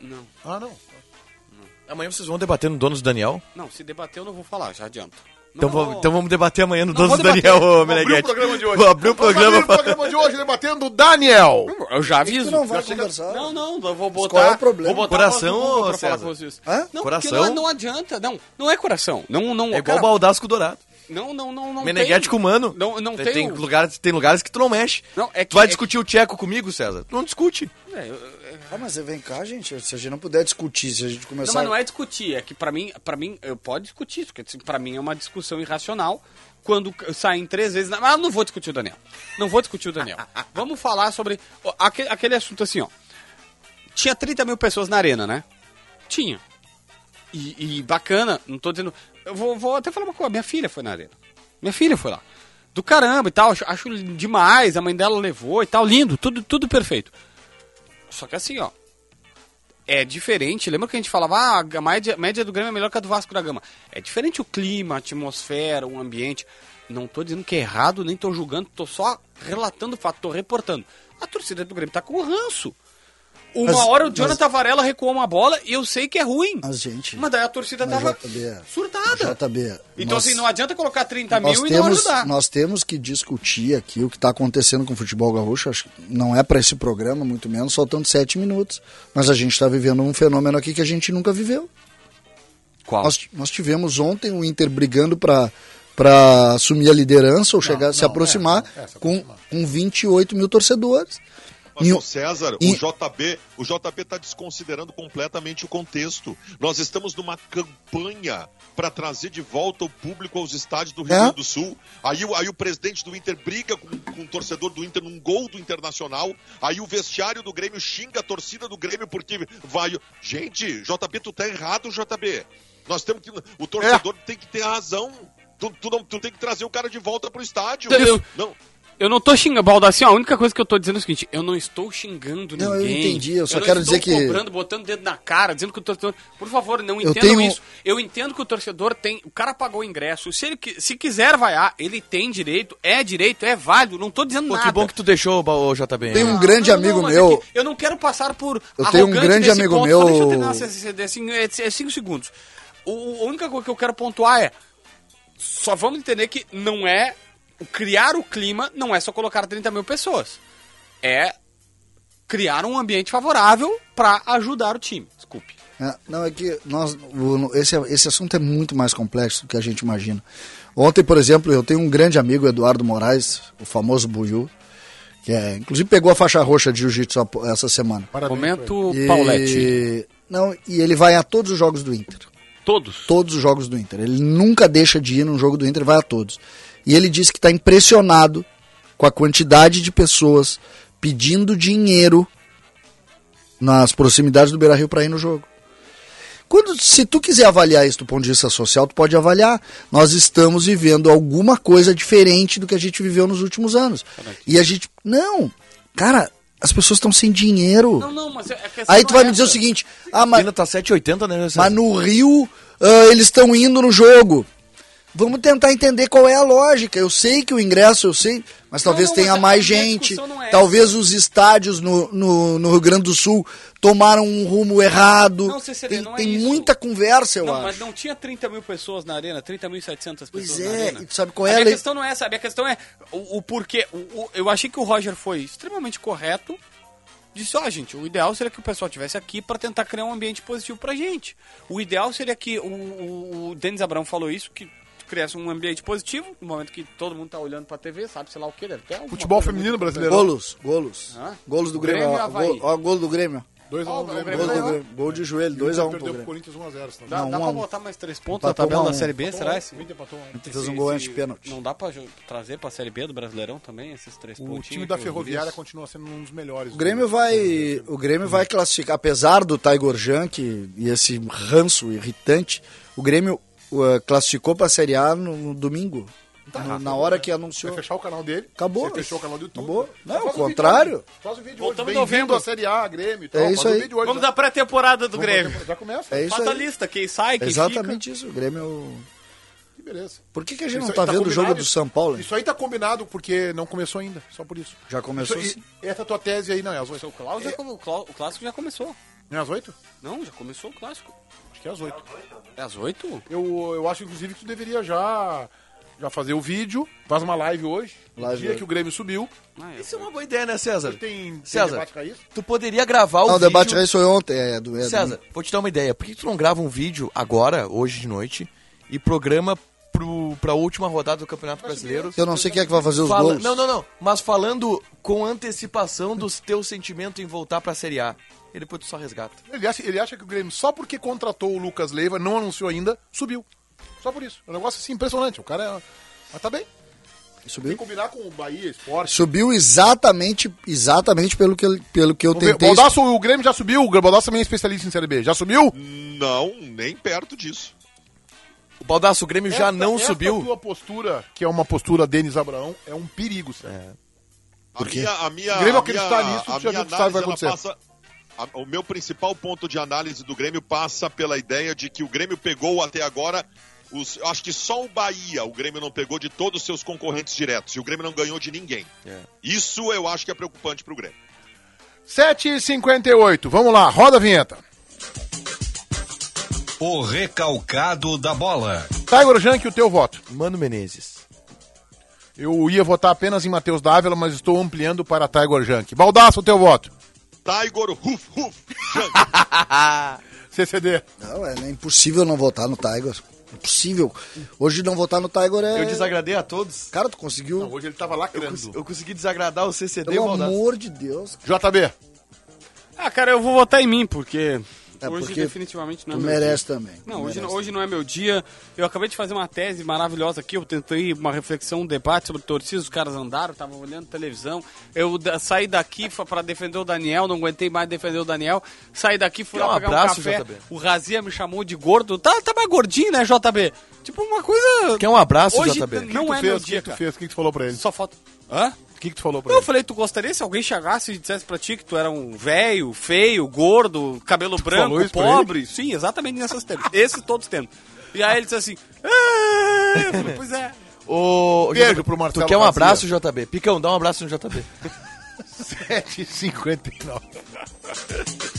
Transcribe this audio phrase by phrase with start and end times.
[0.00, 0.26] Não.
[0.44, 0.68] Ah, não.
[0.70, 1.68] não.
[1.88, 3.42] Amanhã vocês vão debater no Donos do Daniel?
[3.54, 5.16] Não, se debater eu não vou falar, já adianto.
[5.58, 8.22] Então, vamos, então vamos debater amanhã no Donos do Daniel, Meneghete.
[8.22, 8.76] Vamos abrir o programa de hoje.
[8.76, 9.50] Vamos abrir o programa.
[9.50, 11.66] Vamos abrir o programa de hoje debatendo o Daniel.
[11.90, 12.48] Eu já aviso.
[12.48, 13.32] não vai conversar.
[13.32, 14.28] Não, não, eu vou botar...
[14.28, 14.94] Qual é o problema?
[14.94, 16.62] Vou botar coração, pra falar com vocês.
[16.64, 16.86] Hã?
[16.92, 17.46] Não, coração?
[17.46, 18.20] Não, não, adianta.
[18.20, 19.24] Não, não é coração.
[19.28, 20.78] Não, não, é igual cara, Baldasco Dourado.
[21.08, 22.72] Não, não, não, não Meneghete com mano.
[22.76, 25.02] Não, não tem, tem, tem, lugares, tem lugares que tu não mexe.
[25.16, 25.98] Não, é que, tu vai é discutir que...
[25.98, 27.04] o tcheco comigo, César?
[27.08, 27.68] Tu não discute.
[27.92, 28.16] É, eu,
[28.70, 29.80] ah, mas vem cá, gente.
[29.80, 31.52] Se a gente não puder discutir, se a gente começar.
[31.52, 34.28] Não, mas não é discutir, é que pra mim, para mim, eu pode discutir isso,
[34.28, 36.22] porque assim, pra mim é uma discussão irracional
[36.62, 37.90] quando saem três vezes.
[37.90, 38.96] Mas eu não vou discutir o Daniel.
[39.38, 40.18] Não vou discutir o Daniel.
[40.54, 41.40] Vamos falar sobre
[41.78, 42.88] aquele, aquele assunto assim, ó.
[43.94, 45.42] Tinha 30 mil pessoas na arena, né?
[46.08, 46.40] Tinha.
[47.32, 48.92] E, e bacana, não tô dizendo.
[49.24, 51.10] Eu vou, vou, até falar uma coisa, minha filha foi na arena.
[51.60, 52.20] Minha filha foi lá.
[52.72, 56.42] Do caramba e tal, acho, acho demais, a mãe dela levou e tal, lindo, tudo,
[56.42, 57.10] tudo perfeito.
[58.10, 58.70] Só que assim, ó,
[59.86, 60.70] é diferente.
[60.70, 63.00] Lembra que a gente falava, ah, a média, média do Grêmio é melhor que a
[63.00, 63.62] do Vasco da Gama.
[63.90, 66.46] É diferente o clima, a atmosfera, o ambiente.
[66.88, 70.30] Não tô dizendo que é errado, nem tô julgando, tô só relatando o fato, tô
[70.30, 70.84] reportando.
[71.20, 72.74] A torcida do Grêmio tá com ranço.
[73.58, 74.52] Uma mas, hora o Jonathan mas...
[74.52, 76.60] Varela recuou uma bola e eu sei que é ruim.
[76.62, 77.16] Mas, gente.
[77.16, 79.34] Mas daí a torcida mas tava JB, surtada.
[79.34, 79.80] JB.
[79.98, 82.24] Então, nós, assim, não adianta colocar 30 mil e não ajudar.
[82.24, 85.68] Nós temos que discutir aqui o que está acontecendo com o futebol gaúcho.
[85.68, 88.80] Acho que não é para esse programa, muito menos, faltando 7 minutos.
[89.12, 91.68] Mas a gente está vivendo um fenômeno aqui que a gente nunca viveu.
[92.86, 93.02] Qual?
[93.02, 95.50] Nós, nós tivemos ontem o Inter brigando para
[95.98, 100.48] para assumir a liderança ou chegar, não, se aproximar é, é, com, com 28 mil
[100.48, 101.18] torcedores.
[101.78, 106.36] Mas o César, o JB, o JB está desconsiderando completamente o contexto.
[106.58, 111.18] Nós estamos numa campanha para trazer de volta o público aos estádios do Rio é?
[111.18, 111.76] Grande do Sul.
[112.02, 115.48] Aí, aí o presidente do Inter briga com, com o torcedor do Inter num gol
[115.48, 116.34] do Internacional.
[116.60, 119.96] Aí o vestiário do Grêmio xinga a torcida do Grêmio porque vai.
[120.20, 122.46] Gente, JB, tu tá errado, JB.
[122.88, 123.30] Nós temos que.
[123.58, 124.26] O torcedor é.
[124.26, 125.12] tem que ter razão.
[125.58, 127.92] Tu, tu, não, tu tem que trazer o cara de volta pro estádio.
[127.92, 128.54] Eu, não.
[128.98, 131.28] Eu não tô xingando, Baldassi, a única coisa que eu tô dizendo é o seguinte,
[131.30, 132.90] eu não estou xingando não, ninguém.
[132.90, 134.10] eu entendi, eu só eu quero dizer que...
[134.10, 136.14] Eu cobrando, botando o dedo na cara, dizendo que o torcedor...
[136.36, 137.40] Por favor, não entendam tenho...
[137.40, 137.62] isso.
[137.84, 139.20] Eu entendo que o torcedor tem...
[139.24, 143.46] O cara pagou o ingresso, se ele se quiser vaiar, ele tem direito, é direito,
[143.46, 144.66] é válido, não tô dizendo Pô, nada.
[144.66, 146.12] que bom que tu deixou o JB.
[146.12, 147.42] Tem um grande não, amigo não, meu...
[147.54, 149.86] É eu não quero passar por Eu tenho um grande amigo ponto.
[149.86, 150.04] meu...
[150.06, 152.32] deixa eu terminar, assim, é, é cinco segundos.
[152.84, 154.50] O, a única coisa que eu quero pontuar é...
[155.36, 157.14] Só vamos entender que não é
[157.66, 160.38] criar o clima não é só colocar 30 mil pessoas.
[161.02, 161.34] É
[162.26, 165.06] criar um ambiente favorável para ajudar o time.
[165.16, 165.56] Desculpe.
[165.80, 166.96] É, não, é que nós,
[167.54, 170.22] esse, esse assunto é muito mais complexo do que a gente imagina.
[170.76, 174.50] Ontem, por exemplo, eu tenho um grande amigo, Eduardo Moraes, o famoso Buiu,
[175.24, 178.08] que é, inclusive pegou a faixa roxa de jiu-jitsu essa semana.
[178.12, 180.08] Parabéns, Momento e, Paulette.
[180.28, 182.18] Não, e ele vai a todos os jogos do Inter.
[182.64, 183.06] Todos?
[183.06, 184.00] Todos os jogos do Inter.
[184.00, 186.38] Ele nunca deixa de ir num jogo do Inter, vai a todos.
[186.88, 188.42] E ele disse que está impressionado
[188.96, 190.58] com a quantidade de pessoas
[190.98, 192.26] pedindo dinheiro
[193.60, 195.46] nas proximidades do Beira Rio para ir no jogo.
[196.48, 199.60] Quando, se tu quiser avaliar isso do ponto de vista social, tu pode avaliar.
[199.92, 204.02] Nós estamos vivendo alguma coisa diferente do que a gente viveu nos últimos anos.
[204.46, 204.88] E a gente.
[205.04, 205.52] Não!
[205.94, 207.98] Cara, as pessoas estão sem dinheiro.
[207.98, 210.42] Não, não, mas é, é Aí tu vai é me dizer o seguinte: ah, mas,
[210.52, 211.48] tá 7,80, né?
[211.54, 214.46] Mas no Rio uh, eles estão indo no jogo.
[215.18, 216.96] Vamos tentar entender qual é a lógica.
[216.96, 219.66] Eu sei que o ingresso, eu sei, mas talvez não, tenha mas a- mais a
[219.66, 220.14] gente.
[220.20, 223.44] é talvez os estádios no, no, no Rio Grande do Sul
[223.80, 225.48] tomaram um rumo errado.
[225.48, 226.46] Não, CCD, tem não é tem isso.
[226.46, 227.62] muita conversa, eu Não, acho.
[227.64, 231.02] mas não tinha 30 mil pessoas na arena, 30.700 pessoas Pois na é, arena.
[231.02, 232.64] e tu sabe qual a é a lei- questão não é essa, a minha questão
[232.68, 232.76] é
[233.10, 233.88] o, o porquê.
[233.92, 236.56] O, o- eu achei que o Roger foi extremamente correto.
[237.34, 240.12] Disse, ó, gente, o ideal seria que o pessoal estivesse aqui para tentar criar um
[240.12, 241.36] ambiente positivo pra gente.
[241.68, 244.68] O ideal seria que o, o, o Denis Abrão falou isso, que
[245.08, 248.40] criasse um ambiente positivo, no momento que todo mundo tá olhando pra TV, sabe, sei
[248.40, 250.14] lá o que, deve ter Futebol feminino brasileiro.
[250.14, 251.16] Golos, golos.
[251.16, 251.36] Hã?
[251.46, 252.24] Golos do Grêmio Grêmio.
[252.24, 253.44] ó, gol, ó, gol do Grêmio.
[253.70, 254.24] 2x1 Ó, um, o Grêmio.
[254.24, 254.68] Grêmio Gol, do ganhou.
[254.70, 254.86] Grêmio.
[254.96, 256.24] gol de joelho, Perdeu 2x1 pro pro Grêmio.
[256.24, 256.90] Corinthians 1x0.
[256.90, 257.08] senão.
[257.10, 257.54] Dá, Não, dá um pra um.
[257.54, 258.94] botar mais três pontos na tabela um da um.
[258.94, 259.58] Série B, será?
[259.58, 259.74] Esse?
[259.74, 260.38] O Inter empatou um.
[260.40, 261.50] Fez um gol antes de pênalti.
[261.50, 261.92] Não dá pra
[262.26, 264.68] trazer pra Série B do Brasileirão também, esses três O pontinhos?
[264.68, 265.56] time da Ferroviária vi?
[265.56, 266.72] continua sendo um dos melhores.
[266.72, 272.62] O Grêmio vai, o Grêmio vai classificar, apesar do Tiger Junk e esse ranço irritante,
[272.96, 273.38] o Grêmio
[273.70, 276.06] uh, classificou para a Série A no, no domingo,
[276.64, 277.74] no- na hora que Vai anunciou.
[277.74, 278.48] fechar o canal dele.
[278.54, 278.88] Acabou.
[278.88, 279.64] Você fechou o canal do YouTube.
[279.64, 279.88] Acabou.
[280.04, 280.94] Não, vídeo contrário.
[280.96, 281.04] hoje.
[281.22, 282.02] Faz um vídeo Voltamos hoje.
[282.02, 283.42] em Bem-vindo à Série A, Grêmio e tal.
[283.42, 283.82] É isso Faz um aí.
[283.82, 284.06] vídeo hoje.
[284.06, 285.52] Vamos da pré-temporada do Grêmio.
[285.66, 286.14] Já começa.
[286.16, 286.58] É isso Faça a aí.
[286.58, 288.28] lista, quem sai, quem Exatamente isso.
[288.28, 288.96] O Grêmio.
[289.76, 290.20] Que beleza.
[290.32, 292.16] Por que, que a gente Isso não tá, tá vendo o jogo do São Paulo?
[292.16, 292.20] hein?
[292.22, 294.22] Isso aí tá combinado porque não começou ainda.
[294.30, 294.74] Só por isso.
[294.88, 297.06] Já começou Isso- e- essa tua tese aí não é às fica.
[297.06, 297.22] oito.
[297.22, 298.94] O, já o Clá- o clássico já começou.
[299.30, 299.72] Não é às oito?
[300.02, 301.14] Não, já começou o clássico.
[301.58, 302.02] Acho que é às oito.
[302.56, 303.22] É às oito?
[303.28, 305.48] Eu, eu acho, inclusive, que tu deveria já,
[306.00, 306.88] já fazer o vídeo.
[307.08, 307.94] Faz uma live hoje.
[308.16, 308.58] no Live dia hoje.
[308.58, 309.28] que o Grêmio subiu.
[309.60, 309.80] Ah, é.
[309.80, 310.92] Isso é uma boa ideia, né, César?
[310.92, 310.98] Tem,
[311.32, 312.16] tem César, debate raiz.
[312.34, 313.48] tu poderia gravar o Não, o vídeo...
[313.48, 314.36] debate aí foi ontem.
[314.36, 315.94] É, do, é do- César, vou te dar uma ideia.
[315.94, 318.48] Por que tu não grava um vídeo agora, hoje de noite,
[318.90, 319.58] e programa
[319.92, 322.12] pro, pra última rodada do Campeonato Brasileiro?
[322.16, 323.42] Eu não sei quem é que vai fazer os Fala- gols.
[323.42, 323.84] Não, não, não.
[324.00, 328.14] Mas falando com antecipação dos teus sentimentos em voltar pra Série A.
[328.54, 329.34] E depois tu só resgata.
[329.52, 332.68] Ele acha, ele acha que o Grêmio, só porque contratou o Lucas Leiva, não anunciou
[332.70, 333.44] ainda, subiu.
[334.02, 334.42] Só por isso.
[334.46, 335.40] É um negócio assim impressionante.
[335.40, 335.82] O cara é.
[336.32, 336.60] Mas tá bem.
[336.62, 337.76] Tem que Subiu?
[337.76, 339.12] combinar com o Bahia, Esporte.
[339.14, 342.52] Subiu exatamente, exatamente pelo que, eu- pelo que eu Vamos ver.
[342.56, 342.74] tentei.
[342.74, 343.82] Baldasso, o Grêmio já subiu.
[343.84, 345.22] O Baldasso também é especialista em Série B.
[345.22, 345.72] Já subiu?
[345.74, 347.74] Não, nem perto disso.
[348.80, 350.42] O Baldaço, o Grêmio já não esta subiu.
[350.44, 353.96] tua postura, que é uma postura Denis Abraão, é um perigo, sério.
[354.74, 357.02] A minha, a minha, O Grêmio a acreditar minha- nisso, a minha viu que sabe
[357.02, 357.46] o que vai acontecer.
[357.50, 357.76] passa-
[358.38, 362.08] a- o meu principal ponto de análise do Grêmio passa pela ideia de que o
[362.08, 363.44] Grêmio pegou até agora.
[363.90, 367.34] Os, acho que só o Bahia o Grêmio não pegou de todos os seus concorrentes
[367.34, 367.74] diretos.
[367.74, 368.84] E o Grêmio não ganhou de ninguém.
[369.06, 369.18] É.
[369.42, 371.16] Isso eu acho que é preocupante pro Grêmio.
[372.06, 373.48] 7h58.
[373.48, 374.58] Vamos lá, roda a vinheta.
[376.80, 378.86] O recalcado da bola.
[379.06, 380.20] Tiger Junk, o teu voto.
[380.30, 381.18] Mano Menezes.
[382.36, 385.94] Eu ia votar apenas em Matheus Dávila, mas estou ampliando para Tiger Junk.
[385.96, 386.92] Baldasso, o teu voto.
[387.48, 388.54] Tiger, ruf, ruf.
[390.50, 391.02] CCD.
[391.20, 393.14] Não, é, impossível não votar no Tiger.
[393.54, 394.12] Impossível.
[394.58, 395.80] Hoje não votar no Tiger é.
[395.82, 396.88] Eu desagradei a todos.
[396.90, 397.60] Cara, tu conseguiu.
[397.60, 398.50] Não, hoje ele tava Eu, lacrando.
[398.50, 401.38] cons- eu consegui desagradar o CCD Pelo amor de Deus.
[401.44, 401.90] JB.
[402.96, 404.60] Ah, cara, eu vou votar em mim, porque
[405.00, 406.74] É, hoje definitivamente não é Tu meu merece dia.
[406.76, 406.94] também.
[407.06, 407.54] Não, hoje, merece.
[407.54, 408.44] hoje não é meu dia.
[408.76, 410.56] Eu acabei de fazer uma tese maravilhosa aqui.
[410.56, 412.80] Eu tentei uma reflexão, um debate sobre torcida.
[412.82, 414.62] Os caras andaram, estavam olhando televisão.
[414.94, 418.62] Eu saí daqui para defender o Daniel, não aguentei mais defender o Daniel.
[418.92, 420.38] Saí daqui, fui lá um pegar abraço, um café.
[420.42, 420.54] JB?
[420.70, 422.18] O Razia me chamou de gordo.
[422.18, 423.72] Tá, tá mais gordinho, né, JB?
[424.02, 424.98] Tipo, uma coisa.
[424.98, 426.00] Quer um abraço, Hoje JB?
[426.12, 426.42] não tu é fez?
[426.42, 426.96] meu O que dia, tu cara.
[426.96, 427.14] fez?
[427.14, 427.76] O que tu falou pra ele?
[427.76, 428.16] Só falta.
[428.50, 428.72] Hã?
[428.98, 429.64] O que, que tu falou pra Eu ele?
[429.64, 432.92] falei, tu gostaria se alguém chegasse e dissesse pra ti que tu era um velho,
[432.92, 435.64] feio, gordo, cabelo branco, falou isso pra pobre?
[435.66, 436.86] Sim, exatamente nessas termos.
[436.92, 437.68] Esses todos tendo.
[438.12, 440.72] E aí ele disse assim, "Ah", eu falei, pois é.
[441.06, 443.46] Ô, Beijo JB, pro Marcelo Tu quer um abraço, JB?
[443.46, 444.64] Picão, dá um abraço no JB.
[445.88, 447.20] 7h59.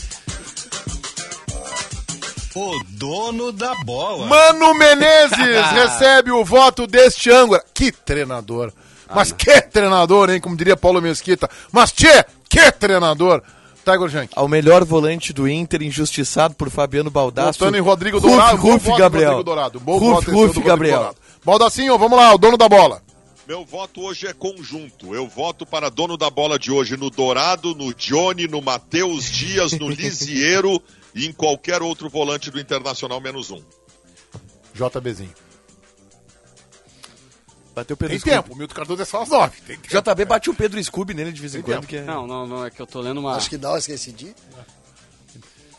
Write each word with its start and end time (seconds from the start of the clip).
O 2.52 2.82
dono 2.88 3.52
da 3.52 3.72
bola. 3.84 4.26
Mano 4.26 4.74
Menezes 4.74 5.38
recebe 5.72 6.32
o 6.32 6.44
voto 6.44 6.84
deste 6.84 7.30
ângora. 7.30 7.64
Que 7.72 7.92
treinador. 7.92 8.72
Mas 9.14 9.32
que 9.32 9.60
treinador, 9.62 10.30
hein? 10.30 10.40
Como 10.40 10.56
diria 10.56 10.76
Paulo 10.76 11.00
Mesquita. 11.00 11.48
Mas 11.72 11.92
tchê, 11.92 12.24
que 12.48 12.70
treinador. 12.72 13.42
Tiger 13.84 14.08
Junk. 14.08 14.32
Ao 14.36 14.46
melhor 14.46 14.84
volante 14.84 15.32
do 15.32 15.48
Inter, 15.48 15.82
injustiçado 15.82 16.54
por 16.54 16.70
Fabiano 16.70 17.10
Baldasso. 17.10 17.58
Votando 17.58 17.78
em 17.78 17.80
Rodrigo 17.80 18.18
Ruf, 18.18 18.28
Dourado. 18.28 18.56
Ruf, 18.56 18.84
voto, 18.84 18.98
Gabriel. 18.98 19.28
Rodrigo 19.30 19.44
Dourado. 19.44 19.80
Bom 19.80 19.98
Ruf, 19.98 20.30
Ruf, 20.30 20.60
Gabriel. 20.60 20.98
Dourado. 20.98 21.16
Baldacinho, 21.44 21.98
vamos 21.98 22.18
lá, 22.18 22.34
o 22.34 22.38
dono 22.38 22.56
da 22.56 22.68
bola. 22.68 23.02
Meu 23.48 23.64
voto 23.64 24.02
hoje 24.02 24.26
é 24.26 24.32
conjunto. 24.32 25.14
Eu 25.14 25.26
voto 25.26 25.66
para 25.66 25.88
dono 25.88 26.16
da 26.16 26.30
bola 26.30 26.58
de 26.58 26.70
hoje 26.70 26.96
no 26.96 27.10
Dourado, 27.10 27.74
no 27.74 27.92
Johnny, 27.94 28.46
no 28.46 28.62
Matheus 28.62 29.24
Dias, 29.24 29.72
no 29.72 29.88
Lisieiro 29.90 30.80
e 31.14 31.26
em 31.26 31.32
qualquer 31.32 31.82
outro 31.82 32.08
volante 32.08 32.50
do 32.50 32.60
Internacional 32.60 33.20
menos 33.20 33.50
um. 33.50 33.60
JBzinho. 34.74 35.34
Bateu 37.80 37.94
o 37.94 37.96
Pedro 37.96 38.08
Tem 38.12 38.18
Scooby. 38.20 38.36
tempo, 38.36 38.54
o 38.54 38.56
Milton 38.56 38.74
Cardoso 38.74 39.02
é 39.02 39.04
só 39.04 39.22
às 39.22 39.28
nove. 39.28 39.56
JB 39.88 40.24
bate 40.24 40.50
o 40.50 40.54
Pedro 40.54 40.82
Scooby 40.82 41.14
nele 41.14 41.32
de 41.32 41.40
vez 41.40 41.54
em 41.54 41.58
Tem 41.62 41.64
quando. 41.74 41.74
tempo. 41.80 41.86
Que 41.86 41.96
é... 41.96 42.02
Não, 42.04 42.26
não, 42.26 42.46
não, 42.46 42.64
é 42.64 42.70
que 42.70 42.80
eu 42.80 42.86
tô 42.86 43.00
lendo 43.00 43.18
uma... 43.18 43.34
Acho 43.36 43.48
que 43.50 43.56
dá, 43.58 43.70
eu 43.70 43.76
esqueci 43.78 44.12
de. 44.12 44.34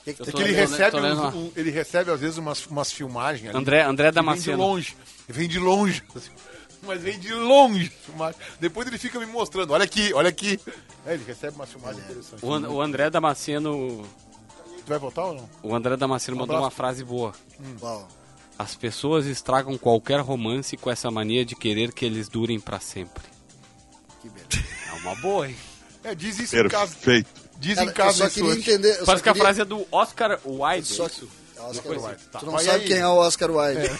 Que 0.03 0.09
É 0.09 0.13
que 0.13 0.21
ele 0.23 0.43
lendo- 0.45 0.55
recebe, 0.55 0.91
tô 0.91 0.99
lendo 0.99 1.13
uns- 1.13 1.19
uma- 1.19 1.35
um- 1.35 1.51
ele 1.55 1.69
recebe 1.69 2.09
às 2.11 2.19
vezes 2.19 2.37
umas, 2.37 2.65
umas 2.65 2.91
filmagens 2.91 3.49
ali. 3.49 3.57
André, 3.57 3.83
André 3.83 4.07
que 4.11 4.13
vem 4.15 4.23
de 4.23 4.27
Damasceno. 4.27 4.57
longe. 4.57 4.97
Vem 5.27 5.47
de 5.47 5.59
longe. 5.59 6.03
Mas 6.83 6.99
vem 7.03 7.19
de 7.19 7.31
longe. 7.31 7.91
filmagem. 8.03 8.39
Depois 8.59 8.87
ele 8.87 8.97
fica 8.97 9.19
me 9.19 9.27
mostrando. 9.27 9.71
Olha 9.71 9.83
aqui, 9.83 10.11
olha 10.15 10.29
aqui. 10.29 10.59
É, 11.05 11.13
ele 11.13 11.23
recebe 11.27 11.55
umas 11.55 11.69
filmagens 11.69 12.03
interessantes. 12.03 12.41
O, 12.43 12.51
An- 12.51 12.67
o 12.69 12.81
André 12.81 13.09
Damasceno... 13.11 14.03
Tu 14.83 14.87
vai 14.89 14.97
votar 14.97 15.25
ou 15.25 15.35
não? 15.35 15.49
O 15.61 15.75
André 15.75 15.95
Damasceno 15.95 16.35
Um 16.35 16.39
mandou 16.39 16.57
uma 16.57 16.71
frase 16.71 17.03
boa. 17.03 17.33
Qual? 17.79 18.07
As 18.57 18.75
pessoas 18.75 19.25
estragam 19.25 19.77
qualquer 19.77 20.19
romance 20.19 20.77
com 20.77 20.89
essa 20.91 21.09
mania 21.09 21.43
de 21.43 21.55
querer 21.55 21.91
que 21.91 22.05
eles 22.05 22.29
durem 22.29 22.59
para 22.59 22.79
sempre. 22.79 23.23
Que 24.21 24.29
beleza. 24.29 24.67
É 24.89 24.93
uma 24.99 25.15
boa, 25.15 25.47
hein? 25.49 25.55
É, 26.03 26.13
diz 26.13 26.37
isso 26.39 26.55
em 26.55 26.67
casa. 26.67 26.93
Perfeito. 26.95 27.29
Diz 27.59 27.75
Cara, 27.75 27.89
em 27.89 27.93
casa 27.93 28.23
eu 28.23 28.29
só 28.29 28.33
queria 28.33 28.53
entender. 28.53 28.89
eu 28.99 29.05
Parece 29.05 29.23
só 29.23 29.23
que 29.23 29.29
a 29.29 29.35
frase 29.35 29.61
é 29.61 29.65
do 29.65 29.85
Oscar 29.91 30.39
Wilde. 30.45 30.87
Só 30.87 31.05
isso? 31.07 31.29
Oscar 31.59 31.83
coisa 31.83 32.07
Wilde. 32.07 32.23
tá. 32.31 32.39
Tu 32.39 32.45
não 32.45 32.53
Vai 32.53 32.63
sabe 32.65 32.79
aí. 32.79 32.87
quem 32.87 32.97
é 32.97 33.07
o 33.07 33.15
Oscar 33.17 33.51
Wilde. 33.51 33.91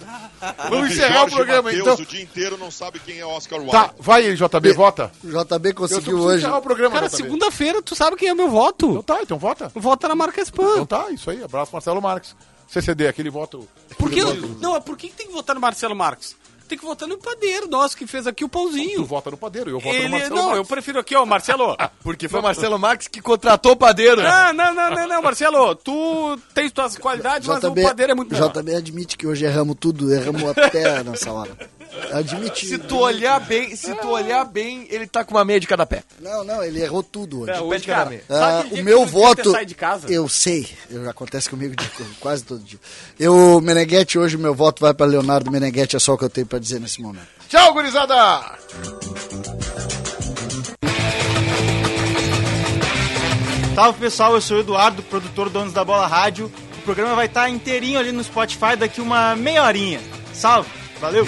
Vamos 0.70 0.90
encerrar 0.92 1.24
o 1.24 1.30
programa, 1.30 1.62
Mateus, 1.64 1.82
então. 1.82 1.94
o 1.94 2.06
dia 2.06 2.22
inteiro 2.22 2.56
não 2.56 2.70
sabe 2.70 2.98
quem 3.00 3.18
é 3.18 3.26
Oscar 3.26 3.58
Wilde. 3.58 3.72
Tá, 3.72 3.94
vai 3.98 4.26
aí, 4.26 4.34
JB, 4.34 4.72
vota. 4.72 5.12
O 5.22 5.26
JB 5.28 5.68
só 5.70 5.74
conseguiu 5.74 6.18
hoje. 6.20 6.38
encerrar 6.38 6.58
o 6.58 6.62
programa, 6.62 6.94
Cara, 6.94 7.08
segunda-feira, 7.10 7.82
tu 7.82 7.94
sabe 7.94 8.16
quem 8.16 8.28
é 8.28 8.32
o 8.32 8.36
meu 8.36 8.48
voto? 8.48 8.90
Então 8.90 9.02
tá, 9.02 9.18
então 9.22 9.38
vota. 9.38 9.70
Vota 9.74 10.08
na 10.08 10.14
marca 10.14 10.40
Então 10.40 10.64
Spam. 10.66 10.86
tá, 10.86 11.10
isso 11.10 11.30
aí. 11.30 11.42
Abraço, 11.44 11.70
Marcelo 11.72 12.00
Marques. 12.00 12.34
CCD, 12.72 13.06
aquele 13.08 13.28
voto. 13.30 13.68
Por 13.98 14.10
que, 14.10 14.22
não, 14.60 14.76
é 14.76 14.80
por 14.80 14.96
que 14.96 15.08
tem 15.10 15.26
que 15.26 15.32
votar 15.32 15.54
no 15.54 15.60
Marcelo 15.60 15.94
Marques? 15.94 16.34
Tem 16.68 16.78
que 16.78 16.84
votar 16.86 17.06
no 17.06 17.18
padeiro 17.18 17.68
nosso 17.68 17.94
que 17.94 18.06
fez 18.06 18.26
aqui 18.26 18.44
o 18.44 18.48
Tu 18.48 18.52
pãozinho. 18.52 19.04
vota 19.04 19.30
no 19.30 19.36
padeiro 19.36 19.68
eu 19.68 19.78
voto 19.78 19.92
no 19.94 20.00
Ele, 20.00 20.08
Marcelo 20.08 20.34
não, 20.34 20.42
eu 20.42 20.48
Marques. 20.52 20.68
prefiro 20.68 20.98
aqui, 21.00 21.14
ó, 21.14 21.26
Marcelo. 21.26 21.76
Porque 22.02 22.28
foi 22.30 22.40
o 22.40 22.42
Marcelo 22.42 22.78
Marques 22.78 23.08
que 23.08 23.20
contratou 23.20 23.72
o 23.72 23.76
padeiro. 23.76 24.22
Ah, 24.26 24.54
não, 24.54 24.72
não, 24.72 24.90
não, 24.90 25.06
não, 25.06 25.20
Marcelo. 25.22 25.74
Tu 25.74 26.38
tens 26.54 26.72
tuas 26.72 26.96
qualidades, 26.96 27.46
mas 27.46 27.62
o 27.62 27.74
padeiro 27.74 28.12
é 28.12 28.14
muito 28.14 28.32
melhor. 28.32 28.50
JB 28.50 28.74
admite 28.74 29.18
que 29.18 29.26
hoje 29.26 29.44
erramos 29.44 29.76
tudo, 29.78 30.14
erramos 30.14 30.42
até 30.56 31.02
nessa 31.04 31.30
hora. 31.30 31.54
Admite. 32.12 32.66
Se 32.66 32.78
tu 32.78 32.98
olhar 32.98 33.38
bem, 33.40 33.74
se 33.76 33.94
tu 33.96 34.08
olhar 34.08 34.44
bem, 34.44 34.86
ele 34.90 35.06
tá 35.06 35.24
com 35.24 35.34
uma 35.34 35.44
meia 35.44 35.60
de 35.60 35.66
cada 35.66 35.84
pé. 35.86 36.02
Não, 36.20 36.42
não, 36.44 36.62
ele 36.62 36.80
errou 36.82 37.02
tudo 37.02 37.40
hoje. 37.42 37.50
É, 37.52 37.60
hoje, 37.60 37.84
cara, 37.86 38.20
Ah, 38.30 38.62
o 38.66 38.70
que 38.70 38.82
meu 38.82 39.04
voto. 39.06 39.50
saído 39.50 39.68
de 39.68 39.74
casa? 39.74 40.10
Eu 40.12 40.28
sei, 40.28 40.68
eu- 40.90 41.08
acontece 41.08 41.48
comigo 41.50 41.74
de- 41.76 41.90
quase 42.20 42.44
todo 42.44 42.62
dia. 42.62 42.78
Eu, 43.18 43.60
Meneghetti, 43.60 44.18
hoje 44.18 44.36
o 44.36 44.40
meu 44.40 44.54
voto 44.54 44.80
vai 44.80 44.94
para 44.94 45.06
Leonardo 45.06 45.50
Meneghetti, 45.50 45.96
é 45.96 45.98
só 45.98 46.14
o 46.14 46.18
que 46.18 46.24
eu 46.24 46.30
tenho 46.30 46.46
para 46.46 46.58
dizer 46.58 46.80
nesse 46.80 47.00
momento. 47.02 47.28
Tchau, 47.48 47.72
gurizada! 47.74 48.56
Salve 53.74 53.98
pessoal, 54.00 54.34
eu 54.34 54.40
sou 54.40 54.58
o 54.58 54.60
Eduardo, 54.60 55.02
produtor 55.04 55.46
do 55.48 55.52
Donos 55.52 55.72
da 55.72 55.84
Bola 55.84 56.06
Rádio. 56.06 56.52
O 56.78 56.82
programa 56.82 57.14
vai 57.14 57.26
estar 57.26 57.48
inteirinho 57.48 57.98
ali 57.98 58.12
no 58.12 58.22
Spotify 58.22 58.76
daqui 58.78 59.00
uma 59.00 59.34
meia 59.34 59.62
horinha. 59.64 60.00
Salve, 60.34 60.68
valeu! 61.00 61.24